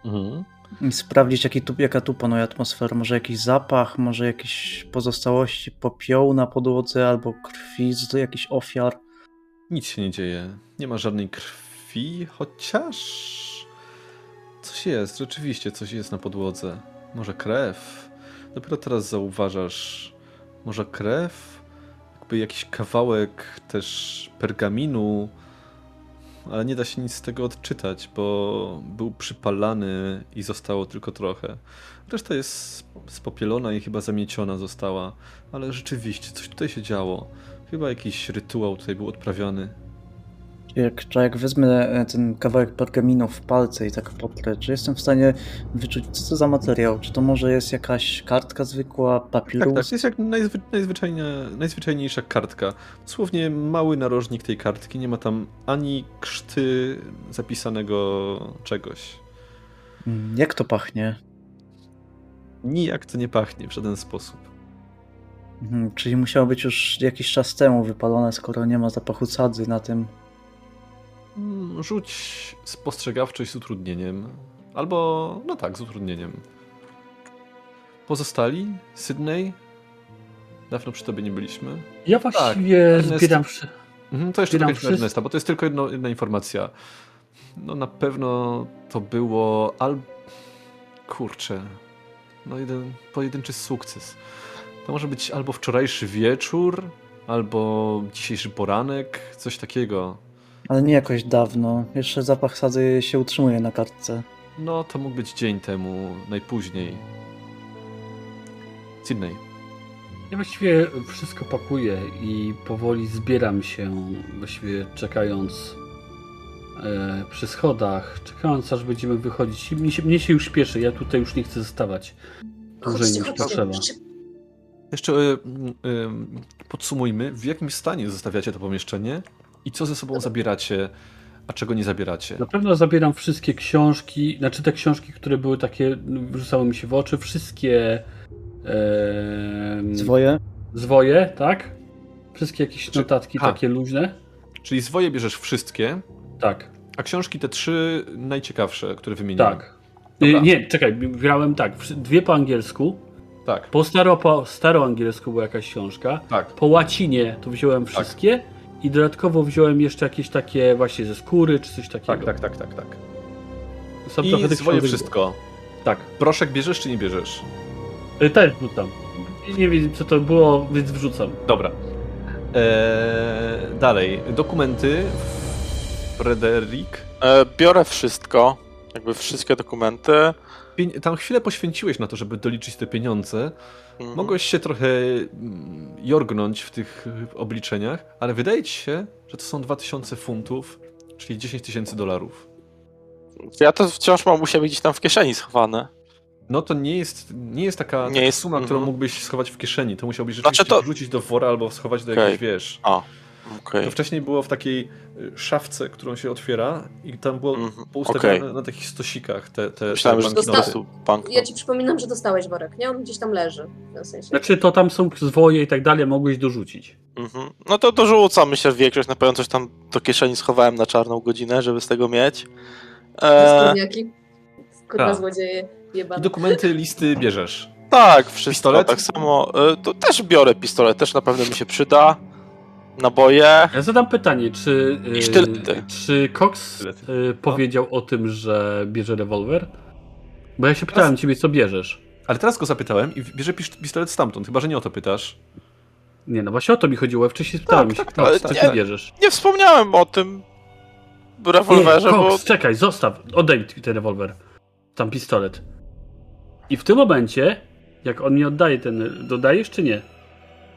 [0.04, 0.44] Mhm.
[0.80, 2.96] i sprawdzić, jaki tu, jaka tu panuje atmosfera.
[2.96, 8.98] Może jakiś zapach, może jakieś pozostałości popiołu na podłodze, albo krwi z jakichś ofiar.
[9.70, 10.58] Nic się nie dzieje.
[10.78, 12.96] Nie ma żadnej krwi, chociaż.
[14.62, 16.80] Coś jest, rzeczywiście coś jest na podłodze.
[17.14, 18.10] Może krew.
[18.54, 20.12] Dopiero teraz zauważasz.
[20.64, 21.59] Może krew?
[22.30, 25.28] Jakby jakiś kawałek też pergaminu.
[26.50, 31.56] Ale nie da się nic z tego odczytać, bo był przypalany i zostało tylko trochę.
[32.12, 35.12] Reszta jest spopielona i chyba zamieciona została.
[35.52, 37.30] Ale rzeczywiście, coś tutaj się działo.
[37.70, 39.68] Chyba jakiś rytuał tutaj był odprawiany.
[40.76, 45.00] Jak, jak wezmę e, ten kawałek pergaminu w palce i tak potrę, czy jestem w
[45.00, 45.34] stanie
[45.74, 46.98] wyczuć, co to za materiał?
[46.98, 49.74] Czy to może jest jakaś kartka zwykła, papirus?
[49.74, 50.60] Tak, tak, jest jak najzwy,
[51.58, 52.72] najzwyczajniejsza kartka.
[53.06, 56.96] Dosłownie mały narożnik tej kartki, nie ma tam ani krzty
[57.30, 59.18] zapisanego czegoś.
[60.06, 61.16] Mm, Jak to pachnie?
[62.64, 64.36] Nijak to nie pachnie w żaden sposób.
[65.62, 69.80] Mhm, Czyli musiało być już jakiś czas temu wypalone, skoro nie ma zapachu sadzy na
[69.80, 70.06] tym.
[71.36, 72.10] Mm, Rzuć
[72.64, 74.28] spostrzegawczość z utrudnieniem.
[74.74, 76.40] Albo, no tak, z utrudnieniem.
[78.06, 78.66] Pozostali?
[78.94, 79.52] Sydney?
[80.70, 81.82] Dawno przy tobie nie byliśmy.
[82.06, 83.44] Ja właściwie Ernest- zbieram...
[83.44, 83.68] wszy-
[84.12, 84.94] Mhm, to jeszcze Zbieram dokończmy wszystko.
[85.04, 86.70] Ernesta, bo to jest tylko jedno, jedna informacja.
[87.56, 89.98] No na pewno to było al...
[91.08, 91.62] Kurczę.
[92.46, 94.16] No jeden pojedynczy sukces.
[94.86, 96.82] To może być albo wczorajszy wieczór,
[97.26, 100.16] albo dzisiejszy poranek, coś takiego.
[100.70, 101.84] Ale nie jakoś dawno.
[101.94, 104.22] Jeszcze zapach sadzy się utrzymuje na kartce.
[104.58, 106.96] No to mógł być dzień temu, najpóźniej.
[109.04, 109.36] Sydney.
[110.30, 115.74] Ja właściwie wszystko pakuję i powoli zbieram się, właściwie czekając
[116.82, 119.72] e, przy schodach, czekając aż będziemy wychodzić.
[119.72, 122.14] Mnie się, mnie się już śpieszy, ja tutaj już nie chcę zostawać
[122.82, 123.72] dłużej Chodźcie, niż potrzeba.
[124.92, 125.38] Jeszcze y, y,
[126.68, 129.22] podsumujmy, w jakim stanie zostawiacie to pomieszczenie
[129.64, 130.88] i co ze sobą zabieracie,
[131.46, 132.36] a czego nie zabieracie.
[132.38, 136.86] Na pewno zabieram wszystkie książki, znaczy te książki, które były takie, no, rzucały mi się
[136.86, 138.02] w oczy, wszystkie
[138.64, 140.38] e, Zwoje?
[140.74, 141.70] zwoje, tak?
[142.34, 143.40] Wszystkie jakieś Czy- notatki a.
[143.40, 144.14] takie luźne.
[144.62, 146.00] Czyli zwoje bierzesz wszystkie,
[146.40, 149.52] Tak, a książki te trzy najciekawsze, które wymieniłem.
[149.52, 149.74] tak.
[150.20, 150.38] Dobra.
[150.38, 152.98] Y, Nie, czekaj, brałem tak, dwie po angielsku,
[153.46, 156.46] Tak, po staro, po staroangielsku była jakaś książka, tak.
[156.46, 158.42] po łacinie to wziąłem wszystkie
[158.82, 162.06] i dodatkowo wziąłem jeszcze jakieś takie właśnie ze skóry czy coś takiego.
[162.06, 162.86] Tak, tak, tak, tak, tak.
[164.08, 165.34] Są I książek- wszystko.
[165.84, 165.98] Tak.
[165.98, 167.40] Proszek bierzesz czy nie bierzesz?
[168.22, 168.88] Y, Też wrzucam.
[169.58, 171.30] Nie wiem co to było, więc wrzucam.
[171.46, 171.70] Dobra.
[172.54, 174.20] Eee, dalej.
[174.36, 175.02] Dokumenty.
[176.18, 176.98] Frederik.
[177.22, 178.56] E, biorę wszystko,
[178.94, 180.12] jakby wszystkie dokumenty.
[181.02, 183.50] Tam chwilę poświęciłeś na to, żeby doliczyć te pieniądze.
[183.98, 184.16] Mhm.
[184.16, 189.62] Mogłeś się trochę mm, jorgnąć w tych obliczeniach, ale wydaje ci się, że to są
[189.62, 190.80] 2000 funtów,
[191.16, 192.48] czyli 10 tysięcy dolarów.
[193.60, 195.88] Ja to wciąż mam u siebie gdzieś tam w kieszeni schowane.
[196.48, 198.86] No to nie jest, nie jest taka, Nie taka jest- suma, którą mhm.
[198.86, 199.96] mógłbyś schować w kieszeni.
[199.96, 202.24] To musiałbyś rzeczywiście Znaczy to- wrzucić do wora albo schować do Okej.
[202.24, 202.80] jakiejś, wiesz...
[202.82, 203.02] A,
[203.58, 203.84] okej.
[203.84, 204.88] To wcześniej było w takiej
[205.36, 208.54] szafce, którą się otwiera i tam było Mhm, poustawione okej.
[208.54, 210.62] na takich stosikach te, te, Myślałem, te
[211.06, 211.28] bank.
[211.30, 212.90] Ja ci przypominam, że dostałeś worek, nie?
[212.90, 213.66] On gdzieś tam leży.
[214.02, 214.28] W sensie.
[214.28, 216.96] Znaczy to tam są zwoje i tak dalej, mogłeś dorzucić.
[217.16, 217.50] Mhm.
[217.68, 221.20] No to dorzucam, myślę, że większość na pewno coś tam do kieszeni schowałem na czarną
[221.20, 222.46] godzinę, żeby z tego mieć.
[223.22, 224.12] E, Skórniaki.
[224.90, 225.16] Kurwa Tak.
[225.16, 225.68] złodzieje.
[225.94, 226.22] I Jebane.
[226.22, 227.70] dokumenty, listy bierzesz.
[227.90, 228.86] tak, wszystko Pistolet?
[228.88, 229.52] tak samo.
[229.72, 232.16] E, to też biorę pistolet, też na pewno mi się przyda.
[233.02, 233.68] Naboje.
[233.74, 235.82] Ja zadam pytanie, czy, I y, sztylety.
[236.06, 237.12] czy Cox Sztylety.
[237.12, 239.66] y, powiedział o tym, że bierze rewolwer?
[240.58, 242.02] Bo ja się pytałem ciebie, co bierzesz.
[242.26, 245.38] Ale teraz go zapytałem i bierze pistolet stamtąd, chyba że nie o to pytasz.
[246.26, 248.54] Nie, no właśnie o to mi chodziło, ja wcześniej spytałem Tak, się, tak, Cox, tak,
[248.54, 248.70] co tak.
[248.70, 249.12] ty bierzesz?
[249.22, 250.42] Nie wspomniałem o tym
[251.46, 254.34] rewolwerze, Nie, bo Cox, czekaj, zostaw, oddaj mi ten rewolwer.
[254.94, 255.62] Tam pistolet.
[256.70, 257.60] I w tym momencie,
[258.04, 260.02] jak on mi oddaje ten, dodajesz czy nie?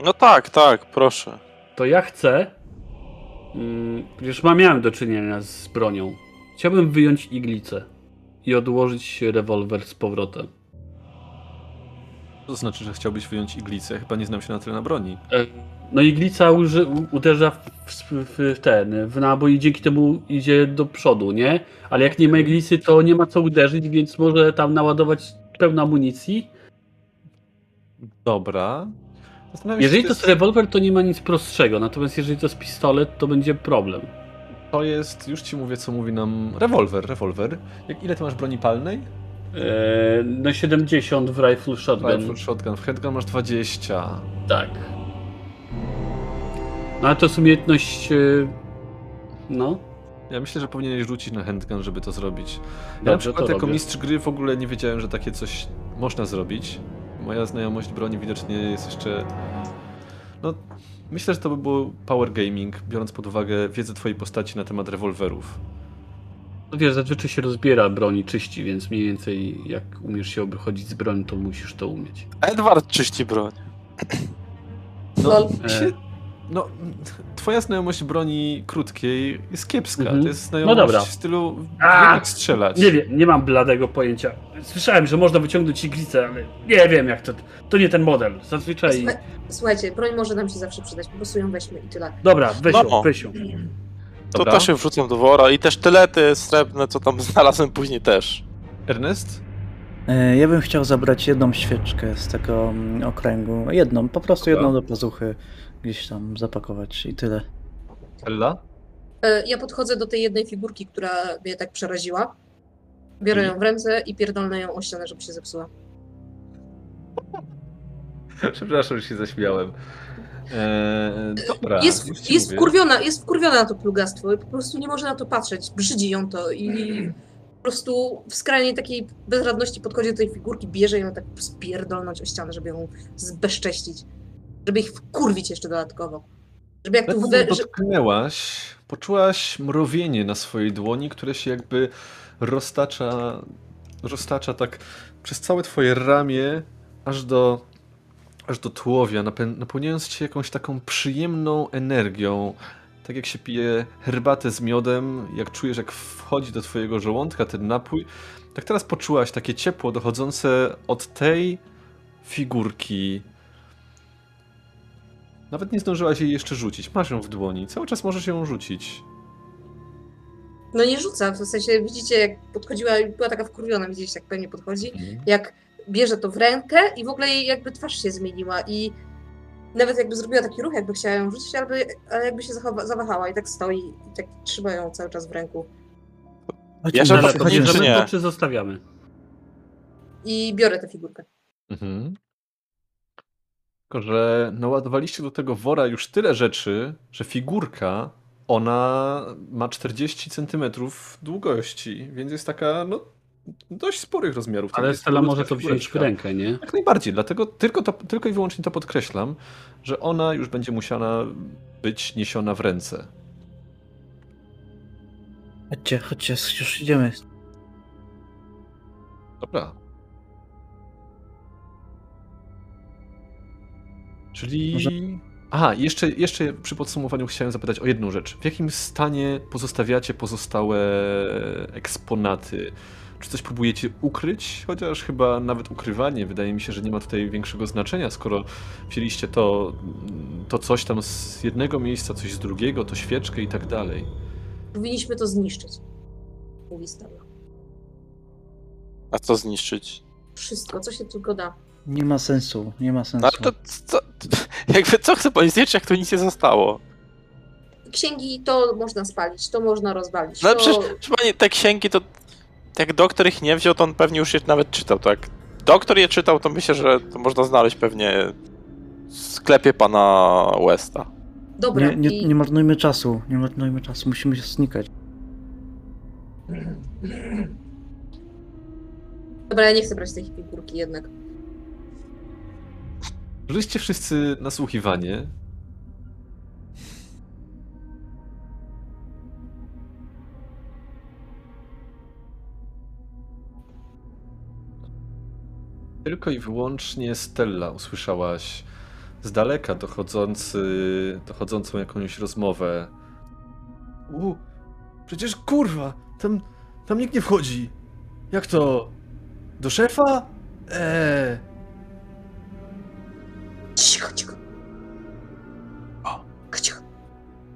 [0.06, 1.38] no tak, tak, proszę.
[1.76, 2.48] To ja chcę,
[3.56, 6.14] mm, już ma- miałem do czynienia z bronią,
[6.58, 7.84] chciałbym wyjąć iglicę
[8.46, 10.48] i odłożyć rewolwer z powrotem.
[12.48, 14.00] To znaczy, że chciałbyś wyjąć iglicę.
[14.00, 15.18] Chyba nie znam się na tyle na broni.
[15.32, 15.46] E,
[15.92, 20.86] No iglica uży, uderza w, w, w ten, w nabój i dzięki temu idzie do
[20.86, 21.60] przodu, nie?
[21.90, 25.82] Ale jak nie ma iglicy, to nie ma co uderzyć, więc może tam naładować pełno
[25.82, 26.48] amunicji.
[28.26, 28.88] Dobra.
[29.80, 33.28] Jeżeli to jest rewolwer, to nie ma nic prostszego, natomiast jeżeli to jest pistolet, to
[33.28, 34.02] będzie problem.
[34.72, 37.58] To jest, już ci mówię, co mówi nam rewolwer, rewolwer.
[37.88, 39.00] Jak, ile ty masz broni palnej?
[39.56, 39.62] Eee,
[40.26, 42.12] no 70 w rifle shotgun.
[42.12, 44.20] Rifle shotgun, w handgun masz 20.
[44.48, 44.70] Tak.
[47.02, 48.12] No ale to jest umiejętność.
[48.12, 48.16] e,
[49.50, 49.78] No.
[50.32, 52.56] Ja myślę, że powinieneś rzucić na handgun, żeby to zrobić.
[52.56, 52.62] Ja
[53.04, 53.74] na Dobrze, przykład to jako robię.
[53.74, 55.68] mistrz gry w ogóle nie wiedziałem, że takie coś
[56.00, 56.80] można zrobić.
[57.26, 59.26] Moja znajomość broni widocznie jest jeszcze...
[60.44, 60.54] No,
[61.12, 64.90] myślę, że to by było power gaming, biorąc pod uwagę wiedzę twojej postaci na temat
[64.90, 65.60] rewolwerów.
[66.72, 70.94] No wiesz, zazwyczaj się rozbiera broni, czyści, więc mniej więcej jak umiesz się obchodzić z
[70.94, 72.28] bronią, to musisz to umieć.
[72.42, 73.52] Edward czyści broń.
[75.24, 75.92] No, się,
[76.54, 76.68] no,
[77.36, 80.04] twoja znajomość broni krótkiej jest kiepska.
[80.04, 80.22] Mhm.
[80.22, 81.00] To jest znajomość No dobra.
[81.02, 82.14] w stylu A!
[82.16, 82.78] jak strzelać.
[82.78, 84.32] Nie wiem, nie mam bladego pojęcia.
[84.62, 87.34] Słyszałem, że można wyciągnąć iglicę, ale nie wiem jak to.
[87.70, 88.40] To nie ten model.
[88.50, 88.92] Zazwyczaj.
[88.98, 89.18] Słuchaj-
[89.50, 92.12] Słuchajcie, broń może nam się zawsze przydać, po prostu ją weźmy i tyle.
[92.24, 93.02] Dobra, weź ją, No.
[93.04, 93.32] weź ją.
[94.34, 98.44] To też się wrzucam do wora i te sztylety srebrne, co tam znalazłem później też.
[98.88, 99.42] Ernest?
[100.08, 103.66] E, Ja bym chciał zabrać jedną świeczkę z tego mm, okręgu.
[103.72, 104.54] Jedną, po prostu Dobra.
[104.68, 105.36] jedną do pazuchy.
[105.84, 107.42] Gdzieś tam zapakować i tyle.
[108.26, 108.58] Ella?
[109.22, 111.10] E, Ja podchodzę do tej jednej figurki, która
[111.46, 112.36] mnie tak przeraziła.
[113.22, 115.70] Biorę ją w ręce i pierdolnę ją o ścianę, żeby się zepsuła.
[118.54, 119.72] Przepraszam, że się zaśmiałem.
[120.54, 121.84] Eee, dobra.
[121.84, 125.26] Jest, jest, wkurwiona, jest wkurwiona na to plugastwo i po prostu nie może na to
[125.26, 125.72] patrzeć.
[125.76, 126.72] Brzydzi ją to i
[127.58, 132.26] po prostu w skrajnej takiej bezradności podchodzi do tej figurki, bierze ją tak spierdolnąć o
[132.26, 133.98] ścianę, żeby ją zbezcześcić.
[134.68, 136.24] Żeby ich wkurwić jeszcze dodatkowo.
[136.86, 141.90] Żeby jak tu że, dotknęłaś, poczułaś mrowienie na swojej dłoni, które się jakby
[142.40, 143.42] roztacza,
[144.04, 144.80] roztacza tak
[145.24, 146.62] przez całe twoje ramię,
[147.06, 147.66] aż do,
[148.48, 149.24] aż do tułowia,
[149.58, 152.54] napełniając cię jakąś taką przyjemną energią.
[153.08, 157.68] Tak jak się pije herbatę z miodem, jak czujesz, jak wchodzi do twojego żołądka ten
[157.68, 158.06] napój,
[158.54, 161.58] tak teraz poczułaś takie ciepło dochodzące od tej
[162.26, 163.22] figurki,
[165.54, 166.94] nawet nie zdążyłaś jej jeszcze rzucić.
[166.94, 167.68] Masz ją w dłoni.
[167.68, 169.04] Cały czas możesz ją rzucić.
[170.74, 174.50] no nie rzuca, w sensie widzicie jak podchodziła i była taka wkurwiona, widzieliście jak pewnie
[174.50, 174.92] podchodzi,
[175.26, 175.54] jak
[175.90, 178.92] bierze to w rękę i w ogóle jej jakby twarz się zmieniła i
[179.76, 181.74] nawet jakby zrobiła taki ruch, jakby chciała ją rzucić, albo,
[182.12, 182.54] ale jakby się
[182.84, 185.66] zawahała i tak stoi i tak trzyma ją cały czas w ręku.
[186.94, 187.96] Ja się nie- nie.
[187.96, 188.80] to, czy zostawiamy?
[190.26, 191.24] I biorę tę figurkę.
[191.70, 192.14] Mhm.
[193.94, 198.10] Tylko, że naładowaliście do tego wora już tyle rzeczy, że figurka,
[198.48, 200.64] ona ma 40 cm
[201.24, 203.00] długości, więc jest taka, no,
[203.72, 204.72] dość sporych rozmiarów.
[204.74, 206.50] Ale jest Stella może to wziąć w rękę, nie?
[206.50, 209.36] Jak najbardziej, dlatego tylko, to, tylko i wyłącznie to podkreślam,
[209.84, 211.26] że ona już będzie musiała
[211.82, 213.08] być niesiona w ręce.
[215.70, 217.12] Chodźcie, chodźcie, już idziemy.
[219.42, 219.83] Dobra.
[224.34, 224.74] Czyli.
[224.74, 224.90] Może-
[225.52, 228.38] Aha, jeszcze, jeszcze przy podsumowaniu chciałem zapytać o jedną rzecz.
[228.38, 230.78] W jakim stanie pozostawiacie pozostałe
[231.74, 232.72] eksponaty?
[233.20, 234.64] Czy coś próbujecie ukryć?
[234.68, 238.44] Chociaż chyba nawet ukrywanie wydaje mi się, że nie ma tutaj większego znaczenia, skoro
[238.90, 239.74] wzięliście to,
[240.50, 244.06] to coś tam z jednego miejsca, coś z drugiego, to świeczkę i tak dalej.
[244.74, 245.72] Powinniśmy to zniszczyć.
[246.72, 247.20] Mówi Stella.
[249.12, 250.04] A co zniszczyć?
[250.36, 251.56] Wszystko, co się tylko da.
[251.88, 253.22] Nie ma sensu, nie ma sensu.
[253.22, 254.00] No ale to, co,
[254.78, 256.80] jakby co chce pani zniszczyć, jak tu nic nie zostało?
[257.92, 260.42] Księgi to można spalić, to można rozwalić.
[260.42, 260.64] No ale to...
[260.64, 262.02] przecież, proszę pani, te księgi to...
[262.80, 265.30] Jak doktor ich nie wziął, to on pewnie już je nawet czytał, to jak
[265.66, 268.34] doktor je czytał, to myślę, że to można znaleźć pewnie
[269.08, 271.12] w sklepie pana Westa.
[271.60, 274.88] Dobra, Nie, nie, i nie marnujmy czasu, nie marnujmy czasu, musimy się znikać.
[279.50, 281.10] dobra, ja nie chcę brać tej figurki jednak.
[283.50, 285.28] Żyliście wszyscy nasłuchiwanie.
[296.04, 298.64] Tylko i wyłącznie Stella usłyszałaś
[299.22, 302.88] z daleka dochodzący, dochodzącą jakąś rozmowę.
[304.14, 304.36] U,
[305.06, 306.42] przecież kurwa, tam,
[306.86, 307.70] tam nikt nie wchodzi.
[308.32, 308.90] Jak to?
[309.60, 310.26] Do szefa?
[310.72, 311.53] Eee.
[313.84, 314.34] Cicho, cicho.
[316.62, 316.82] Cicho.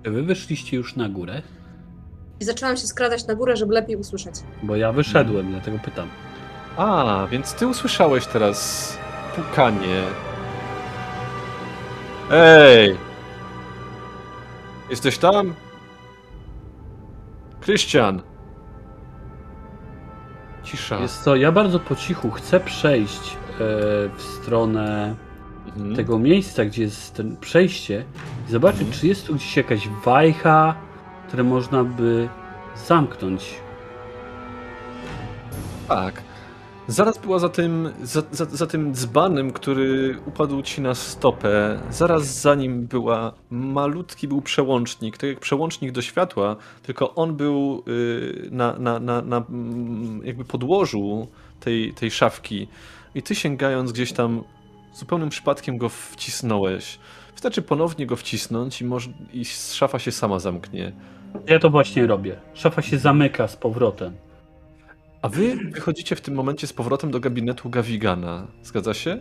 [0.04, 1.42] Czy wy wyszliście już na górę?
[2.40, 4.36] I zaczęłam się skradać na górę, żeby lepiej usłyszeć.
[4.64, 6.08] Bo ja wyszedłem, dlatego pytam.
[6.78, 8.98] A, więc ty usłyszałeś teraz
[9.36, 10.04] pukanie.
[12.32, 12.98] Ej!
[14.90, 15.54] Jesteś tam?
[17.62, 18.22] Krystian!
[20.64, 21.00] Cisza.
[21.00, 23.58] Jest to, ja bardzo po cichu chcę przejść e,
[24.18, 25.16] w stronę
[25.68, 25.96] Mhm.
[25.96, 28.06] tego miejsca, gdzie jest ten przejście
[28.48, 29.00] i zobaczyć, Mhm.
[29.00, 30.76] czy jest tu gdzieś jakaś wajcha,
[31.28, 32.30] które można by
[32.76, 33.56] zamknąć.
[35.88, 36.22] Tak.
[36.88, 41.80] Zaraz była za tym, za, za, za tym dzbanem, który upadł ci na stopę.
[41.92, 47.84] Zaraz za nim była malutki był przełącznik, tak jak przełącznik do światła, tylko on był
[47.88, 51.28] y, na, na, na, na mm, jakby podłożu
[51.60, 52.68] tej, tej szafki.
[53.16, 54.44] I ty sięgając gdzieś tam
[54.98, 57.00] zupełnym przypadkiem go wcisnąłeś.
[57.34, 60.92] Wystarczy ponownie go wcisnąć i, moż, i szafa się sama zamknie.
[61.48, 62.36] Ja to właśnie robię.
[62.54, 64.14] Szafa się zamyka z powrotem.
[65.22, 68.48] A wy wychodzicie w tym momencie z powrotem do gabinetu Gawigana.
[68.64, 69.20] Zgadza się?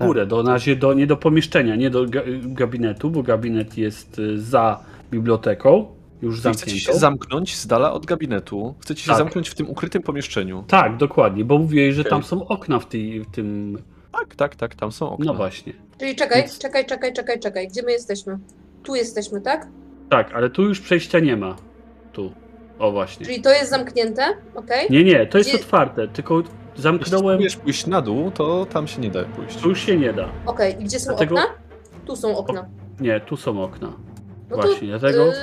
[0.00, 4.18] Górę, do, na razie do, nie do pomieszczenia, nie do ga, gabinetu, bo gabinet jest
[4.18, 5.86] y, za biblioteką,
[6.22, 7.00] już Wy chcecie się zamkniętą.
[7.00, 8.74] zamknąć z dala od gabinetu.
[8.80, 9.18] Chcecie się Tak.
[9.18, 10.64] zamknąć w tym ukrytym pomieszczeniu.
[10.68, 13.78] Tak, dokładnie, bo mówiłeś, że tam są okna w, tej, w tym...
[14.12, 15.24] Tak, tak, tak, tam są okna.
[15.26, 15.72] No właśnie.
[15.98, 17.68] Czyli czekaj, Więc- czekaj, czekaj, czekaj, czekaj.
[17.68, 18.38] Gdzie my jesteśmy?
[18.82, 19.66] Tu jesteśmy, tak?
[20.10, 21.56] Tak, ale tu już przejścia nie ma.
[22.12, 22.32] Tu.
[22.78, 23.26] O właśnie.
[23.26, 24.22] Czyli to jest zamknięte,
[24.54, 24.86] okej?
[24.90, 27.24] Nie, nie, to jest Gdzie- otwarte, tylko Jeśli zamknąłem...
[27.26, 29.56] spróbujesz pójść na dół, to tam się nie da pójść.
[29.56, 30.28] Tu już się nie da.
[30.46, 31.46] Okej, i gdzie są Dlatego- okna?
[32.06, 32.68] Tu są okna.
[33.00, 33.92] Nie, tu są okna.
[34.50, 35.36] No Właśnie, to, dlatego- y,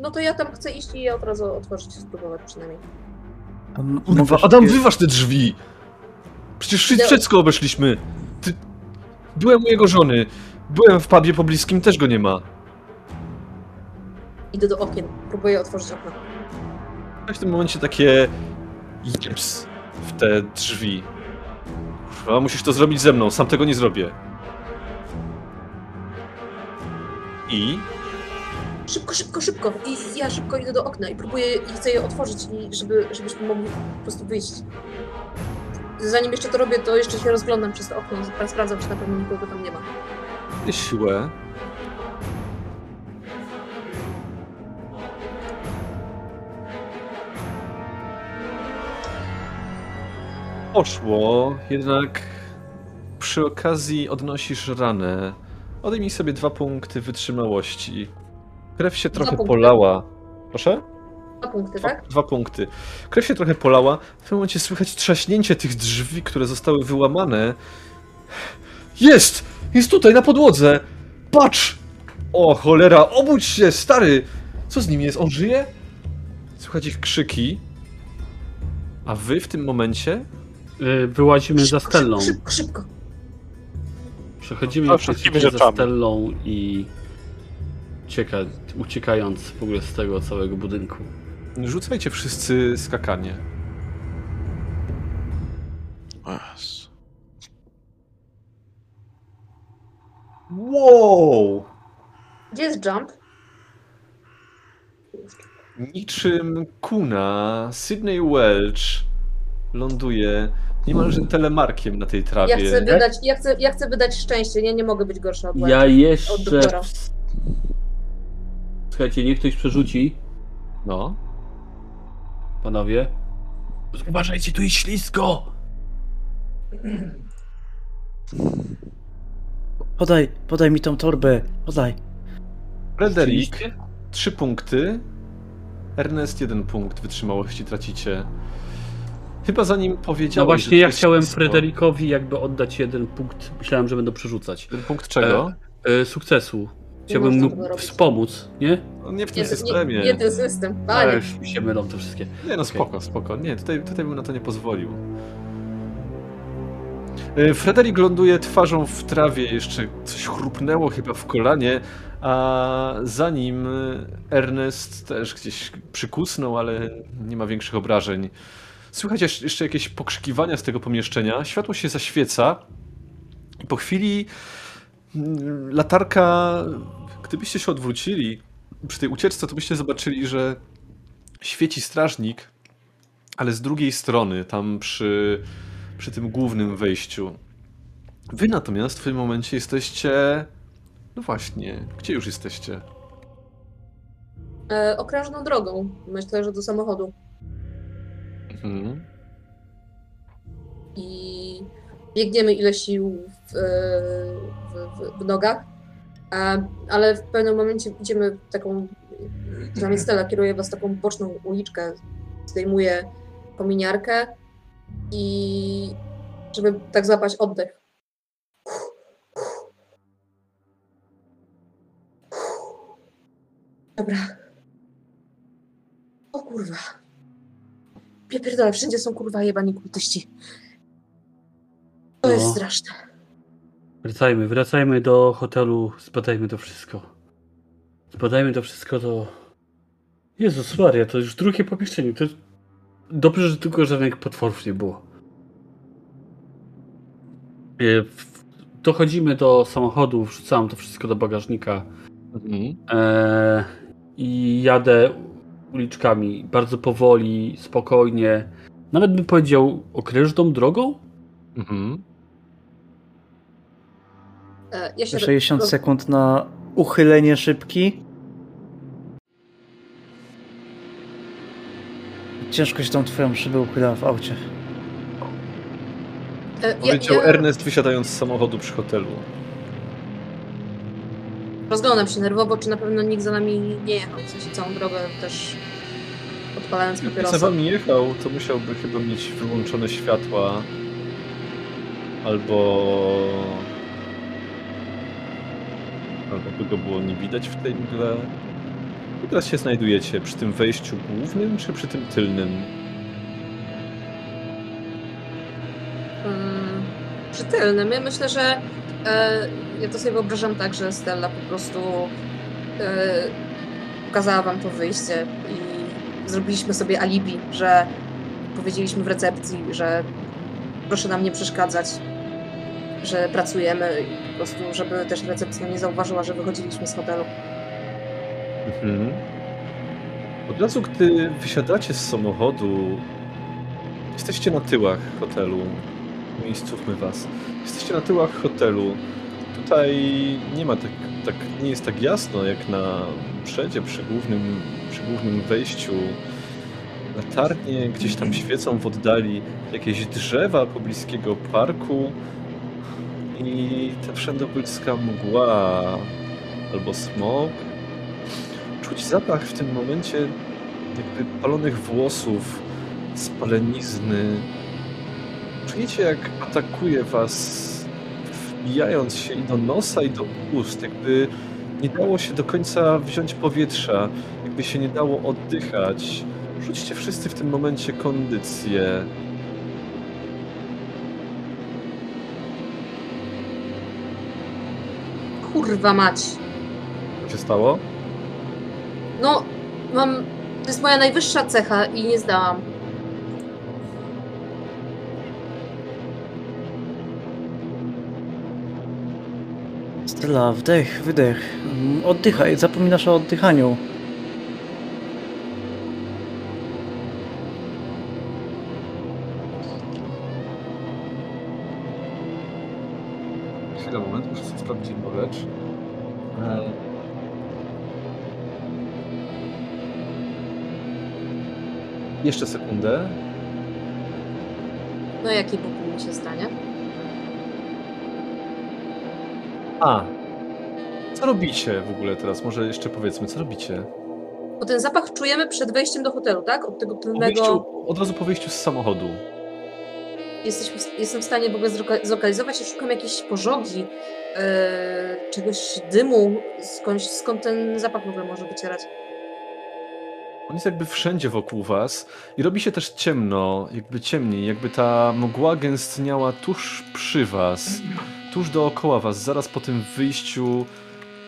[0.00, 2.78] no to ja tam chcę iść i je od razu otworzyć, spróbować przynajmniej.
[4.06, 5.54] Kurwa, mogę Adam, wyważ te drzwi!
[6.58, 7.96] Przecież Idę- wszystko obeszliśmy.
[8.40, 8.52] Ty...
[9.36, 10.26] Byłem u jego żony.
[10.70, 12.40] Byłem w pubie pobliskim, też go nie ma.
[14.52, 16.12] Idę do okien, próbuję otworzyć okno.
[17.34, 18.28] w tym momencie takie
[19.24, 19.66] jeps
[20.02, 21.02] w te drzwi.
[22.24, 24.10] Kurwa, musisz to zrobić ze mną, sam tego nie zrobię.
[27.50, 27.78] I
[28.86, 29.72] Szybko, szybko, szybko!
[29.86, 32.38] I ja szybko idę do okna i próbuję i chcę je otworzyć,
[32.70, 34.52] i żeby, żebyśmy mogli po prostu wyjść.
[36.10, 39.18] Zanim jeszcze to robię, to jeszcze się rozglądam przez to okno sprawdzam, czy na pewno
[39.18, 39.80] nikogo tam nie ma.
[40.70, 41.30] siłę.
[50.74, 52.22] Poszło, jednak
[53.18, 55.32] przy okazji odnosisz ranę.
[55.82, 58.08] Odejmij sobie dwa punkty wytrzymałości.
[58.78, 59.48] Krew się trochę punkty.
[59.48, 60.02] polała.
[60.50, 60.93] Proszę?
[61.44, 62.08] Dwa punkty, Dwa, tak?
[62.08, 62.66] dwa punkty.
[63.10, 63.98] Krew się trochę polała.
[64.22, 67.54] W tym momencie słychać trzaśnięcie tych drzwi, które zostały wyłamane.
[69.00, 69.44] Jest!
[69.74, 70.80] Jest tutaj, na podłodze!
[71.30, 71.78] Patrz!
[72.32, 74.24] O, cholera, obudź się, stary!
[74.68, 75.16] Co z nim jest?
[75.20, 75.66] On żyje?
[76.58, 77.60] Słychać ich krzyki.
[79.06, 80.24] A wy w tym momencie
[80.80, 82.20] Y, Wyłazimy za Szybko, Stellą.
[82.20, 82.84] Szybko, szybko!
[84.40, 85.72] Przechodzimy No, przez wszystkimi za.
[85.72, 86.86] Stellą i
[88.06, 88.36] ucieka,
[88.78, 90.96] uciekając w ogóle z tego całego budynku.
[91.62, 93.36] Rzucajcie wszyscy skakanie.
[96.26, 96.88] Jezu.
[100.58, 101.64] Wow!
[102.52, 103.12] Gdzie jest jump?
[105.94, 109.04] Niczym kuna, Sydney Welch
[109.74, 110.48] ląduje
[110.86, 112.52] niemalże telemarkiem na tej trawie.
[112.52, 115.56] Ja chcę wydać, ja chcę, ja chcę wydać szczęście, nie, nie mogę być gorsza od
[115.56, 115.82] Ja.
[115.84, 116.50] Od jeszcze...
[116.50, 116.80] doktora.
[118.90, 120.16] Słuchajcie, niech ktoś przerzuci,
[120.86, 121.16] No.
[122.64, 123.06] Panowie.
[124.08, 125.52] Uważajcie, tu jest ślisko!
[129.98, 131.94] Podaj, podaj mi tą torbę, podaj.
[132.98, 133.70] Frederik,
[134.10, 135.00] trzy punkty.
[135.96, 138.24] Ernest, jeden punkt wytrzymałości tracicie.
[139.46, 140.36] Chyba zanim powiedziałeś...
[140.36, 141.34] No właśnie, ja chciałem ślisko.
[141.34, 143.52] Frederikowi jakby oddać jeden punkt.
[143.58, 144.66] Myślałem, że będą przerzucać.
[144.66, 145.52] Ten punkt czego?
[145.84, 146.68] E, sukcesu.
[147.06, 148.78] Chciałbym mu wspomóc, nie?
[149.04, 150.02] No nie w tym Nie, nie, systemie.
[150.04, 151.16] nie ten system, Ale panie.
[151.16, 152.26] już mi się mylą te wszystkie.
[152.48, 153.36] Nie no, spoko, spoko.
[153.36, 154.88] Nie, tutaj, tutaj bym na to nie pozwolił.
[157.38, 161.80] Y, Frederik ląduje twarzą w trawie, jeszcze coś chrupnęło chyba w kolanie,
[162.20, 163.66] a za nim
[164.30, 166.90] Ernest też gdzieś przykusnął, ale
[167.28, 168.30] nie ma większych obrażeń.
[168.92, 172.56] Słychać jeszcze- jakieś pokrzykiwania z tego pomieszczenia, światło się zaświeca
[173.64, 174.26] i po chwili
[175.16, 176.54] mm, latarka,
[177.28, 178.42] gdybyście się odwrócili
[178.88, 180.56] przy tej ucieczce, to byście zobaczyli, że
[181.40, 182.48] świeci strażnik,
[183.36, 185.42] ale z drugiej strony, tam przy,
[185.98, 187.38] przy tym głównym wejściu.
[188.32, 190.44] Wy natomiast w tym momencie jesteście.
[191.16, 192.80] No właśnie, gdzie już jesteście?
[194.70, 195.90] E, okrężną drogą.
[196.08, 197.12] Myślę, że do samochodu.
[198.50, 199.04] Mhm.
[200.96, 201.60] I
[202.14, 203.60] biegniemy ile sił w, e,
[204.70, 205.73] w, w, w nogach.
[206.88, 208.88] Ale w pewnym momencie idziemy w taką,
[209.72, 211.92] przynajmniej Stella kieruje was taką boczną uliczkę,
[212.46, 213.04] zdejmuje
[213.56, 214.26] kominiarkę
[215.12, 215.94] i
[216.52, 217.80] żeby tak złapać oddech.
[223.96, 224.16] Dobra.
[226.32, 226.76] O kurwa.
[228.32, 230.30] Ja pierdolę, wszędzie są kurwa jebani kultyści.
[232.20, 232.52] To jest No.
[232.52, 233.13] straszne.
[234.04, 237.00] Wracajmy, wracajmy do hotelu, zbadajmy to wszystko.
[238.10, 239.26] Zbadajmy to wszystko, to...
[240.38, 242.12] Jezus Maria, to już drugie pomieszczenie.
[242.12, 242.24] To...
[243.10, 245.02] Dobrze, że tylko żadnych potworów nie było.
[247.80, 247.84] E,
[248.82, 251.84] Dochodzimy do samochodu, wrzucam to wszystko do bagażnika
[252.34, 252.76] Mhm.
[252.90, 253.64] e,
[254.16, 255.10] i jadę
[255.72, 258.48] uliczkami bardzo powoli, spokojnie.
[258.92, 260.98] Nawet bym powiedział okrężną drogą.
[261.56, 262.02] Mhm.
[264.74, 268.00] E, Ja się 60 roz- sekund na uchylenie szybki.
[272.50, 274.34] Ciężko się tą twoją szybę uchyla w aucie.
[276.62, 279.06] e, ja- Powiedział ja- Ernest wysiadając z samochodu przy hotelu.
[281.70, 284.20] Rozglądam się nerwowo, czy na pewno nikt za nami nie jechał.
[284.26, 285.56] W sensie całą drogę też
[286.58, 287.46] odpalając Jakby za papierosa.
[287.50, 290.62] wami jechał, to musiałby chyba mieć wyłączone światła.
[292.24, 293.16] Albo...
[296.32, 298.16] Albo by go było nie widać w tej mgle.
[299.24, 302.48] I teraz się znajdujecie przy tym wejściu głównym, czy przy tym tylnym?
[306.24, 306.82] Mm,
[307.32, 307.90] przy tylnym.
[307.90, 308.60] Ja myślę, że
[309.06, 309.48] e,
[309.80, 311.78] ja to sobie wyobrażam tak, że Stella po prostu
[312.80, 313.24] e,
[314.06, 317.86] pokazała wam to wyjście i zrobiliśmy sobie alibi, że
[318.56, 320.04] powiedzieliśmy w recepcji, że
[320.88, 321.86] proszę nam nie przeszkadzać,
[323.02, 324.04] że pracujemy
[324.36, 327.24] prostu, żeby też recepcja nie zauważyła, że wychodziliśmy z hotelu.
[328.66, 329.12] Mhm.
[330.50, 332.98] Od razu, gdy wysiadacie z samochodu,
[334.12, 335.58] jesteście na tyłach hotelu.
[336.44, 337.28] Miejscówmy was.
[337.62, 338.96] Jesteście na tyłach hotelu.
[339.56, 339.96] Tutaj
[340.56, 340.90] nie ma tak,
[341.24, 343.02] tak nie jest tak jasno jak na
[343.44, 345.92] przedzie przy głównym, przy głównym wejściu.
[347.16, 352.12] Latarnie gdzieś tam świecą w oddali, jakieś drzewa pobliskiego parku
[353.38, 355.82] i ta wszędobylska mgła
[356.72, 357.50] albo smog
[358.82, 360.18] czuć zapach w tym momencie
[360.96, 362.62] jakby palonych włosów,
[363.14, 364.24] spalenizny.
[365.66, 367.84] Czujecie jak atakuje was,
[368.32, 371.28] wbijając się i do nosa i do ust, jakby
[371.82, 374.08] nie dało się do końca wziąć powietrza,
[374.44, 376.24] jakby się nie dało oddychać.
[376.60, 379.04] Rzućcie wszyscy w tym momencie kondycję.
[385.74, 386.20] Kurwa mać.
[387.26, 387.78] Co się stało?
[389.22, 389.42] No,
[389.94, 390.14] mam.
[390.62, 392.56] To jest moja najwyższa cecha i nie zdałam.
[400.06, 401.38] Stella, wdech, wydech.
[401.72, 403.76] Mm, Oddychaj, zapominasz o oddychaniu.
[422.34, 423.08] Jeszcze sekundę.
[425.24, 426.46] No jaki Bóg mi się stanie?
[429.80, 430.04] A,
[431.14, 432.44] co robicie w ogóle teraz?
[432.44, 433.82] Może jeszcze powiedzmy, co robicie?
[434.60, 436.68] Bo ten zapach czujemy przed wejściem do hotelu, tak?
[436.68, 437.24] Od tego tylnego.
[437.42, 439.08] wyjściu, od razu po wyjściu z samochodu.
[440.44, 443.86] Jesteśmy, jestem w stanie w ogóle zloka- zlokalizować i szukam jakiejś pożogi,
[444.36, 448.80] e, czegoś dymu, skądś, skąd ten zapach w ogóle może wycierać.
[450.54, 455.12] On jest jakby wszędzie wokół was i robi się też ciemno, jakby ciemniej, jakby ta
[455.16, 457.80] mgła gęstniała tuż przy was,
[458.32, 460.66] tuż dookoła was, zaraz po tym wyjściu,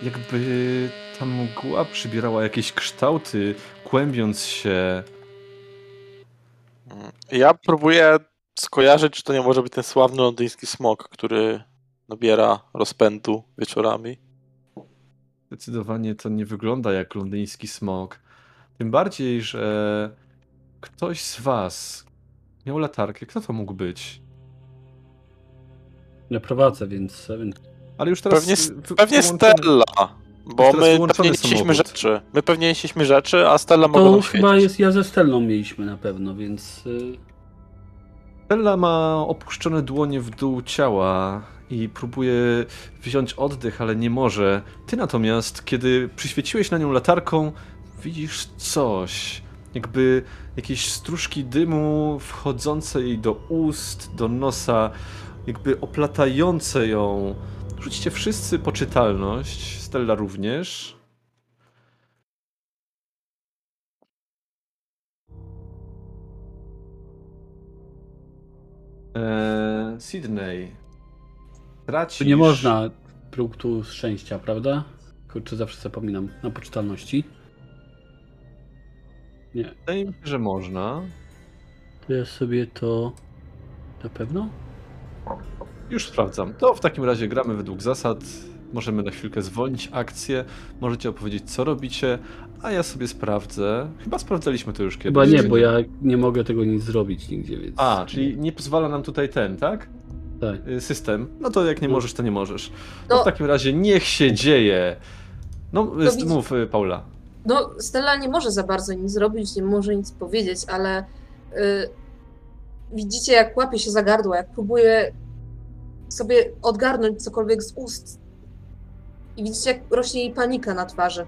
[0.03, 5.03] jakby ta mgła przybierała jakieś kształty, kłębiąc się.
[7.33, 8.17] Ja próbuję
[8.59, 11.63] skojarzyć, czy to nie może być ten sławny londyński smok, który
[12.09, 14.19] nabiera rozpędu wieczorami.
[15.47, 18.26] Zdecydowanie to nie wygląda jak londyński smog.
[18.79, 20.11] Tym bardziej, że
[20.81, 22.07] ktoś z was
[22.67, 23.27] miał latarkę.
[23.27, 24.21] Kto to mógł być?
[26.31, 27.29] Ja prowadzę, więc
[27.99, 28.41] Ale już teraz.
[28.41, 29.85] Pewnie, wy- pewnie wyłączony- Stella,
[30.47, 32.21] bo my pewnie nieśliśmy rzeczy.
[32.35, 35.97] My pewnie nieśliśmy rzeczy, a Stella mogła to chyba jest ja ze Stellą mieliśmy na
[35.97, 37.19] pewno, więc y,
[38.45, 42.35] Stella ma opuszczone dłonie w dół ciała i próbuje
[43.03, 44.63] wziąć oddech, ale nie może.
[44.87, 47.53] Ty natomiast, kiedy przyświeciłeś na nią latarką,
[48.03, 49.43] widzisz coś.
[49.75, 50.23] Jakby
[50.57, 54.91] jakieś stróżki dymu wchodzące jej do ust, do nosa,
[55.47, 57.35] jakby oplatające ją.
[57.81, 60.97] Rzućcie wszyscy poczytalność, Stella również.
[69.15, 70.77] Eee, Sydney.
[71.87, 72.19] Tracisz...
[72.19, 72.91] Tu nie można
[73.31, 74.85] punktu szczęścia, prawda?
[75.33, 77.25] Kurczę, zawsze zapominam na poczytalności.
[79.57, 81.03] Nie, Wydaje mi się, że można.
[82.07, 83.13] to ja sobie to...
[84.05, 84.49] Na pewno?
[85.91, 86.55] Już sprawdzam.
[86.55, 88.25] To w takim razie gramy według zasad.
[88.73, 90.45] Możemy na chwilkę zwolnić akcję.
[90.81, 92.19] Możecie opowiedzieć, co robicie,
[92.63, 93.89] a ja sobie sprawdzę.
[94.05, 95.05] Chyba sprawdzaliśmy to już kiedyś.
[95.05, 97.75] Chyba nie, bo ja nie mogę tego nic zrobić nigdzie, więc...
[97.81, 99.89] A, czyli nie pozwala nam tutaj ten, tak?
[100.41, 100.69] Tak.
[100.69, 101.27] Y, System.
[101.41, 102.71] No to jak nie możesz, to nie możesz.
[103.09, 103.17] No.
[103.17, 104.97] No w takim razie niech się dzieje.
[105.73, 105.93] No,
[106.27, 107.16] mów, y, Paula.
[107.47, 111.05] No, Stella nie może za bardzo nic zrobić, nie może nic powiedzieć, ale y,
[112.93, 115.13] widzicie, jak łapie się za gardło, jak próbuje
[116.09, 118.21] sobie odgarnąć cokolwiek z ust.
[119.37, 121.27] I widzicie, jak rośnie jej panika na twarzy.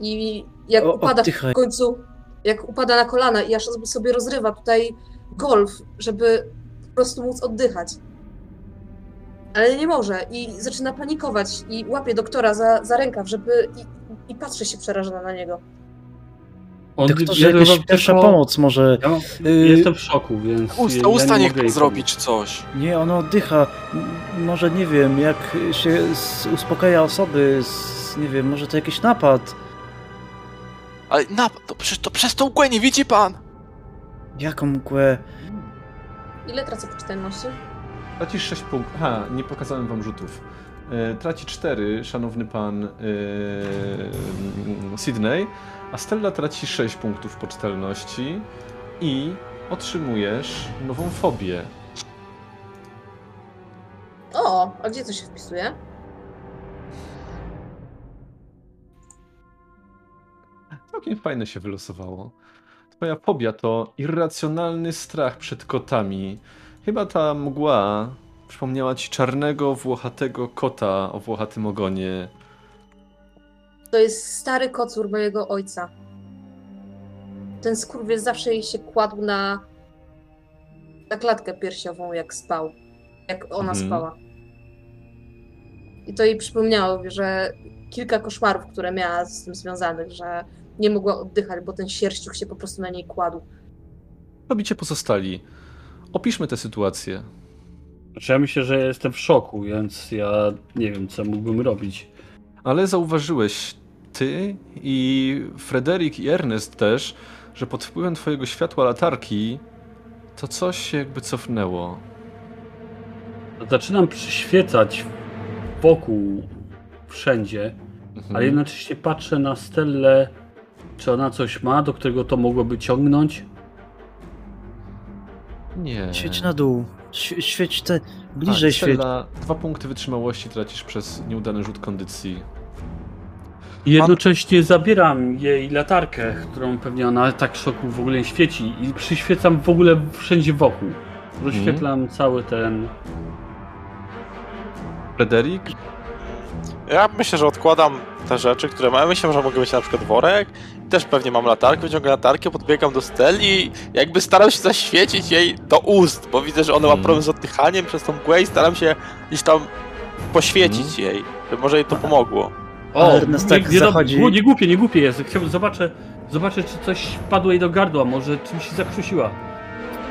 [0.00, 1.52] I jak O, upada oddychaj.
[1.52, 1.98] w końcu,
[2.44, 4.96] jak upada na kolana i aż sobie- sobie rozrywa tutaj
[5.36, 6.46] golf, żeby
[6.88, 7.92] po prostu móc oddychać.
[9.54, 13.68] Ale nie może i zaczyna panikować i łapie doktora za, za rękaw, żeby
[14.30, 15.58] i, patrzy się przerażona na niego.
[16.96, 18.98] On, Doktorze, ja jakaś tylko- pierwsza pomoc może.
[19.02, 19.08] Ja
[19.50, 20.78] Y, jestem w szoku, więc...
[20.78, 22.06] Usta, ja usta nie niech mogę pan jej zrobi, pomóc.
[22.10, 22.62] czy coś.
[22.76, 23.66] Nie, ona oddycha.
[24.38, 25.36] Może nie wiem, jak
[25.72, 26.02] się
[26.54, 29.54] uspokaja osoby, s- nie wiem, może to jakiś napad.
[31.10, 33.34] Ale na, to, przecież to przez tą mgłę nie widzi pan!
[34.38, 35.18] Jaką mgłę?
[36.48, 37.46] Ile tracę poczytalności?
[38.18, 38.92] Tracisz 6 punktów.
[38.96, 40.40] Aha, nie pokazałem wam rzutów.
[40.90, 42.88] E, Traci 4, szanowny pan e,
[44.96, 45.46] Sydney,
[45.92, 48.40] a Stella traci 6 punktów poczytalności
[49.00, 49.32] i
[49.70, 51.62] otrzymujesz nową fobię.
[54.34, 55.74] O, a gdzie to się wpisuje?
[60.90, 62.30] Całkiem fajne się wylosowało.
[62.90, 66.38] Twoja fobia to irracjonalny strach przed kotami.
[66.84, 68.08] Chyba ta mgła
[68.54, 72.28] przypomniała ci czarnego, włochatego kota o włochatym ogonie.
[73.90, 75.88] To jest stary kocur mojego ojca.
[77.62, 79.60] Ten skurwiel zawsze jej się kładł na,
[81.10, 82.70] na klatkę piersiową, jak spał.
[83.28, 83.86] Jak ona Mhm.
[83.86, 84.16] spała.
[86.06, 87.52] I to jej przypomniało, że
[87.90, 90.44] kilka koszmarów, które miała z tym związanych, że
[90.78, 93.40] nie mogła oddychać, bo ten sierściuch się po prostu na niej kładł.
[94.48, 95.40] Robicie pozostali.
[96.12, 97.22] Opiszmy tę sytuację.
[98.20, 100.30] Znaczy ja myślę, że jestem w szoku, więc ja
[100.76, 102.08] nie wiem, co mógłbym robić.
[102.64, 103.74] Ale zauważyłeś
[104.12, 107.14] ty i Frederick i Ernest też,
[107.54, 109.58] że pod wpływem twojego światła latarki
[110.40, 111.98] to coś się jakby cofnęło.
[113.70, 115.04] Zaczynam przyświecać
[115.82, 116.42] wokół,
[117.08, 117.74] wszędzie,
[118.16, 118.36] Mhm.
[118.36, 120.28] ale jednocześnie patrzę na Stellę,
[120.96, 123.44] czy ona coś ma, do którego to mogłoby ciągnąć.
[125.76, 126.14] Nie.
[126.14, 126.84] Świeć na dół.
[127.12, 128.00] Świe- Świeć te.
[128.36, 129.00] Bliżej tak, świeć.
[129.42, 132.42] Dwa punkty wytrzymałości tracisz przez nieudany rzut kondycji.
[133.86, 138.74] I jednocześnie zabieram jej latarkę, którą pewnie ona tak w szoku w ogóle nie świeci
[138.80, 140.88] i przyświecam w ogóle wszędzie wokół.
[141.44, 142.88] Rozświetlam cały ten...
[145.16, 145.64] Frederick?
[146.88, 147.92] Ja myślę, że odkładam
[148.28, 149.08] te rzeczy, które mam.
[149.08, 150.48] Myślę, że mogę mieć na przykład worek.
[150.90, 155.54] Też pewnie mam latarkę, wyciągam latarkę, podbiegam do Steli i jakby staram się zaświecić jej
[155.68, 157.02] do ust, bo widzę, że ona ma Mhm.
[157.04, 158.94] problem z oddychaniem przez tą mgłę i staram się
[159.28, 159.60] gdzieś tam
[160.32, 161.00] poświecić Mhm.
[161.14, 162.50] jej, żeby może jej to pomogło.
[162.94, 165.22] A Ernest tak nie, zachodzi- Nie, nie głupie, nie głupie jest.
[165.28, 165.90] Chciałbym zobaczę,
[166.32, 169.30] zobaczę, czy coś wpadło jej do gardła, może czymś się zakrztusiła.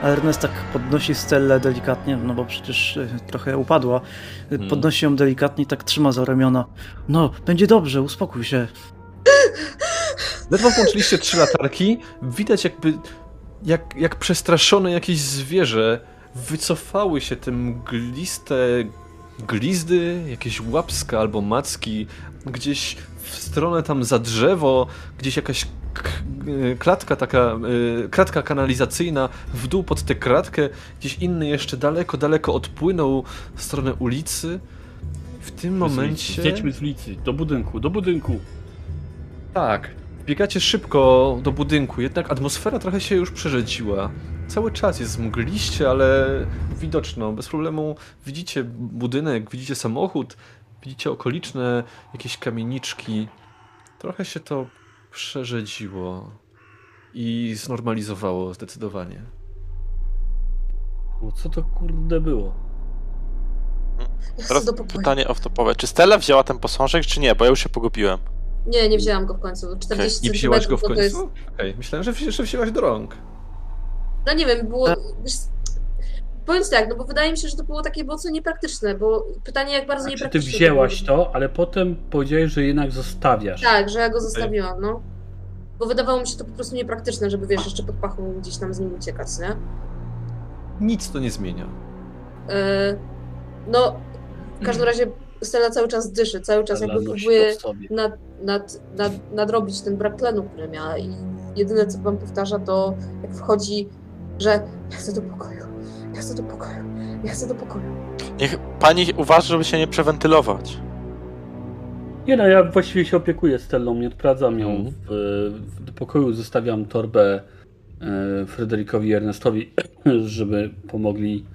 [0.04, 3.98] Ernest tak podnosi Stellę delikatnie, no bo przecież y, trochę upadła.
[3.98, 4.70] Y, Hmm.
[4.70, 6.66] Podnosi ją delikatnie i tak trzyma za ramiona.
[7.10, 8.68] No, będzie dobrze, uspokój się.
[10.52, 12.94] Ledwo włączyliście trzy latarki, widać jakby
[13.64, 16.00] jak, jak przestraszone jakieś zwierzę
[16.36, 18.56] wycofały się te mgliste
[19.48, 22.08] glizdy, jakieś łapska albo macki,
[22.46, 24.88] gdzieś w stronę tam za drzewo,
[25.18, 25.68] gdzieś jakaś
[26.80, 27.60] klatka taka,
[28.06, 30.70] y, kratka kanalizacyjna w dół pod tę kratkę,
[31.00, 33.24] gdzieś inny jeszcze daleko, daleko odpłynął
[33.56, 34.60] w stronę ulicy.
[35.42, 36.42] W tym momencie...
[36.42, 38.40] Zjedźmy z ulicy, do budynku, do budynku.
[39.54, 39.99] Tak.
[40.30, 44.12] Biegacie szybko do budynku, jednak atmosfera trochę się już przerzedziła.
[44.48, 46.28] cały czas jest mgliście, ale
[46.76, 50.38] widoczno, bez problemu widzicie budynek, widzicie samochód,
[50.84, 51.84] widzicie okoliczne
[52.14, 53.28] jakieś kamieniczki.
[54.00, 54.66] Trochę się to
[55.12, 56.32] przerzedziło
[57.14, 59.22] i znormalizowało zdecydowanie.
[61.36, 62.54] Co to kurde było?
[64.38, 65.76] Ja chcę Teraz pytanie off-topowe.
[65.76, 67.36] Czy Stella wzięła ten posążek, czy nie?
[67.36, 68.20] Bo ja już się pogubiłem.
[68.70, 69.78] Nie, nie wzięłam go w końcu.
[69.80, 71.02] 40 Nie wzięłaś go w końcu?
[71.02, 71.18] jest...
[71.54, 73.16] Okej, myślałem, że, wzi- że wzięłaś do rąk.
[74.28, 74.88] No nie wiem, było...
[75.24, 75.34] Wiesz,
[76.46, 79.26] powiem ci tak, no bo wydaje mi się, że to było takie mocno niepraktyczne, bo
[79.44, 80.52] pytanie jak bardzo Czy ty niepraktyczne.
[80.52, 81.18] wzięłaś było.
[81.26, 83.62] to, ale potem powiedziałeś, że jednak zostawiasz.
[83.62, 85.02] Tak, że ja go zostawiłam, no.
[85.80, 88.74] Bo wydawało mi się to po prostu niepraktyczne, żeby wiesz, jeszcze pod pachą gdzieś tam
[88.74, 89.56] z nim uciekać, nie?
[90.82, 91.66] Nic to nie zmienia.
[92.48, 92.54] Yy,
[93.68, 93.96] no,
[94.62, 95.08] w każdym razie
[95.42, 97.56] Stella cały czas dyszy, cały czas Stella jakby próbuje
[97.90, 98.12] nad,
[98.44, 101.10] nad, nad, nadrobić ten brak tlenu, który miała i
[101.56, 103.88] jedyne co wam powtarza to jak wchodzi,
[104.40, 104.50] że
[104.92, 105.60] ja chcę do pokoju,
[106.16, 106.84] ja chcę do pokoju,
[107.24, 107.86] ja chcę do pokoju.
[108.40, 110.78] Niech pani uważa, żeby się nie prewentylować.
[112.28, 114.94] Nie no, ja właściwie się opiekuję Stellą, nie odprowadzam ją Mhm.
[115.10, 115.10] w,
[115.80, 117.42] w, do pokoju, zostawiam torbę
[118.02, 119.72] e, Frederikowi i Ernestowi,
[120.26, 121.46] żeby pomogli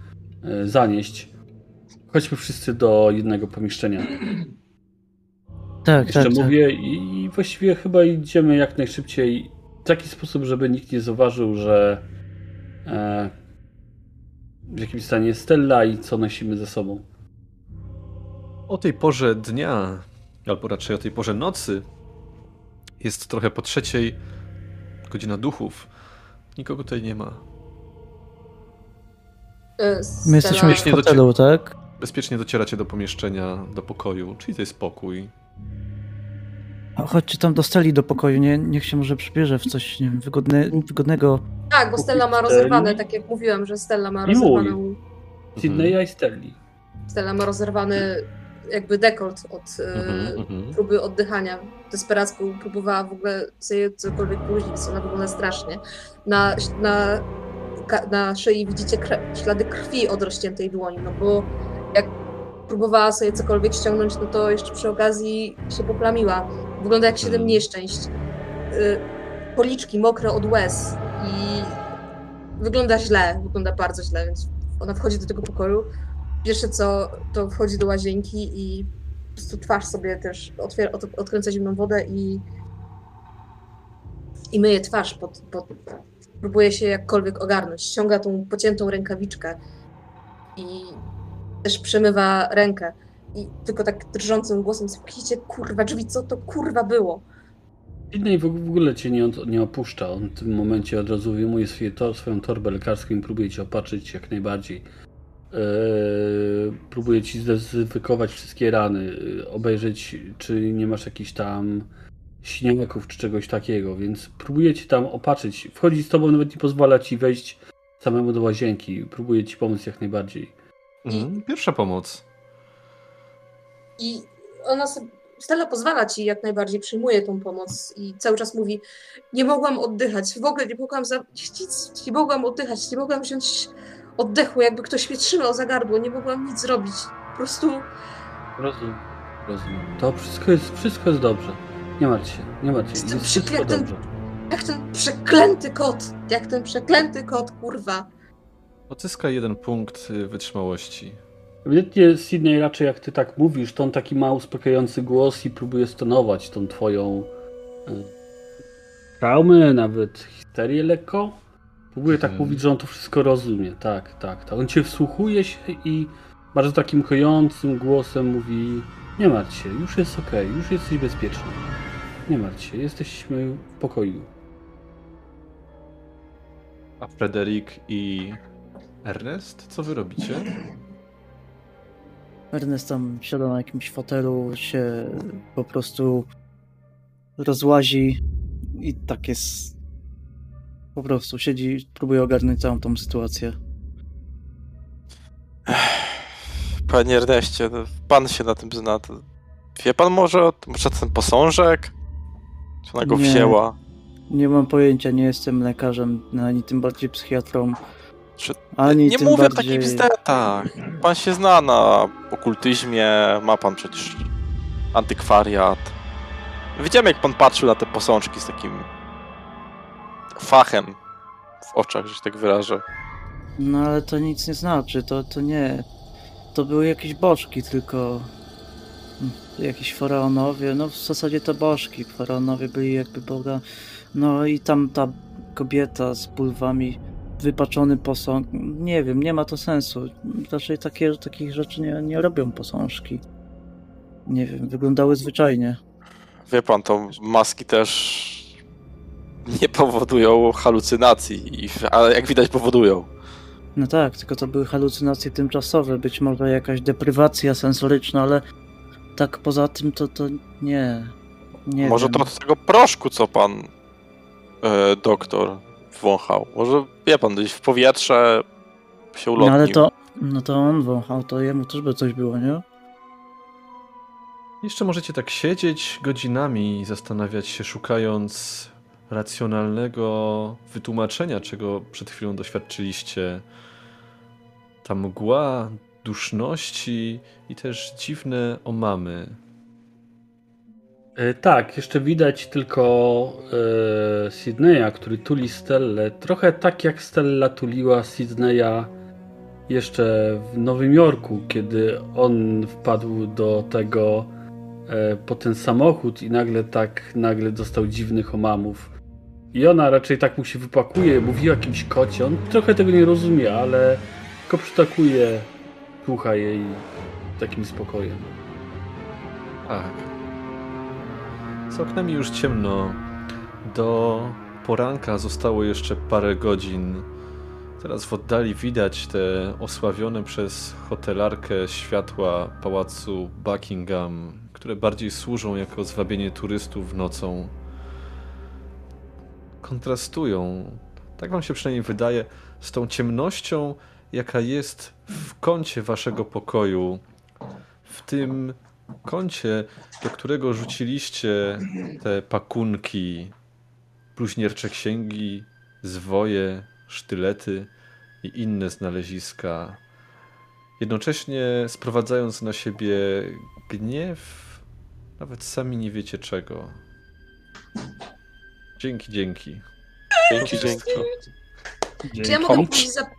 [0.45, 1.34] e, zanieść.
[2.15, 4.07] Chodźmy wszyscy do jednego pomieszczenia.
[5.85, 6.45] Tak, Jeszcze tak, tak.
[6.45, 11.55] mówię i, i właściwie chyba idziemy jak najszybciej w taki sposób, żeby nikt nie zauważył,
[11.55, 12.03] że
[12.87, 13.31] e,
[14.63, 17.01] w jakim stanie jest Stella i co nosimy ze sobą.
[18.69, 20.03] O tej porze dnia,
[20.47, 21.83] albo raczej o tej porze nocy,
[23.01, 24.15] jest trochę po trzeciej,
[25.11, 25.89] godzina duchów.
[26.59, 27.41] Nikogo tutaj nie ma.
[29.79, 31.84] Yy, My jesteśmy w hotelu, tak?
[32.05, 35.29] Bezpiecznie docieracie do pomieszczenia, do pokoju, czyli to jest pokój.
[36.97, 40.21] A Chodźcie tam dostali do pokoju, nie, niech się może przybierze w coś nie wiem,
[40.21, 41.39] wygodne, wygodnego.
[41.71, 44.57] Tak, bo Stella ma rozerwane, tak jak mówiłam, że Stella ma I mój.
[44.57, 44.95] rozerwaną,
[45.59, 46.55] Sydneya i Stelli.
[47.07, 48.17] Stella ma rozerwany
[48.73, 50.75] jakby dekolt od yy, Mhm, mhm.
[50.75, 51.59] próby oddychania.
[51.93, 55.79] Desperacko próbowała w ogóle sobie cokolwiek później, ona wygląda strasznie.
[56.27, 57.21] Na, na,
[58.11, 58.99] na szyi widzicie
[59.45, 61.43] ślady krwi od rozciętej dłoni, no bo
[61.95, 62.07] jak
[62.69, 66.49] próbowała sobie cokolwiek ściągnąć, no to jeszcze przy okazji się poplamiła.
[66.83, 67.49] Wygląda jak siedem Mhm.
[67.49, 67.99] nieszczęść.
[68.73, 69.01] Y,
[69.57, 70.95] Policzki mokre od łez
[71.27, 71.63] i
[72.63, 74.49] wygląda źle, wygląda bardzo źle, więc
[74.81, 75.85] ona wchodzi do tego pokoju.
[76.45, 78.85] Pierwsze co, to wchodzi do łazienki i
[79.29, 82.41] po prostu twarz sobie też otwiera, od, odkręca zimną wodę i
[84.53, 85.67] i myje twarz, pod, pod,
[86.41, 87.83] próbuje się jakkolwiek ogarnąć.
[87.83, 89.59] Ściąga tą pociętą rękawiczkę
[90.57, 90.83] i
[91.65, 92.93] też przemywa rękę.
[93.37, 97.23] I tylko tak drżącym głosem zamknijcie kurwa drzwi, co to kurwa było?
[98.13, 100.11] Sydney w ogóle cię nie, nie opuszcza.
[100.11, 103.63] On w tym momencie od razu wyjmuje swoje, to, swoją torbę lekarską i próbuje cię
[103.63, 104.83] opatrzyć jak najbardziej.
[105.53, 111.85] Eee, próbuje ci zdezynfekować wszystkie rany, yy, obejrzeć, czy nie masz jakichś tam
[112.43, 115.69] siniaków czy czegoś takiego, więc próbuje ci tam opatrzyć.
[115.75, 117.59] Wchodzi z tobą, nawet nie pozwala ci wejść
[118.01, 119.05] samemu do łazienki.
[119.05, 120.64] Próbuje ci pomóc jak najbardziej.
[121.05, 121.43] Mhm.
[121.43, 122.25] Pierwsza pomoc.
[123.99, 124.23] I
[124.65, 125.07] ona sobie,
[125.39, 128.81] Stella pozwala ci jak najbardziej, przyjmuje tą pomoc i cały czas mówi,
[129.33, 131.17] nie mogłam oddychać, w ogóle nie mogłam, za,
[131.61, 133.69] nic, nie mogłam oddychać, nie mogłam wziąć
[134.17, 136.95] oddechu, jakby ktoś mnie trzymał za gardło, nie mogłam nic zrobić.
[137.31, 137.71] Po prostu
[138.59, 138.95] Rozumiem.
[139.49, 139.97] Rozumiem.
[140.01, 141.57] To wszystko jest, wszystko jest dobrze.
[142.01, 142.95] Nie martw się, nie martw się.
[142.95, 143.95] Jestem Jest wszystko dobrze.
[144.51, 145.97] jak ten przeklęty kot,
[146.31, 148.07] jak ten przeklęty kot, kurwa.
[148.89, 151.13] Odzyska jeden punkt y, wytrzymałości.
[151.67, 155.87] Ewidentnie Sydney raczej jak ty tak mówisz, to on taki ma uspokajający głos i próbuje
[155.87, 157.23] stonować tą twoją
[157.89, 158.05] y,
[159.21, 161.33] traumę, nawet histerię lekko.
[161.93, 162.49] Próbuje tak Mhm.
[162.49, 163.73] mówić, że on to wszystko rozumie.
[163.73, 164.59] Tak, tak, tak.
[164.59, 166.07] On cię wsłuchuje się i
[166.55, 168.83] bardzo takim kojącym głosem mówi
[169.19, 171.45] nie martw się, już jest okej, już jesteś bezpieczny.
[172.31, 174.21] Nie martw się, jesteśmy w pokoju.
[177.01, 178.33] A Frederik i
[179.05, 180.35] Ernest, co wy robicie?
[182.53, 185.11] Ernest tam siada na jakimś fotelu, się
[185.55, 186.25] po prostu
[187.39, 188.23] rozłazi
[188.81, 189.77] i tak jest.
[190.95, 193.53] Po prostu siedzi, próbuje ogarnąć całą tą sytuację.
[196.89, 199.01] Panie Erneście, no, pan się na tym zna.
[199.85, 201.93] Wie pan może, o- może ten posążek?
[202.87, 203.25] Czy ona go Nie.
[203.31, 203.77] wzięła?
[204.31, 207.73] Nie mam pojęcia, nie jestem lekarzem, ani tym bardziej psychiatrą.
[208.77, 209.57] Ani Nie mówię o bardziej...
[209.57, 210.65] takich bzdetach.
[211.03, 213.09] Pan się zna na okultyzmie,
[213.43, 214.17] ma pan przecież
[214.95, 215.79] antykwariat.
[216.81, 218.73] Widziałem jak pan patrzył na te posążki z takim
[220.41, 220.95] fachem
[221.73, 222.81] w oczach, że się tak wyrażę.
[223.59, 225.85] No ale to nic nie znaczy, to, to nie.
[226.55, 228.21] To były jakieś bożki, tylko.
[229.59, 232.05] Jakieś faraonowie, no w zasadzie to bożki.
[232.05, 233.61] Faraonowie byli jakby boga.
[234.15, 235.09] No i tam ta
[235.55, 236.99] kobieta z pulwami,
[237.45, 238.47] wypaczony posąg.
[238.79, 240.09] Nie wiem, nie ma to sensu.
[240.53, 243.21] Raczej takie, takich rzeczy nie, nie robią posążki.
[244.27, 245.77] Nie wiem, wyglądały zwyczajnie.
[246.53, 248.35] Wie pan, to maski też
[249.63, 253.05] nie powodują halucynacji, ale jak widać powodują.
[253.77, 258.43] No tak, tylko to były halucynacje tymczasowe, być może jakaś deprywacja sensoryczna, ale
[259.17, 260.25] tak poza tym to, to
[260.63, 261.07] nie.
[261.67, 262.13] Nie Może wiem.
[262.13, 263.53] to od tego proszku, co pan
[264.63, 265.57] e, doktor
[266.03, 266.47] wąchał.
[266.57, 268.43] Może, wie pan, gdzieś w powietrze
[269.17, 269.55] się No ulotnił.
[269.55, 269.91] ale to.
[270.23, 272.61] No to on wąchał, to jemu też by coś było, nie?
[274.63, 278.69] Jeszcze możecie tak siedzieć godzinami i zastanawiać się, szukając
[279.11, 283.41] racjonalnego wytłumaczenia, czego przed chwilą doświadczyliście.
[284.85, 285.69] Ta mgła,
[286.05, 289.27] duszności i też dziwne omamy.
[291.17, 293.33] E, Tak, jeszcze widać tylko
[294.27, 296.11] e, Sydneya, który tuli Stellę.
[296.11, 298.85] Trochę tak jak Stella tuliła Sydneya
[299.69, 300.05] jeszcze
[300.53, 304.27] w Nowym Jorku, kiedy on wpadł do tego
[304.89, 308.91] e, po ten samochód i nagle tak nagle dostał dziwnych omamów.
[309.55, 312.27] I ona raczej tak mu się wypakuje, mówi o jakimś kocie.
[312.27, 313.97] On trochę tego nie rozumie, ale
[314.41, 315.41] tylko przytakuje,
[316.05, 316.61] słucha jej
[317.41, 318.17] takim spokojem.
[319.69, 320.04] Tak.
[321.75, 322.95] Z oknami już ciemno.
[323.75, 324.21] Do
[324.67, 327.03] poranka zostało jeszcze parę godzin.
[327.83, 335.85] Teraz w oddali widać te osławione przez hotelarkę światła pałacu Buckingham, które bardziej służą jako
[335.85, 337.49] zwabienie turystów nocą.
[339.63, 340.71] Kontrastują,
[341.17, 342.25] tak wam się przynajmniej wydaje,
[342.61, 343.75] z tą ciemnością,
[344.13, 346.99] jaka jest w kącie waszego pokoju.
[347.83, 348.55] W tym
[349.03, 349.65] kącie,
[350.03, 351.59] do którego rzuciliście
[352.03, 353.33] te pakunki,
[354.17, 355.45] bluźniercze księgi,
[355.83, 357.67] zwoje, sztylety
[358.23, 359.77] i inne znaleziska,
[360.81, 362.97] jednocześnie sprowadzając na siebie
[363.71, 364.45] gniew,
[365.21, 366.71] nawet sami nie wiecie czego.
[368.79, 369.61] Dzięki, dzięki.
[370.31, 370.91] Dzięki, dzięki.
[372.25, 372.71] Czy ja mogę Dzięki.
[372.71, 373.11] pójść za